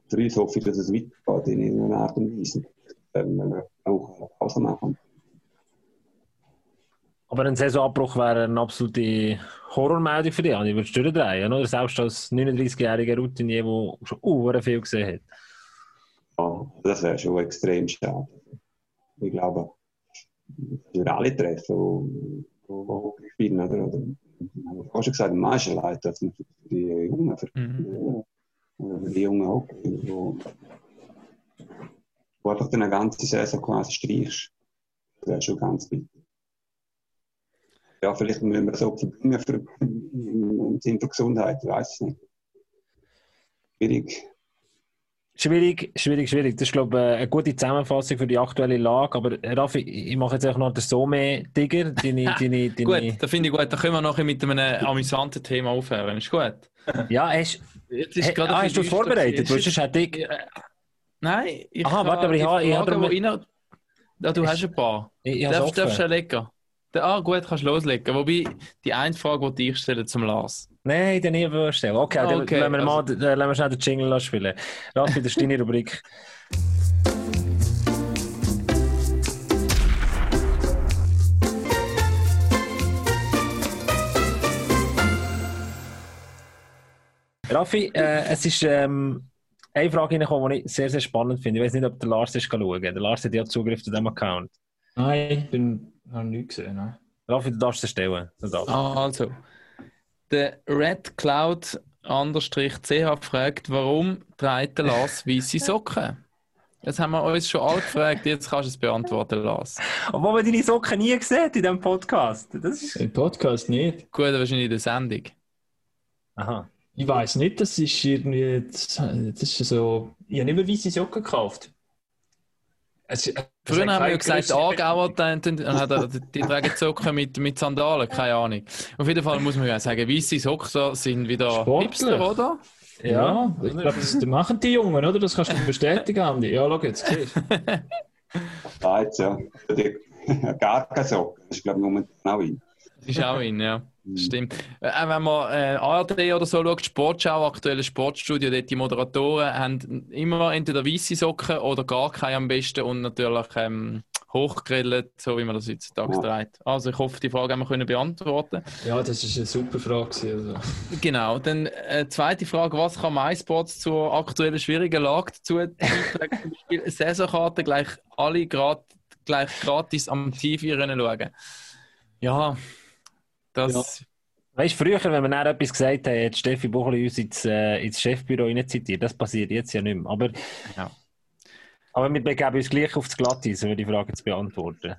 Für 0.10 0.18
uns 0.18 0.38
hoffe 0.38 0.60
ich, 0.60 0.66
dass 0.66 0.78
es 0.78 0.92
weitergeht 0.92 1.54
in 1.54 1.62
irgendeiner 1.62 1.98
Art 1.98 2.18
und 2.18 2.40
Weise, 2.40 2.64
wenn 3.14 3.36
wir 3.36 3.68
auch 3.84 4.18
eine 4.18 4.30
Pause 4.40 4.60
machen. 4.60 4.98
Aber 7.32 7.46
ein 7.46 7.56
Saisonabbruch 7.56 8.16
wäre 8.16 8.46
eine 8.46 8.60
absolute 8.60 9.40
Horrormeldung 9.76 10.32
für 10.32 10.42
dich, 10.42 10.56
Andi. 10.56 10.74
Würdest 10.74 10.96
du 10.96 11.04
durchdrehen, 11.04 11.54
oder? 11.54 11.68
Selbst 11.68 12.00
als 12.00 12.32
39-jähriger 12.32 13.16
Routinier, 13.16 13.64
der 13.64 13.98
schon 14.04 14.20
uh, 14.24 14.62
viel 14.62 14.82
gesehen 14.82 15.14
hat. 15.14 15.22
Ja, 16.40 16.72
das 16.84 17.04
wäre 17.04 17.20
schon 17.20 17.38
extrem 17.38 17.88
schade. 17.88 18.28
Ich 19.22 19.32
glaube, 19.32 19.70
wir 20.94 21.14
alle 21.14 21.36
treffen, 21.36 22.46
die 22.68 23.52
oder? 23.52 23.64
oder 23.64 23.82
habe 23.82 24.16
ich 24.40 24.94
auch 24.94 25.04
schon 25.04 25.12
gesagt, 25.12 25.32
am 25.32 25.40
meisten 25.40 25.76
leid 25.76 26.02
für 26.04 26.32
die 26.70 26.76
Jungen, 26.76 27.38
für, 27.38 27.48
mhm. 27.54 28.24
für 28.78 29.10
die 29.12 29.22
Jungen 29.22 29.48
auch, 29.48 29.68
wo, 29.84 30.38
wo 32.44 32.50
einfach 32.50 32.72
eine 32.72 32.90
ganze 32.90 33.26
Saison 33.26 33.62
quasi 33.62 33.92
streichst. 33.92 34.52
Das 35.22 35.30
wäre 35.30 35.42
schon 35.42 35.58
ganz 35.58 35.90
bitter. 35.90 36.08
Ja, 38.02 38.16
vielleicht 38.16 38.42
müssen 38.42 38.66
wir 38.66 38.76
so 38.76 38.96
verbringen 38.96 39.40
für, 39.40 39.66
im 39.82 40.80
Sinn 40.82 41.00
von 41.00 41.10
Gesundheit, 41.10 41.58
ich 41.62 41.70
weiß 41.70 41.94
es 41.94 42.02
nicht. 42.02 42.20
schwierig. 43.78 44.26
Schwierig, 45.42 45.94
schwierig, 45.96 46.30
schwierig. 46.30 46.58
Das 46.58 46.68
ist, 46.68 46.74
glaube 46.74 46.98
ich, 46.98 47.18
eine 47.20 47.28
gute 47.30 47.56
Zusammenfassung 47.56 48.18
für 48.18 48.28
die 48.28 48.38
aktuelle 48.38 48.76
Lage. 48.76 49.18
Aber 49.18 49.42
äh, 49.42 49.54
Raffi, 49.54 49.80
ich 49.80 50.18
mache 50.18 50.34
jetzt 50.36 50.46
auch 50.46 50.58
noch 50.58 50.74
den 50.74 50.82
Sommer-Digger. 50.82 51.92
Deine, 51.92 52.36
deine, 52.40 52.70
deine... 52.72 52.84
Gut, 52.84 53.24
da 53.24 53.28
finde 53.28 53.48
ich 53.48 53.56
gut. 53.56 53.72
Da 53.72 53.78
können 53.78 53.94
wir 53.94 54.02
nachher 54.02 54.26
mit 54.26 54.44
einem 54.44 54.86
amüsanten 54.86 55.42
Thema 55.42 55.70
aufhören. 55.70 56.18
Ist 56.18 56.30
gut. 56.30 56.56
Ja, 57.10 57.30
hast, 57.30 57.62
Jetzt 57.90 58.16
hey, 58.18 58.34
ah, 58.40 58.64
hast 58.64 58.76
du 58.76 58.82
es 58.82 58.90
vorbereitet? 58.90 59.48
Du 59.50 59.56
hast 59.56 59.66
Jetzt 59.66 59.78
es 59.78 59.92
dick. 59.92 60.18
ist- 60.18 60.30
Nein, 61.22 61.66
ich 61.72 61.86
Aha, 61.86 62.06
warte, 62.06 62.26
aber 62.26 62.36
ich 62.36 62.44
habe- 62.44 62.64
ich 62.64 62.76
habe 62.76 63.08
die 63.10 63.20
rein... 63.20 63.46
Ja, 64.22 64.34
du 64.34 64.46
hast 64.46 64.64
ein 64.64 64.72
paar. 64.74 65.12
Ich, 65.24 65.42
ich 65.42 65.48
Darfst, 65.50 65.78
darfst 65.78 66.00
du 66.00 66.06
legen? 66.08 66.48
Ah, 66.94 67.20
gut, 67.20 67.46
kannst 67.48 67.64
du 67.64 67.68
loslegen. 67.68 68.14
Wobei, 68.14 68.44
die 68.84 68.94
eine 68.94 69.14
Frage, 69.14 69.52
die 69.54 69.70
ich 69.70 69.78
stelle 69.78 70.06
zum 70.06 70.24
Lars. 70.24 70.69
Nein, 70.84 71.22
den 71.22 71.34
nie 71.34 71.50
vorstellen. 71.50 71.96
Okay, 71.96 72.20
Ah, 72.20 72.28
dann 72.28 72.42
okay, 72.42 72.60
lassen 72.60 72.72
wir, 72.74 72.84
mal, 72.84 73.00
also- 73.02 73.16
dann 73.16 73.38
lassen 73.40 73.50
wir 73.50 73.56
schnell 73.56 73.70
den 73.70 73.80
Jingle 73.80 74.20
spielen. 74.20 74.54
Raffi, 74.96 75.22
das 75.22 75.26
ist 75.34 75.42
deine 75.42 75.60
Rubrik. 75.60 76.02
Raffi, 87.50 87.92
äh, 87.94 88.26
es 88.32 88.46
ist 88.46 88.64
ähm, 88.64 89.24
eine 89.74 89.90
Frage 89.92 90.12
reingekommen, 90.16 90.52
die 90.52 90.58
ich 90.66 90.72
sehr, 90.72 90.90
sehr 90.90 91.00
spannend 91.00 91.40
finde. 91.42 91.60
Ich 91.60 91.66
weiß 91.66 91.74
nicht, 91.74 91.86
ob 91.86 92.00
der 92.00 92.10
Lars 92.10 92.36
ist 92.36 92.44
schauen. 92.44 92.82
Der 92.82 92.92
Lars 92.94 93.26
hat 93.26 93.34
ja 93.34 93.44
Zugriff 93.46 93.84
zu 93.84 93.90
diesem 93.92 94.08
Account. 94.08 94.52
Nein, 94.96 95.32
ich 95.32 95.50
bin, 95.50 95.94
habe 96.12 96.26
nichts 96.26 96.58
gesehen. 96.58 96.76
Nein. 96.76 96.98
Raffi, 97.28 97.52
du 97.52 97.58
darfst 97.58 97.84
es 97.84 97.90
stellen. 97.90 98.30
Du 98.40 98.48
darfst. 98.48 98.70
Ah, 98.70 99.06
also. 99.06 99.32
Der 100.32 100.60
Red 100.68 101.18
Cloud 101.18 101.80
Understrich 102.08 102.74
CH 102.82 103.18
fragt, 103.22 103.70
warum 103.70 104.20
trägt 104.38 104.78
der 104.78 104.86
Lars 104.86 105.26
weiße 105.26 105.60
Socken? 105.60 106.24
Das 106.82 106.98
haben 107.00 107.12
wir 107.12 107.24
uns 107.24 107.50
schon 107.50 107.62
alle 107.62 107.82
gefragt, 107.82 108.26
jetzt 108.26 108.50
kannst 108.50 108.68
du 108.68 108.70
es 108.70 108.78
beantworten, 108.78 109.44
Lars. 109.44 109.78
Obwohl 110.14 110.34
man 110.34 110.46
deine 110.46 110.64
Socken 110.64 111.00
nie 111.00 111.18
gesehen 111.18 111.48
in 111.48 111.52
diesem 111.52 111.80
Podcast. 111.80 112.50
Das 112.54 112.82
ist... 112.82 112.96
Im 112.96 113.12
Podcast 113.12 113.70
nicht. 113.70 114.12
Gut, 114.12 114.32
wahrscheinlich 114.32 114.66
in 114.66 114.70
der 114.70 114.80
Sendung. 114.80 115.24
Aha. 116.36 116.70
Ich 116.96 117.08
weiß 117.08 117.36
nicht, 117.36 117.60
das 117.60 117.78
ist 117.80 118.04
irgendwie. 118.04 118.62
Das, 118.72 118.96
das 118.96 119.42
ist 119.42 119.70
so. 119.70 120.16
Ich 120.28 120.40
habe 120.40 120.54
nicht 120.54 120.56
mehr 120.56 120.68
weiße 120.68 120.92
Socken 120.92 121.24
gekauft. 121.24 121.72
Es, 123.12 123.26
es 123.26 123.34
Früher 123.66 123.82
hat 123.82 123.90
haben 123.90 124.06
wir 124.06 124.12
ja 124.12 124.18
gesagt, 124.18 124.52
Aargauer, 124.52 125.10
die, 125.10 125.42
die, 125.42 125.56
die, 125.56 126.22
die 126.36 126.40
tragen 126.42 126.72
Socken 126.76 127.16
mit, 127.16 127.38
mit 127.40 127.58
Sandalen, 127.58 128.08
keine 128.08 128.36
Ahnung. 128.36 128.64
Auf 129.00 129.08
jeden 129.08 129.24
Fall 129.24 129.40
muss 129.40 129.56
man 129.56 129.66
ja 129.68 129.80
sagen, 129.80 130.08
weiße 130.08 130.38
Socken 130.40 130.96
sind 130.96 131.28
wieder. 131.28 131.66
Hipster, 131.66 132.30
oder? 132.30 132.60
Ja, 133.02 133.56
ich 133.64 133.72
glaube, 133.72 133.98
das, 134.00 134.14
das 134.14 134.26
machen 134.26 134.60
die 134.60 134.74
Jungen, 134.74 135.04
oder? 135.04 135.18
Das 135.18 135.36
kannst 135.36 135.52
du 135.52 135.66
bestätigen, 135.66 136.20
Andi. 136.20 136.54
Ja, 136.54 136.68
schau 136.68 136.82
jetzt, 136.84 137.08
siehst 137.08 137.36
du. 137.36 137.42
Da 138.80 139.02
jetzt, 139.02 139.18
ja. 139.18 139.38
Die, 139.76 139.98
gar 140.60 140.88
keine 140.88 141.08
Socken. 141.08 141.44
Das 141.48 141.58
ist, 141.58 141.64
glaube 141.64 141.80
ich, 141.80 141.84
momentan 141.84 142.36
auch 142.36 142.40
in. 142.42 142.62
Das 143.00 143.08
ist 143.08 143.24
auch 143.24 143.40
in, 143.40 143.60
ja. 143.60 143.82
Stimmt. 144.16 144.56
Äh, 144.82 144.90
Auch 144.90 145.10
wenn 145.10 145.22
man 145.24 145.52
äh, 145.52 145.76
ARD 145.76 146.12
oder 146.34 146.46
so 146.46 146.64
schaut, 146.64 146.86
Sportschau, 146.86 147.48
aktuelles 147.48 147.86
Sportstudio, 147.86 148.50
dort 148.50 148.70
die 148.70 148.76
Moderatoren 148.76 149.54
haben 149.54 150.08
immer 150.12 150.54
entweder 150.54 150.86
weiße 150.86 151.16
Socken 151.16 151.58
oder 151.60 151.84
gar 151.84 152.12
keine 152.12 152.38
am 152.38 152.48
besten 152.48 152.82
und 152.82 153.02
natürlich 153.02 153.48
ähm, 153.56 154.04
hochgegrillt, 154.34 155.12
so 155.20 155.38
wie 155.38 155.44
man 155.44 155.56
das 155.56 155.68
heutzutage 155.68 156.14
Ja. 156.14 156.20
trägt. 156.22 156.60
Also 156.66 156.92
ich 156.92 156.98
hoffe, 156.98 157.20
die 157.20 157.30
Frage 157.30 157.54
haben 157.54 157.60
wir 157.62 157.66
können 157.68 157.88
beantworten. 157.88 158.62
Ja, 158.86 158.98
das 159.02 159.24
ist 159.24 159.38
eine 159.38 159.46
super 159.46 159.80
Frage. 159.80 160.10
Also. 160.34 160.54
Genau. 161.02 161.40
Dann 161.40 161.66
äh, 161.66 162.06
zweite 162.10 162.46
Frage, 162.46 162.78
was 162.78 163.00
kann 163.00 163.14
MySports 163.14 163.80
zur 163.80 164.14
aktuellen 164.14 164.60
schwierigen 164.60 165.02
Lage 165.02 165.34
dazu 165.36 165.56
beitragen? 165.56 166.42
Zum 166.42 166.52
Beispiel 166.52 166.92
Saisonkarten 166.92 167.64
gleich 167.66 167.88
alle 168.18 168.46
grad, 168.46 168.84
gleich 169.26 169.50
gratis 169.62 170.08
am 170.08 170.32
TV 170.32 170.76
schauen. 170.80 171.30
Ja, 172.22 172.56
das... 173.54 174.06
Weißt 174.54 174.74
du, 174.74 174.84
früher, 174.84 175.02
wenn 175.04 175.24
wir 175.24 175.30
dann 175.30 175.48
etwas 175.48 175.72
gesagt 175.72 176.08
haben, 176.08 176.26
hat 176.26 176.36
Steffi 176.36 176.68
Buchli 176.68 177.04
uns 177.06 177.18
ins, 177.18 177.46
äh, 177.46 177.78
ins 177.78 178.02
Chefbüro 178.02 178.52
zitiert. 178.64 179.02
Das 179.02 179.14
passiert 179.14 179.52
jetzt 179.52 179.72
ja 179.72 179.82
nicht 179.82 179.96
mehr. 179.96 180.12
Aber, 180.12 180.30
Ja. 180.76 180.92
aber 181.94 182.14
wir 182.14 182.22
begeben 182.22 182.58
uns 182.58 182.70
gleich 182.70 182.96
aufs 182.96 183.16
Glatteis, 183.16 183.64
um 183.64 183.78
die 183.78 183.86
Frage 183.86 184.12
zu 184.14 184.24
beantworten. 184.24 184.96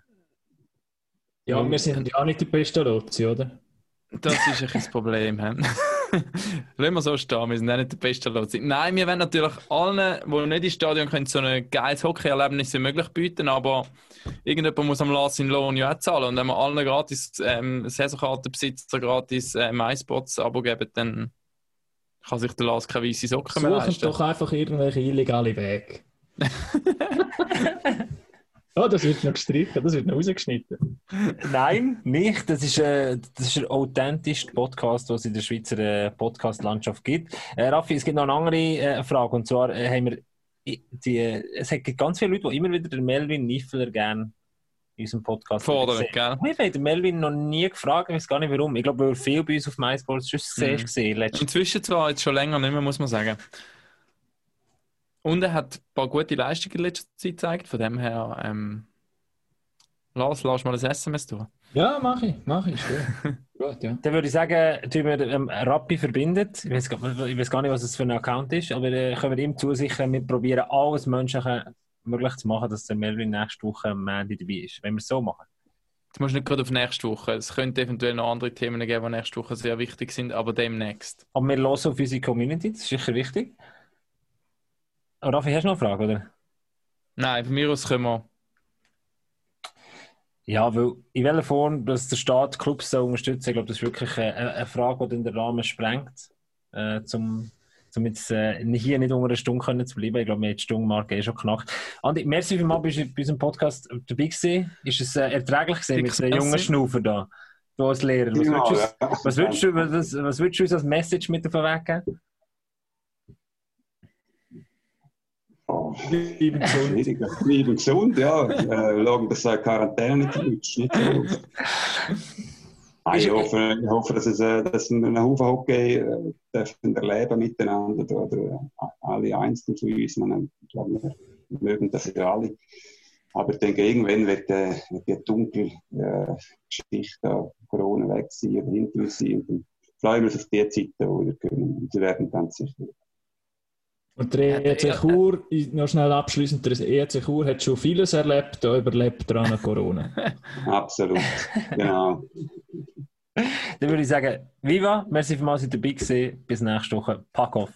Ja, 1.44 1.68
wir 1.68 1.78
sind 1.78 2.08
ja 2.08 2.14
auch 2.14 2.24
nicht 2.24 2.40
die 2.40 2.44
besten 2.46 2.84
Lotsi, 2.84 3.26
oder? 3.26 3.58
Das 4.10 4.34
ist 4.46 4.62
ein 4.62 4.70
das 4.72 4.90
Problem. 4.90 5.40
Lassen 6.76 6.94
wir 6.94 7.02
so 7.02 7.16
stehen, 7.16 7.50
wir 7.50 7.58
sind 7.58 7.70
auch 7.70 7.76
nicht 7.76 7.92
der 7.92 7.96
beste 7.96 8.30
Lotsi. 8.30 8.60
Nein, 8.60 8.96
wir 8.96 9.06
wollen 9.06 9.18
natürlich 9.18 9.52
allen, 9.68 10.20
die 10.26 10.46
nicht 10.46 10.64
ins 10.64 10.74
Stadion 10.74 11.08
können, 11.08 11.26
so 11.26 11.38
ein 11.38 11.68
geiles 11.70 12.04
Hockey-Erlebnis 12.04 12.72
wie 12.74 12.78
möglich 12.78 13.08
bieten, 13.08 13.48
aber 13.48 13.86
irgendjemand 14.44 14.86
muss 14.88 15.00
am 15.00 15.10
Lars 15.10 15.36
seinen 15.36 15.50
Lohn 15.50 15.76
ja 15.76 15.92
auch 15.92 15.98
zahlen. 15.98 16.24
Und 16.24 16.36
wenn 16.36 16.46
wir 16.46 16.56
allen 16.56 16.84
gratis 16.84 17.32
ähm, 17.44 17.88
Saisonkartenbesitzer 17.88 19.00
gratis 19.00 19.54
äh, 19.54 19.72
MySpots-Abo 19.72 20.62
geben, 20.62 20.88
dann 20.94 21.30
kann 22.26 22.38
sich 22.38 22.52
der 22.52 22.66
Lars 22.66 22.86
keine 22.86 23.06
weiße 23.06 23.28
Socken 23.28 23.62
mehr 23.62 23.70
Suchen 23.72 23.86
leisten. 23.86 24.02
doch 24.02 24.20
einfach 24.20 24.52
irgendwelche 24.52 25.00
illegale 25.00 25.56
Wege. 25.56 26.00
oh, 28.76 28.88
das 28.88 29.02
wird 29.02 29.24
noch 29.24 29.32
gestrichen, 29.32 29.82
das 29.82 29.92
wird 29.92 30.06
noch 30.06 30.16
rausgeschnitten. 30.16 31.00
Nein, 31.52 32.00
nicht. 32.04 32.48
Das 32.48 32.62
ist, 32.62 32.78
äh, 32.78 33.18
das 33.34 33.46
ist 33.46 33.56
der 33.56 33.70
authentischste 33.70 34.52
Podcast, 34.52 35.08
den 35.08 35.16
es 35.16 35.24
in 35.24 35.34
der 35.34 35.40
Schweizer 35.40 35.78
äh, 35.78 36.10
Podcast-Landschaft 36.10 37.04
gibt. 37.04 37.36
Äh, 37.56 37.68
Raffi, 37.68 37.94
es 37.94 38.04
gibt 38.04 38.16
noch 38.16 38.24
eine 38.24 38.32
andere 38.32 38.56
äh, 38.56 39.02
Frage. 39.04 39.36
Und 39.36 39.46
zwar 39.46 39.70
äh, 39.70 39.88
haben 39.88 40.06
wir 40.06 40.18
die, 40.64 41.18
äh, 41.18 41.42
es 41.54 41.70
gibt 41.70 41.98
ganz 41.98 42.18
viele 42.18 42.32
Leute, 42.32 42.48
die 42.50 42.56
immer 42.56 42.70
wieder 42.70 42.88
den 42.88 43.04
Melvin 43.04 43.46
Niffler 43.46 43.90
gerne 43.90 44.32
in 44.96 45.04
unserem 45.04 45.22
Podcast 45.22 45.64
Fordern, 45.64 46.04
gell? 46.12 46.36
Wir 46.42 46.58
haben 46.58 46.72
den 46.72 46.82
Melvin 46.82 47.20
noch 47.20 47.30
nie 47.30 47.68
gefragt, 47.68 48.10
ich 48.10 48.16
weiß 48.16 48.28
gar 48.28 48.38
nicht 48.38 48.50
warum. 48.50 48.76
Ich 48.76 48.82
glaube, 48.82 49.04
weil 49.04 49.12
er 49.12 49.16
viel 49.16 49.42
bei 49.42 49.54
uns 49.54 49.66
auf 49.66 49.78
MySports 49.78 50.28
schon 50.28 50.40
Mhm. 50.56 50.72
mhm. 50.72 50.76
gesehen 50.76 51.22
Inzwischen 51.22 51.82
zwar 51.82 52.10
jetzt 52.10 52.22
schon 52.22 52.34
länger 52.34 52.58
nicht 52.58 52.72
mehr, 52.72 52.82
muss 52.82 52.98
man 52.98 53.08
sagen. 53.08 53.36
Und 55.22 55.42
er 55.42 55.52
hat 55.52 55.76
ein 55.76 55.94
paar 55.94 56.08
gute 56.08 56.34
Leistungen 56.34 56.76
in 56.76 56.82
letzter 56.82 57.08
Zeit 57.16 57.32
gezeigt, 57.32 57.68
von 57.68 57.78
dem 57.78 57.98
her, 57.98 58.40
ähm, 58.42 58.86
Lars, 60.14 60.42
lass 60.42 60.64
mal 60.64 60.74
ein 60.74 60.84
SMS 60.90 61.26
durch. 61.26 61.46
Ja, 61.72 61.98
mach 62.02 62.20
ich, 62.22 62.34
mach 62.46 62.66
ich. 62.66 62.80
Gut, 63.58 63.82
ja. 63.82 63.96
Dann 64.02 64.12
würde 64.12 64.26
ich 64.26 64.32
sagen, 64.32 64.80
tun 64.90 65.04
wir 65.04 65.20
ähm, 65.20 65.48
Rappi 65.48 65.98
verbindet. 65.98 66.64
Ich 66.64 66.70
weiß, 66.70 66.88
gar- 66.90 67.26
ich 67.26 67.38
weiß 67.38 67.50
gar 67.50 67.62
nicht, 67.62 67.70
was 67.70 67.82
es 67.82 67.94
für 67.94 68.02
ein 68.02 68.10
Account 68.10 68.52
ist, 68.52 68.72
aber 68.72 68.88
äh, 68.90 69.14
können 69.14 69.36
wir 69.36 69.44
ihm 69.44 69.56
zusichern, 69.56 70.12
wir 70.12 70.26
probieren 70.26 70.64
alles 70.68 71.06
Menschliche 71.06 71.74
möglich 72.02 72.34
zu 72.36 72.48
machen, 72.48 72.70
dass 72.70 72.86
der 72.86 72.96
Melvin 72.96 73.30
nächste 73.30 73.66
Woche 73.66 73.90
am 73.90 74.02
Mandy 74.02 74.36
dabei 74.36 74.54
ist. 74.64 74.82
Wenn 74.82 74.94
wir 74.94 74.98
es 74.98 75.06
so 75.06 75.20
machen. 75.20 75.44
Jetzt 76.08 76.18
musst 76.18 76.34
du 76.34 76.38
nicht 76.38 76.46
gerade 76.48 76.62
auf 76.62 76.70
nächste 76.72 77.06
Woche. 77.08 77.34
Es 77.34 77.54
könnte 77.54 77.82
eventuell 77.82 78.14
noch 78.14 78.32
andere 78.32 78.52
Themen 78.52 78.80
geben, 78.84 79.04
die 79.12 79.16
nächste 79.18 79.36
Woche 79.36 79.54
sehr 79.54 79.78
wichtig 79.78 80.10
sind, 80.10 80.32
aber 80.32 80.52
demnächst. 80.52 81.24
Aber 81.34 81.46
wir 81.46 81.56
hören 81.58 81.66
auf 81.66 81.84
unsere 81.86 82.20
Community, 82.20 82.72
das 82.72 82.80
ist 82.80 82.88
sicher 82.88 83.14
wichtig. 83.14 83.54
Raffi, 85.22 85.52
hast 85.52 85.64
du 85.64 85.68
noch 85.68 85.80
eine 85.80 85.88
Frage, 85.90 86.04
oder? 86.04 86.30
Nein, 87.16 87.44
von 87.44 87.54
mir 87.54 87.70
aus 87.70 87.86
können 87.86 88.04
wir. 88.04 88.28
Ja, 90.46 90.74
weil 90.74 90.94
in 91.12 91.24
welcher 91.24 91.42
Form, 91.42 91.84
dass 91.84 92.08
der 92.08 92.16
Staat 92.16 92.58
Clubs 92.58 92.90
so 92.90 93.04
unterstützt, 93.04 93.46
ich 93.46 93.52
glaube, 93.52 93.68
das 93.68 93.76
ist 93.76 93.82
wirklich 93.82 94.16
eine, 94.18 94.54
eine 94.54 94.66
Frage, 94.66 95.06
die 95.08 95.22
den 95.22 95.36
Rahmen 95.36 95.62
sprengt, 95.62 96.30
äh, 96.72 97.02
zum, 97.02 97.50
zum 97.90 98.06
jetzt 98.06 98.30
äh, 98.30 98.64
hier 98.76 98.98
nicht 98.98 99.12
unter 99.12 99.26
einer 99.26 99.36
Stunde 99.36 99.64
können 99.64 99.86
zu 99.86 99.94
bleiben. 99.94 100.16
Ich 100.16 100.26
glaube, 100.26 100.40
wir 100.40 100.48
haben 100.48 100.56
die 100.56 100.62
Stundenmarke 100.62 101.16
eh 101.16 101.22
schon 101.22 101.36
knackt. 101.36 101.70
Andi, 102.02 102.24
merci 102.24 102.56
vielmals, 102.56 102.82
bist 102.82 102.98
du 102.98 103.04
bei 103.04 103.20
unserem 103.20 103.38
Podcast 103.38 103.88
dabei 103.90 104.24
gewesen. 104.24 104.76
Ist 104.82 105.00
es 105.00 105.14
äh, 105.14 105.30
erträglich 105.30 105.80
gewesen 105.80 106.02
mit 106.02 106.18
den 106.18 106.32
jungen 106.32 106.50
Merci. 106.50 106.64
Schnaufer 106.64 107.00
da? 107.00 107.28
Du 107.76 107.86
als 107.86 108.02
Lehrer. 108.02 108.32
Was 108.32 108.46
Ja, 108.46 108.52
würdest 108.52 108.96
du, 109.00 109.04
ja. 109.04 109.18
was 109.22 109.36
würdest 109.36 109.62
du, 109.62 109.74
was, 109.74 110.14
was 110.14 110.38
würdest 110.40 110.58
du 110.58 110.64
uns 110.64 110.72
als 110.72 110.82
Message 110.82 111.28
mit 111.28 111.46
auf 111.46 111.52
den 111.52 111.62
Weg 111.62 111.84
geben? 111.84 112.20
Oh, 115.70 115.94
Bleiben 116.10 116.60
gesund. 116.60 116.88
schwierig. 116.88 117.18
Bleiben 117.44 117.76
gesund, 117.76 118.18
ja. 118.18 118.48
Äh, 118.48 119.04
schauen, 119.04 119.28
dass 119.28 119.46
eine 119.46 119.62
Quarantäne 119.62 120.26
nicht. 120.26 120.78
Nicht 120.78 120.96
ich, 123.14 123.30
hoffe, 123.30 123.78
ich 123.80 123.88
hoffe, 123.88 124.14
dass, 124.14 124.26
es, 124.26 124.40
äh, 124.40 124.64
dass 124.64 124.90
wir 124.90 124.96
einen 124.96 125.18
Haufen 125.18 125.46
Hockey 125.46 125.94
äh, 125.94 126.32
dürfen 126.52 126.96
erleben 126.96 127.38
miteinander. 127.38 128.16
Oder, 128.16 128.36
äh, 128.36 128.86
alle 129.00 129.38
einzeln 129.38 129.76
von 129.76 129.92
uns. 129.92 130.16
Man, 130.16 130.50
ich 130.60 130.68
glaube, 130.70 131.00
wir 131.02 131.14
mögen 131.60 131.90
das 131.90 132.12
ja 132.14 132.34
alle. 132.34 132.56
Aber 133.32 133.52
ich 133.52 133.58
denke, 133.60 133.86
irgendwann 133.86 134.26
wird, 134.26 134.50
äh, 134.50 134.74
wird 134.90 135.06
die 135.06 135.24
dunkle 135.24 135.70
äh, 135.92 136.34
Geschichte 136.68 137.52
Corona 137.68 138.12
weg 138.12 138.26
sein 138.30 138.56
oder 138.56 138.72
hinter 138.72 138.98
uns 138.98 139.18
sein. 139.18 139.34
Und 139.34 139.48
dann 139.48 139.64
freuen 139.98 140.24
wir 140.24 140.32
uns 140.32 140.36
auf 140.36 140.48
die 140.52 140.68
Zeiten, 140.68 140.94
wo 140.98 141.24
wir 141.24 141.34
können. 141.34 141.76
Und 141.76 141.92
sie 141.92 142.00
werden 142.00 142.28
ganz 142.28 142.56
sicher. 142.56 142.86
Und 144.20 144.34
der 144.34 144.66
EC 144.66 145.00
Chur, 145.00 145.42
noch 145.72 145.88
schnell 145.88 146.12
abschließend, 146.12 146.66
der 146.66 146.78
EC 146.78 147.24
Chur 147.24 147.46
hat 147.46 147.62
schon 147.62 147.78
vieles 147.78 148.12
erlebt, 148.12 148.62
da 148.62 148.76
überlebt 148.76 149.30
er 149.30 149.48
noch 149.48 149.62
Corona. 149.62 150.10
Absolut. 150.66 151.18
genau. 151.74 152.22
Dann 153.34 153.88
würde 153.88 154.02
ich 154.02 154.08
sagen, 154.08 154.46
Viva, 154.60 155.06
merci 155.08 155.36
vielmals, 155.36 155.62
dass 155.62 155.72
ihr 155.72 155.80
dabei 155.80 155.94
gewesen. 155.94 156.44
Bis 156.46 156.60
nächste 156.60 156.96
Woche. 156.96 157.24
Pack 157.32 157.56
off. 157.56 157.72